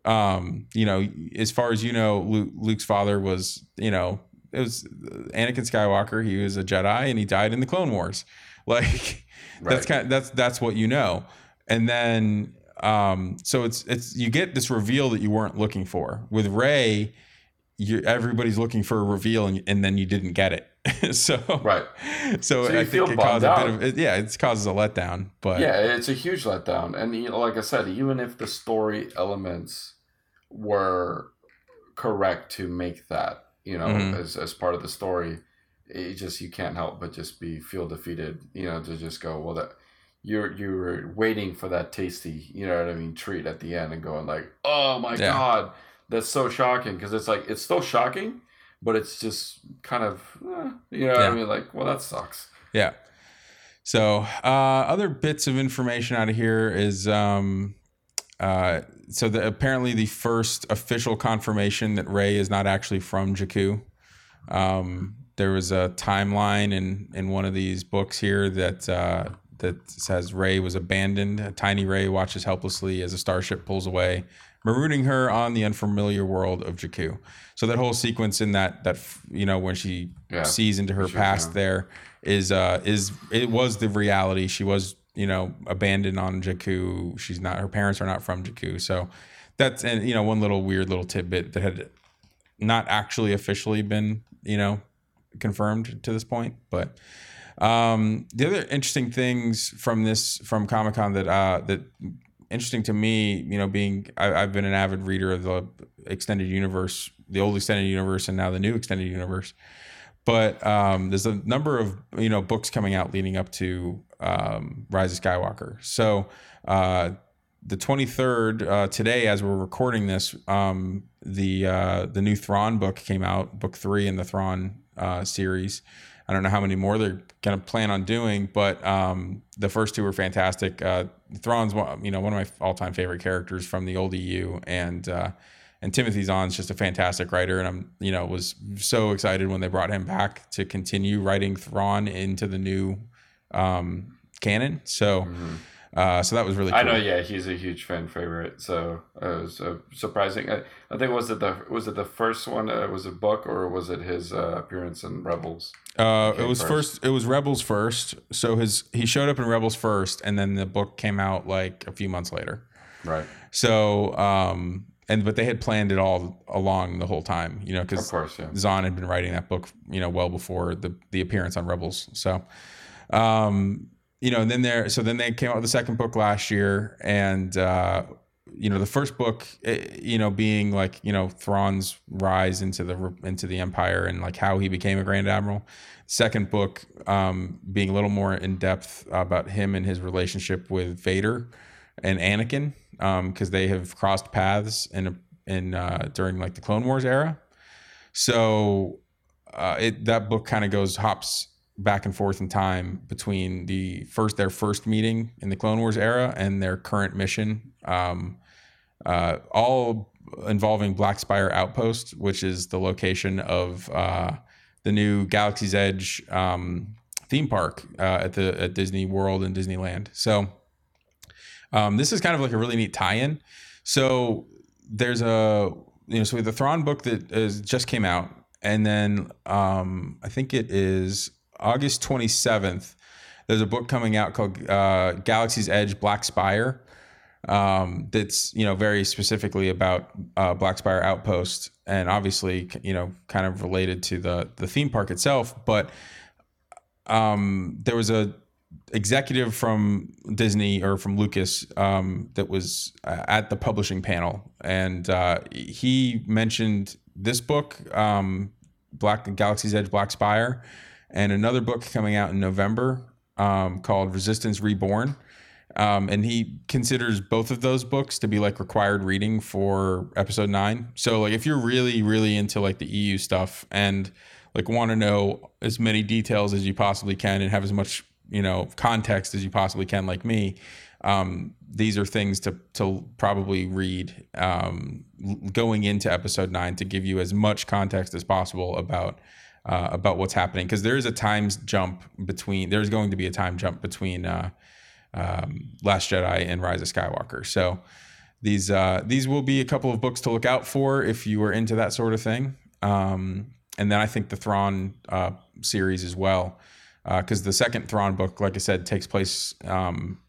[0.06, 4.20] um, you know, as far as you know, Luke, Luke's father was, you know,
[4.52, 4.84] it was
[5.34, 6.26] Anakin Skywalker.
[6.26, 8.26] He was a Jedi and he died in the Clone Wars.
[8.68, 9.26] Like
[9.60, 11.26] that's kind of, that's that's what you know.
[11.68, 16.22] And then um so it's it's you get this reveal that you weren't looking for.
[16.30, 17.14] With Rey,
[17.78, 20.68] you everybody's looking for a reveal and, and then you didn't get it.
[21.16, 21.86] so Right.
[22.42, 23.90] So, So you I feel think it caused a bummed bit out.
[23.94, 25.30] of yeah, it causes a letdown.
[25.42, 26.96] But Yeah, it's a huge letdown.
[26.96, 29.96] And you know, like I said, even if the story elements
[30.50, 31.32] were
[31.96, 34.18] correct to make that, you know, Mhm.
[34.20, 35.40] as, as part of the story,
[35.88, 39.40] it just you can't help but just be feel defeated, you know, to just go,
[39.40, 39.74] well that
[40.24, 43.76] you're you were waiting for that tasty, you know what I mean, treat at the
[43.76, 45.34] end and going like, "Oh my Yeah.
[45.34, 45.72] god,
[46.10, 48.42] that's so shocking" because it's like it's still shocking,
[48.82, 51.30] but it's just kind of, eh, you know what Yeah.
[51.30, 52.50] I mean, like, well that sucks.
[52.74, 52.94] Yeah.
[53.84, 57.76] So, uh, other bits of information out of here is um,
[58.40, 63.82] uh, so the, apparently the first official confirmation that Rey is not actually from Jakku.
[64.50, 69.30] Um, there was a timeline in in one of these books here that uh,
[69.62, 71.40] that says Rey was abandoned.
[71.40, 74.26] A tiny Rey watches helplessly as a starship pulls away,
[74.66, 77.18] marooning her on the unfamiliar world of Jakku.
[77.56, 78.98] So that whole sequence in that that
[79.32, 80.44] you know when she Yeah.
[80.44, 81.54] sees into her past yeah.
[81.54, 81.90] there
[82.22, 84.48] is uh is it was the reality.
[84.48, 87.18] She was you know abandoned on Jakku.
[87.20, 87.60] She's not.
[87.60, 88.80] Her parents are not from Jakku.
[88.82, 89.10] So
[89.58, 91.90] that's and you know one little weird little tidbit that had
[92.60, 94.82] not actually officially been you know
[95.40, 96.98] confirmed to this point, but.
[97.58, 101.82] Um, the other interesting things from this from Comic Con that uh, that
[102.50, 105.68] interesting to me, you know, being I, I've been an avid reader of the
[106.06, 109.54] extended universe, the old extended universe, and now the new extended universe.
[110.26, 114.86] But um, there's a number of you know books coming out leading up to um,
[114.92, 115.84] Rise of Skywalker.
[115.84, 116.28] So
[116.68, 117.12] uh,
[117.66, 122.98] the 23rd uh, today, as we're recording this, um, the uh, the new Thrawn book
[122.98, 125.82] came out, book three in the Thrawn uh, series.
[126.32, 129.68] I don't know how many more they're going to plan on doing, but um, the
[129.68, 130.82] first two were fantastic.
[130.82, 131.04] Uh,
[131.42, 134.58] Thrawn's one, you know one of my all time favorite characters from the old EU,
[134.66, 135.32] and uh,
[135.82, 139.60] and Timothy Zahn's just a fantastic writer, and I'm you know was so excited when
[139.60, 142.98] they brought him back to continue writing Thrawn into the new
[143.54, 144.80] um, canon.
[144.86, 145.28] So.
[145.96, 146.80] Uh, so that was really cool.
[146.80, 148.62] I know, yeah, he's a huge fan favorite.
[148.62, 150.50] So uh, it was uh, surprising.
[150.50, 152.70] I, I think was it the was it the first one?
[152.70, 155.74] Uh, was it book or was it his uh, appearance in Rebels?
[155.98, 156.94] Uh, it was first?
[156.94, 157.06] first.
[157.06, 158.16] It was Rebels first.
[158.32, 161.86] So his he showed up in Rebels first, and then the book came out like
[161.88, 162.64] a few months later.
[163.04, 167.74] Right, So um, and but they had planned it all along the whole time, you
[167.74, 168.48] know, because yeah.
[168.56, 172.10] Zahn had been writing that book, you know, well before the the appearance on Rebels.
[172.14, 172.46] So,
[173.10, 173.88] um,
[174.22, 176.96] you know, then there, so then they came out with the second book last year,
[177.02, 178.04] and uh,
[178.54, 182.84] you know, the first book, eh, you know, being like you know Thrawn's rise into
[182.84, 185.66] the into the Empire and like how he became a Grand Admiral.
[186.06, 191.00] Second book, um, being a little more in depth about him and his relationship with
[191.00, 191.48] Vader
[192.04, 192.74] and Anakin,
[193.28, 195.16] because they have crossed paths in a,
[195.48, 197.40] in uh, during like the Clone Wars era.
[198.14, 199.00] So
[199.54, 201.48] uh, it that book kind of goes hops
[201.84, 205.98] back and forth in time between the first their first meeting in the Clone Wars
[205.98, 208.38] era and their current mission, um,
[209.06, 210.12] uh, all
[210.48, 214.32] involving Black Spire Outpost, which is the location of uh,
[214.84, 216.96] the new Galaxy's Edge um,
[217.30, 220.08] theme park uh, at the at Disney World and Disneyland.
[220.14, 220.48] So
[221.74, 223.42] um, this is kind of like a really neat tie-in.
[223.84, 224.48] So
[224.90, 225.72] there's a
[226.08, 228.30] you know so the Thrawn book that is just came out,
[228.62, 231.32] and then um, I think it is
[231.62, 232.96] August 27th.
[233.48, 236.82] There's a book coming out called uh, Galaxy's Edge Black Spire.
[237.50, 243.12] Um, that's you know very specifically about uh, Black Spire Outpost, and obviously you know
[243.28, 245.66] kind of related to the the theme park itself.
[245.66, 245.90] But
[247.08, 248.34] um, there was a
[248.94, 255.10] executive from Disney or from Lucas um, that was uh, at the publishing panel, and
[255.10, 258.52] uh, he mentioned this book, um,
[258.94, 260.64] Black Galaxy's Edge, Black Spire,
[261.12, 263.04] and another book coming out in November
[263.38, 265.16] um, called Resistance Reborn.
[265.76, 270.50] Um, and he considers both of those books to be like required reading for episode
[270.50, 270.90] nine.
[270.96, 274.12] So like if you're really really into like the EU stuff and
[274.54, 278.04] like want to know as many details as you possibly can and have as much
[278.30, 280.56] you know context as you possibly can like me
[281.04, 285.04] um, these are things to to probably read um,
[285.52, 289.20] going into episode nine to give you as much context as possible about
[289.66, 293.28] uh, about what's happening because there is a time jump between there's going to be
[293.28, 294.50] a time jump between uh,
[295.14, 297.46] um, Last Jedi and Rise of Skywalker.
[297.46, 297.80] So
[298.42, 301.44] these uh, these will be a couple of books to look out for if you
[301.44, 302.56] are into that sort of thing.
[302.82, 305.32] Um, and then I think the Thrawn uh,
[305.62, 306.60] series as well
[307.04, 310.20] because the second Thrawn book, like I said, takes place um,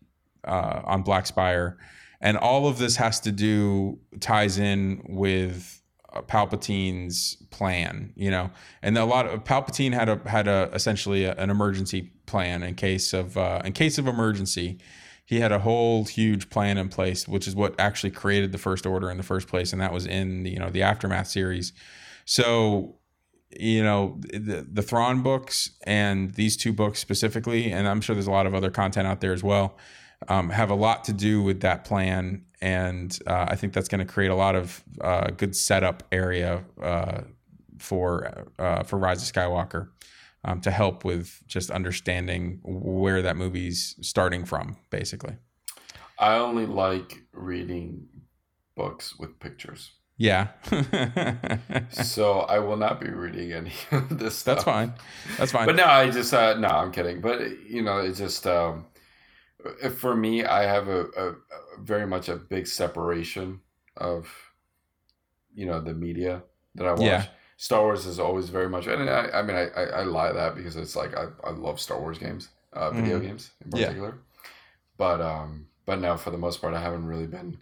[0.44, 1.76] uh, on Black Spire,
[2.20, 5.81] and all of this has to do ties in with uh,
[6.20, 8.50] Palpatine's plan, you know,
[8.82, 12.74] and a lot of Palpatine had a had a essentially a, an emergency plan in
[12.74, 14.78] case of uh, in case of emergency.
[15.24, 18.84] He had a whole huge plan in place, which is what actually created the First
[18.84, 21.72] Order in the first place, and that was in you know the aftermath series.
[22.24, 22.96] So
[23.58, 28.26] you know the the Thrawn books and these two books specifically, and I'm sure there's
[28.26, 29.78] a lot of other content out there as well,
[30.28, 34.06] um, have a lot to do with that plan, and uh, I think that's going
[34.06, 37.22] to create a lot of uh, good setup area uh,
[37.78, 39.88] for uh, for Rise of Skywalker.
[40.44, 45.36] Um, to help with just understanding where that movie's starting from, basically.
[46.18, 48.08] I only like reading
[48.74, 49.92] books with pictures.
[50.16, 50.48] Yeah.
[51.90, 54.56] so I will not be reading any of this stuff.
[54.56, 54.94] That's fine.
[55.38, 55.66] That's fine.
[55.66, 57.20] But no, I just uh, no, I'm kidding.
[57.20, 58.86] But you know, it's just um,
[59.98, 61.34] for me, I have a, a, a
[61.80, 63.60] very much a big separation
[63.96, 64.28] of
[65.54, 66.42] you know the media
[66.74, 67.02] that I watch.
[67.02, 67.26] Yeah.
[67.56, 70.56] Star Wars is always very much, and I, I mean, I, I, I lie that
[70.56, 73.22] because it's like I, I love Star Wars games, uh, video Mhm.
[73.22, 73.86] games in Yeah.
[73.86, 74.18] particular.
[74.96, 77.58] But um, but no, for the most part, I haven't really been,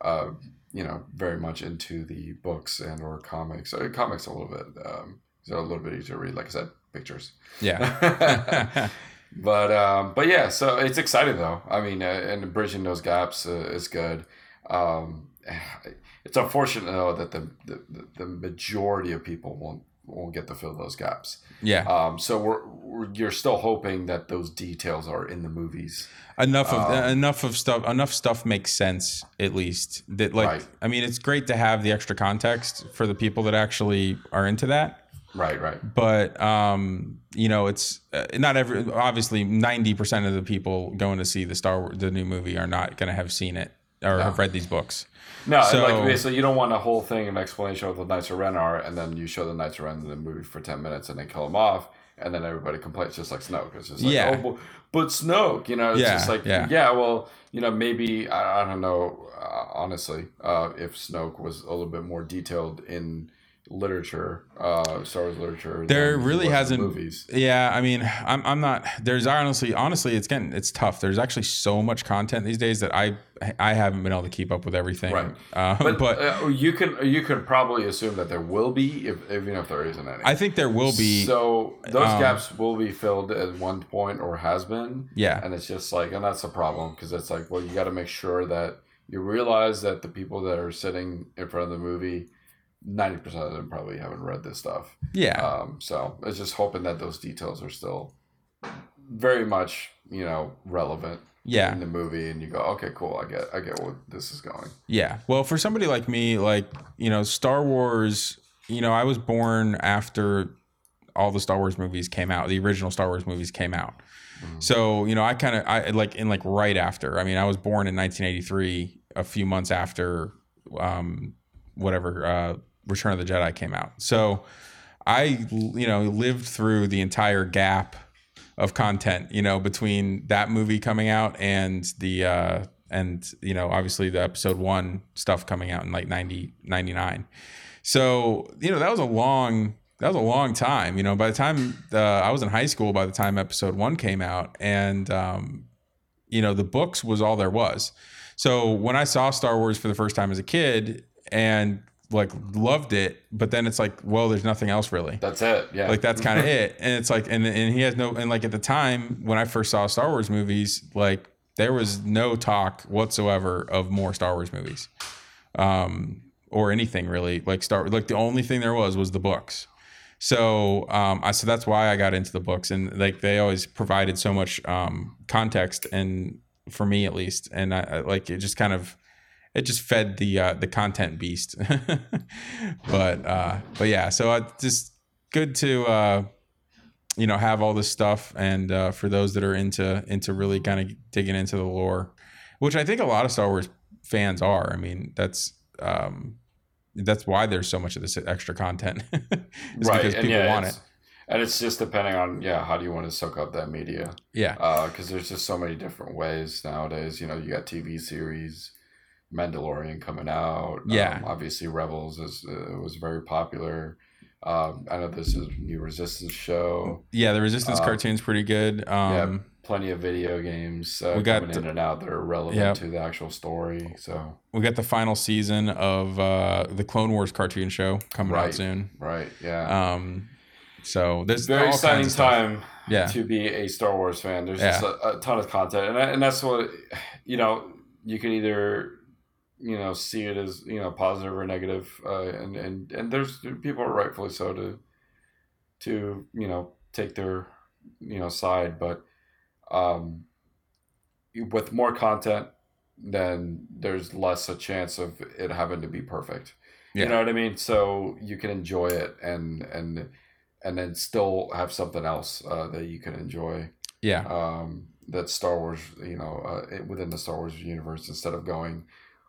[0.00, 0.30] uh,
[0.72, 3.72] you know, very much into the books and or comics.
[3.72, 6.34] Uh, comics a little bit, um, so a little bit easier to read.
[6.34, 7.32] Like I said, pictures.
[7.60, 8.88] yeah.
[9.34, 11.62] But um, but yeah, so it's exciting though.
[11.68, 14.24] I mean, uh, and bridging those gaps uh, is good.
[14.70, 15.28] Um,
[16.24, 20.72] it's unfortunate though that the, the the majority of people won't won't get to fill
[20.76, 21.38] those gaps.
[21.60, 21.82] yeah.
[21.82, 26.08] Um, so we're, we're you're still hoping that those details are in the movies.
[26.38, 30.66] enough of um, enough of stuff enough stuff makes sense at least that like Right.
[30.82, 34.46] i mean it's great to have the extra context for the people that actually are
[34.46, 35.05] into that
[35.36, 35.94] Right, right.
[35.94, 41.24] but um you know it's uh, not every obviously 90% of the people going to
[41.24, 43.72] see the star wars the new movie are not going to have seen it
[44.02, 45.06] or have read these books
[45.46, 48.14] No, So- like basically, you don't want a whole thing, an explanation of what the
[48.14, 50.42] Knights of Ren are, and then you show the Knights of Ren in the movie
[50.42, 51.88] for ten minutes, and then kill them off,
[52.18, 53.74] and then everybody complains, just like Snoke.
[53.76, 54.40] It's just like, Yeah.
[54.44, 54.60] oh, but,
[54.92, 56.66] but Snoke, you know, it's Yeah, just like, yeah.
[56.68, 56.90] yeah.
[56.90, 61.70] well, you know, maybe I, I don't know, uh, honestly, uh, if Snoke was a
[61.70, 63.30] little bit more detailed in
[63.68, 65.84] literature, uh, Star Wars literature.
[65.86, 67.26] There really hasn't- movies.
[67.32, 68.86] Yeah, I mean, I'm I'm not.
[69.02, 71.00] There's honestly, honestly, it's getting it's tough.
[71.00, 73.16] There's actually so much content these days that I
[73.58, 75.12] I haven't been able to keep up with everything.
[75.12, 75.34] Right.
[75.52, 79.30] Uh, But, but uh, you can you can probably assume that there will be, if,
[79.30, 80.22] even if there isn't any.
[80.24, 81.24] I think there will be.
[81.24, 85.08] So those um, gaps will be filled at one point or has been.
[85.14, 85.40] Yeah.
[85.42, 87.92] And it's just like, and that's a problem because it's like, well, you got to
[87.92, 88.78] make sure that
[89.08, 92.26] you realize that the people that are sitting in front of the movie,
[92.88, 94.96] 90% of them probably haven't read this stuff.
[95.12, 95.40] yeah.
[95.44, 98.12] Um, so it's just hoping that those details are still
[99.10, 101.72] very much, you know, relevant Yeah.
[101.72, 102.28] in the movie.
[102.30, 103.20] And you go, okay, cool.
[103.24, 104.68] I get, I get where this is going.
[104.86, 105.18] Yeah.
[105.28, 108.38] Well, for somebody like me, like, you know, Star Wars,
[108.68, 110.50] you know, I was born after
[111.14, 113.94] all the Star Wars movies came out, the original Star Wars movies came out.
[114.58, 117.44] So, you know, I kind of, I like, in like right after, I mean, I
[117.44, 120.34] was born in 1983, a few months after,
[120.78, 121.32] um,
[121.74, 122.54] whatever, uh,
[122.86, 123.92] Return of the Jedi came out.
[123.98, 124.44] So
[125.06, 127.96] I, you know, lived through the entire gap
[128.58, 133.68] of content, you know, between that movie coming out and the uh and you know,
[133.68, 137.26] obviously the episode 1 stuff coming out in like 90 99.
[137.82, 141.28] So, you know, that was a long that was a long time, you know, by
[141.28, 144.56] the time uh, I was in high school by the time episode 1 came out
[144.60, 145.66] and um
[146.28, 147.92] you know, the books was all there was.
[148.34, 152.30] So, when I saw Star Wars for the first time as a kid and like
[152.54, 155.68] loved it, but then it's like, well, there's nothing else really That's it.
[155.74, 155.88] Yeah.
[155.88, 158.44] like that's kind of it and it's like and and he has no and like
[158.44, 162.82] at the time when i first saw star wars movies like there was no talk
[162.82, 164.88] whatsoever of more star wars movies
[165.58, 169.66] um or anything really like star like the only thing there was was the books
[170.18, 173.66] so um i so that's why i got into the books and like they always
[173.66, 176.38] provided so much um context and
[176.68, 178.96] for me at least and i, I like it just kind of
[179.56, 181.56] it just fed the uh, the content beast.
[182.88, 184.92] but uh, but yeah, so I just
[185.32, 186.22] good to uh,
[187.16, 190.60] you know have all this stuff, and uh, for those that are into into really
[190.60, 192.12] kind of digging into the lore,
[192.58, 193.68] which I think a lot of Star Wars
[194.04, 194.72] fans are.
[194.72, 196.36] I mean, that's um,
[196.94, 199.22] that's why there's so much of this extra content, right?
[199.32, 200.68] because and people yeah, want it.
[200.68, 200.82] it's-
[201.28, 204.14] And it's just depending on yeah, how do you want to soak up that media?
[204.34, 204.54] Yeah,
[204.88, 207.20] because there's just so many different ways nowadays.
[207.20, 208.70] You know, you got TV series,
[209.34, 210.80] Mandalorian coming out.
[210.86, 211.16] Yeah.
[211.18, 213.98] Um, obviously, Rebels is uh, was very popular.
[214.42, 217.04] Um, I know this is a new Resistance show.
[217.10, 218.86] Yeah, the Resistance Uh, cartoon's pretty good.
[218.88, 222.08] Um, yeah, plenty of video games uh, we got coming the- in and out that
[222.08, 222.74] are relevant Yep.
[222.76, 223.94] to the actual story.
[223.98, 228.54] So We got the final season of uh, the Clone Wars cartoon show coming out
[228.54, 228.90] soon.
[229.00, 229.94] right, yeah.
[229.94, 230.28] Um,
[230.84, 232.30] so there's Very all exciting kinds of stuff.
[232.30, 234.44] time Yeah, to be a Star Wars fan.
[234.46, 234.70] There's Yeah.
[234.80, 236.70] just a, a ton of content, and and that's what
[237.24, 237.72] you know.
[238.08, 238.95] You can either
[239.58, 243.38] you know see it as you know positive or negative, uh, and and and there's
[243.62, 244.78] people are rightfully so to
[245.80, 247.48] to you know take their
[248.00, 249.04] you know side, but
[249.70, 250.24] um,
[251.50, 252.48] with more content,
[252.98, 256.54] then there's less a chance of it having to be perfect.
[256.94, 257.04] Yeah.
[257.04, 257.56] You know what I mean?
[257.56, 260.08] So you can enjoy it and and
[260.64, 263.70] and then still have something else uh, that you can enjoy.
[264.02, 268.44] yeah, Um, that Star Wars, you know, uh, within the Star Wars universe, instead of
[268.44, 268.84] going,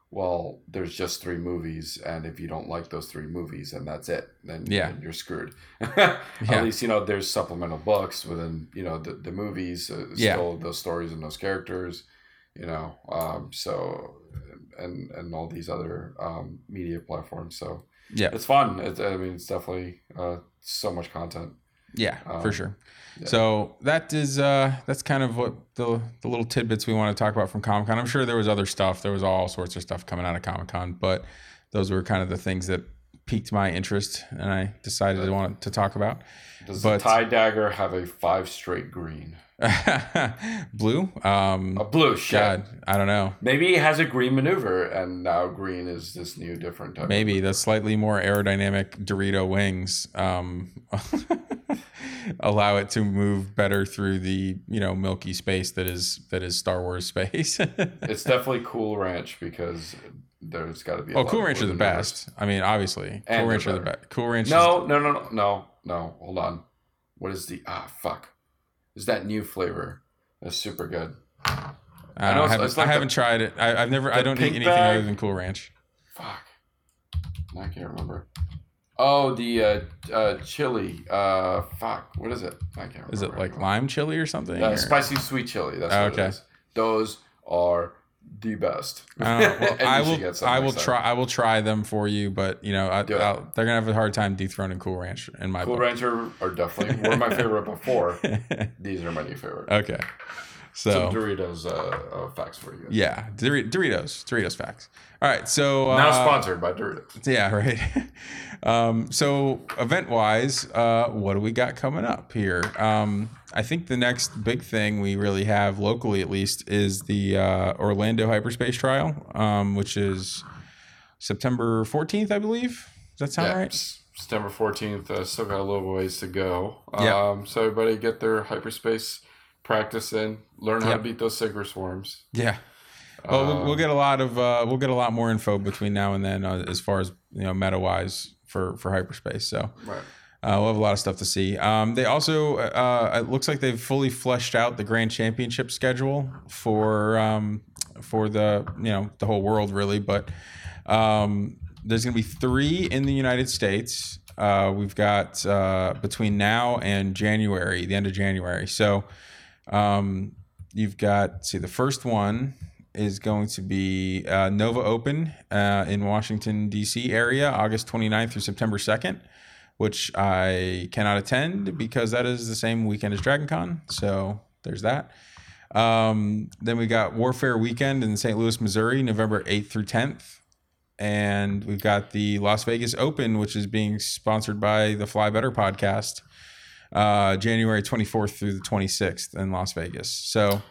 [0.09, 4.07] well, there's just three movies, and if you don't like those three movies, and that's
[4.09, 4.91] it, then, Yeah.
[4.91, 5.53] then you're screwed.
[5.81, 6.19] Yeah.
[6.49, 10.33] At least you know there's supplemental books within you know the, the movies, uh, Yeah.
[10.35, 12.03] still those stories and those characters,
[12.55, 12.95] you know.
[13.09, 14.15] Um, so
[14.79, 17.57] and and all these other um, media platforms.
[17.57, 18.79] So yeah, it's fun.
[18.79, 21.51] It's, I mean, it's definitely uh, so much content.
[21.97, 22.77] Yeah, for um, sure.
[23.19, 23.27] yeah.
[23.27, 27.21] So that is uh, that's kind of what the the little tidbits we want to
[27.21, 27.99] talk about from Comic Con.
[27.99, 29.01] I'm sure there was other stuff.
[29.01, 31.25] There was all sorts of stuff coming out of Comic Con, but
[31.71, 32.81] those were kind of the things that
[33.25, 36.21] piqued my interest, and I decided to want to talk about.
[36.65, 39.35] Does But- the tie dagger have a five straight green?
[40.73, 42.39] Blue, um, A blue shit.
[42.39, 43.33] God, I don't know.
[43.41, 47.05] Maybe it has a green maneuver, and now green is this new different type.
[47.05, 50.71] of- Maybe the slightly more aerodynamic Dorito wings um,
[52.39, 56.57] allow it to move better through the you know milky space that is that is
[56.57, 57.59] Star Wars space.
[58.01, 59.95] It's definitely Cool Ranch because
[60.41, 61.13] there's got to be.
[61.13, 62.29] a oh, Cool Ranch are the best.
[62.37, 64.09] I mean, obviously, And Cool Ranch they're the best.
[64.09, 64.49] Cool Ranch.
[64.49, 66.15] No, no, no, no, no, no.
[66.19, 66.63] Hold on.
[67.17, 68.29] What is the ah fuck?
[68.95, 70.03] Is that new flavor?
[70.41, 71.15] That's super good.
[71.45, 71.53] Is,
[72.17, 73.53] I, know don't- I haven't, it's like I haven't tried it.
[73.57, 74.11] I, I've never.
[74.13, 74.97] I don't eat anything bag.
[74.97, 75.71] other than Cool Ranch.
[76.15, 76.45] Fuck.
[77.59, 78.27] I can't remember.
[78.99, 79.81] Oh, the uh,
[80.13, 81.03] uh, chili.
[81.09, 82.11] Uh, fuck.
[82.17, 82.55] What is it?
[82.75, 83.13] I can't remember.
[83.13, 84.61] Is it like lime chili or something?
[84.61, 85.77] Uh, or- spicy sweet chili.
[85.77, 86.25] That's Oh, what okay.
[86.25, 86.41] it is.
[86.73, 87.17] Those
[87.47, 87.93] are
[88.41, 89.03] the best.
[89.19, 89.47] I.
[89.59, 90.33] Well, I will.
[90.45, 90.99] I will try.
[91.01, 93.17] I will try them for you, but you know, I, they're
[93.55, 95.81] gonna have a hard time dethroning Cool Ranch in my Cool book.
[95.83, 98.19] Ranch are, are definitely were my favorite before.
[98.79, 99.71] These are my new favorite.
[99.71, 99.99] okay,
[100.77, 101.69] so Some Doritos uh,
[102.15, 102.85] uh, facts for you.
[102.91, 104.89] yeah, Dor- Doritos, Doritos facts.
[105.19, 107.25] All right, so Now uh, sponsored by Doritos.
[107.25, 107.79] Yeah, right.
[108.61, 112.61] um, so event wise, uh, what do we got coming up here?
[112.77, 117.37] Um, I think the next big thing we really have locally, at least, is the
[117.39, 120.43] uh, Orlando Hyperspace Trial, um, which is
[121.17, 122.87] September 14th, I believe.
[123.17, 123.73] Does that sound Yeah, right?
[124.13, 125.09] September 14th.
[125.09, 126.77] Uh, still got a little ways to go.
[126.99, 127.29] Yeah.
[127.31, 129.21] Um, so everybody get their hyperspace
[129.67, 130.37] practice in.
[130.57, 130.97] Learn how Yep.
[130.97, 132.23] to beat those Sigma swarms.
[132.33, 132.57] Yeah.
[133.29, 135.57] Well, we'll, we'll Um, get a lot of uh, we'll get a lot more info
[135.57, 139.45] between now and then uh, as far as you know meta wise for for hyperspace.
[139.47, 140.01] So Right.
[140.43, 141.57] Uh, we'll have a lot of stuff to see.
[141.57, 146.29] Um, they also, uh, it looks like they've fully fleshed out the Grand Championship schedule
[146.47, 147.61] for um,
[148.01, 149.99] for the you know the whole world really.
[149.99, 150.29] But
[150.85, 154.19] um, there's going to be three in the United States.
[154.37, 158.67] Uh, we've got uh, between now and January, the end of January.
[158.67, 159.03] So
[159.71, 160.33] um,
[160.73, 162.53] you've got see the first one
[162.93, 167.11] is going to be uh, Nova Open uh, in Washington D.C.
[167.11, 169.19] area, August 29th through September 2nd
[169.77, 173.81] which I cannot attend because that is the same weekend as Dragon Con.
[173.89, 175.11] So there's that.
[175.73, 178.37] Um, then we got Warfare Weekend in St.
[178.37, 180.39] Louis, Missouri, November 8th through 10th.
[180.99, 185.51] And we've got the Las Vegas Open, which is being sponsored by the Fly Better
[185.51, 186.21] podcast,
[186.93, 190.09] uh, January 24th through the 26th in Las Vegas.
[190.09, 190.61] So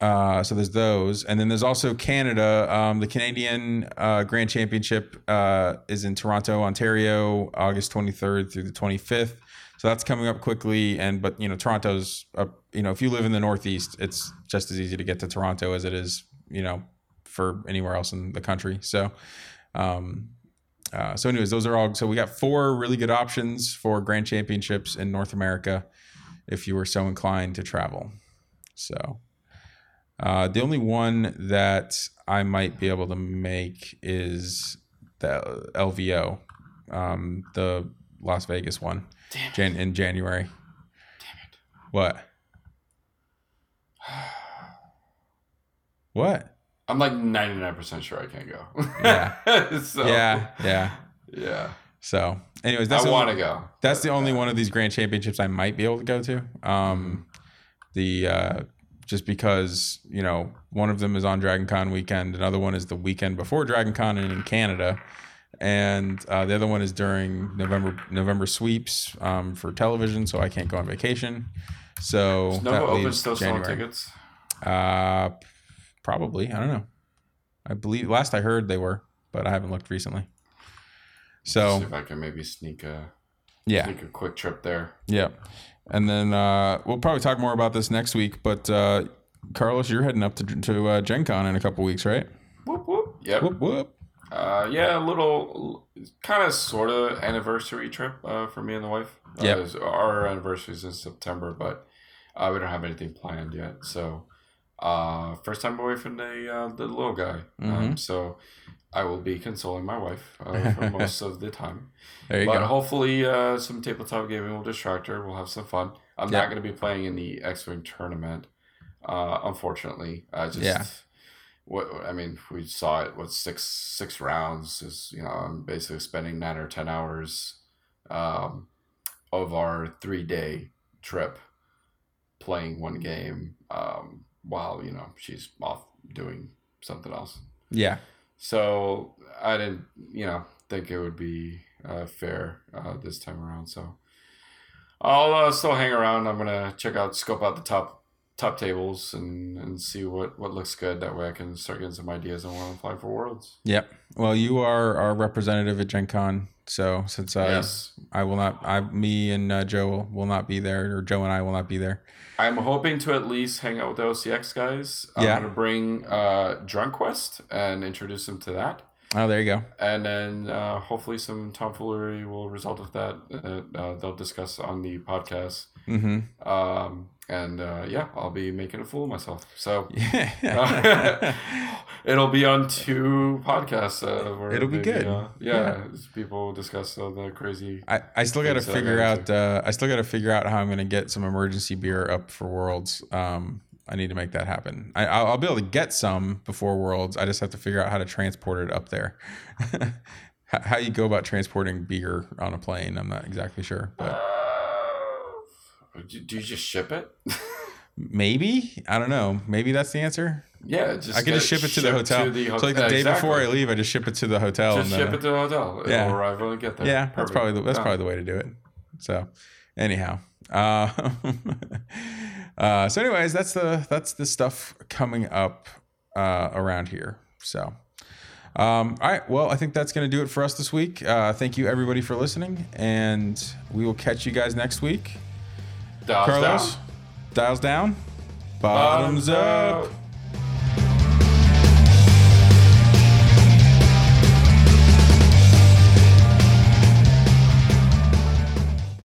[0.00, 2.72] uh, so there's those, and then there's also Canada.
[2.72, 8.72] Um, the Canadian uh, Grand Championship uh, is in Toronto, Ontario, August 23rd through the
[8.72, 9.34] 25th.
[9.78, 12.26] So that's coming up quickly, and but you know Toronto's,
[12.72, 15.28] you know, if you live in the Northeast, it's just as easy to get to
[15.28, 16.82] Toronto as it is, you know,
[17.24, 18.78] for anywhere else in the country.
[18.80, 19.10] So,
[19.74, 20.30] um,
[20.92, 21.94] uh, so anyways, those are all.
[21.94, 25.86] So we got four really good options for Grand Championships in North America,
[26.46, 28.12] if you were so inclined to travel.
[28.74, 29.20] So.
[30.20, 31.96] Uh, the only one that
[32.26, 34.76] I might be able to make is
[35.20, 36.38] the LVO,
[36.90, 37.88] um, the
[38.20, 39.06] Las Vegas one.
[39.54, 40.44] Jan- in January.
[41.20, 41.56] Damn it.
[41.92, 42.24] What?
[46.14, 46.56] What?
[46.88, 48.64] I'm like 99% sure I can't go.
[49.02, 49.80] Yeah.
[49.82, 50.90] so, Yeah, yeah.
[51.30, 51.72] Yeah.
[52.00, 53.64] So, anyways, that's I want to go.
[53.80, 56.42] That's the only one of these grand championships I might be able to go to.
[56.62, 57.26] Um,
[57.92, 58.60] the uh,
[59.04, 62.86] just because you know one of them is on Dragon Con weekend, another one is
[62.86, 65.00] the weekend before Dragon Con and in Canada,
[65.60, 70.48] and uh, the other one is during November November sweeps um, for television, so I
[70.48, 71.46] can't go on vacation.
[72.00, 74.10] So No that open still selling tickets.
[74.62, 75.30] Uh,
[76.08, 76.50] probably.
[76.50, 76.84] I don't know.
[77.66, 80.22] I believe last I heard they were, but I haven't looked recently.
[81.44, 83.12] See So if I can maybe sneak a
[83.66, 84.94] yeah, sneak a quick trip there.
[85.06, 85.28] yeah,
[85.90, 88.42] and then uh, we'll probably talk more about this next week.
[88.42, 89.04] But uh,
[89.54, 92.26] Carlos, you're heading up to to uh, Gen Con in a couple weeks, right?
[92.66, 93.16] Whoop whoop.
[93.22, 93.42] Yep.
[93.42, 93.94] Whoop whoop.
[94.30, 95.88] Uh, yeah, a little,
[96.22, 99.18] kind of, sort of anniversary trip uh, for me and the wife.
[99.40, 99.76] Uh, Yep.
[99.80, 101.86] Our anniversary is in September, but
[102.36, 103.76] uh, we don't have anything planned yet.
[103.84, 104.24] So,
[104.78, 107.42] uh, first time away from the uh, the little guy.
[107.66, 107.98] Um, Mhm.
[107.98, 108.38] so,
[108.92, 111.92] I will be consoling my wife uh, for most of the time.
[112.28, 112.66] There you but go.
[112.66, 115.26] hopefully, uh, some tabletop gaming will distract her.
[115.26, 115.92] We'll have some fun.
[116.18, 116.38] I'm Yeah.
[116.38, 118.46] not going to be playing in the X Wing tournament,
[119.04, 120.26] uh, unfortunately.
[120.32, 120.84] I just, Yeah.
[121.64, 123.16] what I mean, we saw it.
[123.16, 127.56] What six six rounds is you know I'm basically spending nine or ten hours,
[128.10, 128.68] um,
[129.32, 130.70] of our three day
[131.02, 131.38] trip,
[132.40, 136.48] playing one game, um, while you know she's off doing
[136.80, 137.38] something else.
[137.70, 137.98] yeah,
[138.36, 143.66] So I didn't, you know, think it would be uh, fair uh, this time around.
[143.66, 143.96] So
[145.00, 146.26] I'll uh, still hang around.
[146.26, 148.04] I'm gonna check out, scope out the top
[148.38, 151.00] top tables and and see what what looks good.
[151.00, 153.58] That way I can start getting some ideas on where I'm flying for worlds.
[153.64, 153.92] yep.
[154.16, 158.60] Well, you are our representative at Gen Con, so since I yes, I will not,
[158.64, 161.68] I me and uh, Joe will not be there, or Joe and I will not
[161.68, 162.02] be there.
[162.40, 165.06] I'm hoping to at least hang out with the OCX guys.
[165.16, 165.40] I'm Yeah.
[165.40, 168.82] gonna bring uh, Drunk Quest and introduce them to that.
[169.14, 169.62] Oh, there you go.
[169.80, 173.16] and then uh, hopefully some tomfoolery will result of that.
[173.32, 175.66] Uh, uh, they'll discuss on the podcast.
[175.86, 176.46] Mm-hmm.
[176.48, 179.46] Um, and uh, yeah, I'll be making a fool of myself.
[179.56, 181.34] So Yeah.
[182.04, 184.02] it'll be on two podcasts.
[184.02, 185.06] Uh, where It'll be maybe, good.
[185.06, 187.82] Uh, yeah, as people discuss all the crazy.
[187.88, 189.30] I, I still got to Things that I figure out.
[189.30, 192.10] Uh, I still got to figure out how I'm going to get some emergency beer
[192.10, 193.02] up for Worlds.
[193.12, 194.92] Um, I need to make that happen.
[194.94, 197.16] I, I'll, I'll be able to get some before Worlds.
[197.16, 199.16] I just have to figure out how to transport it up there.
[200.44, 202.98] how, you go about transporting beer on a plane?
[202.98, 204.12] I'm not exactly sure, but
[205.96, 207.10] Uh, do, you just ship it?
[207.96, 209.40] maybe I don't know.
[209.48, 210.44] Maybe that's the answer.
[210.64, 212.30] yeah, just I can just ship it to the hotel.
[212.30, 214.76] the so like the day before I leave, I just ship it to the hotel.
[214.76, 215.82] Just ship then, it to the hotel.
[215.86, 216.04] Yeah.
[216.06, 216.86] It'll arrive when we get there.
[216.86, 217.82] Yeah, that's probably the, that's Yeah.
[217.82, 218.46] probably the way to do it.
[218.98, 219.28] So,
[219.76, 220.20] anyhow,
[220.50, 220.90] uh,
[222.58, 225.68] uh, so anyways, that's the that's the stuff coming up
[226.16, 227.18] uh, around here.
[227.40, 227.72] So,
[228.56, 231.04] um, all right, well, I think that's going to do it for us this week.
[231.04, 235.12] Uh, thank you everybody for listening, and we will catch you guys next week.
[236.04, 236.84] Dials Carlos, down.
[237.34, 237.96] dials down,
[238.60, 239.84] bottoms, Bottoms up.
[239.84, 239.92] up.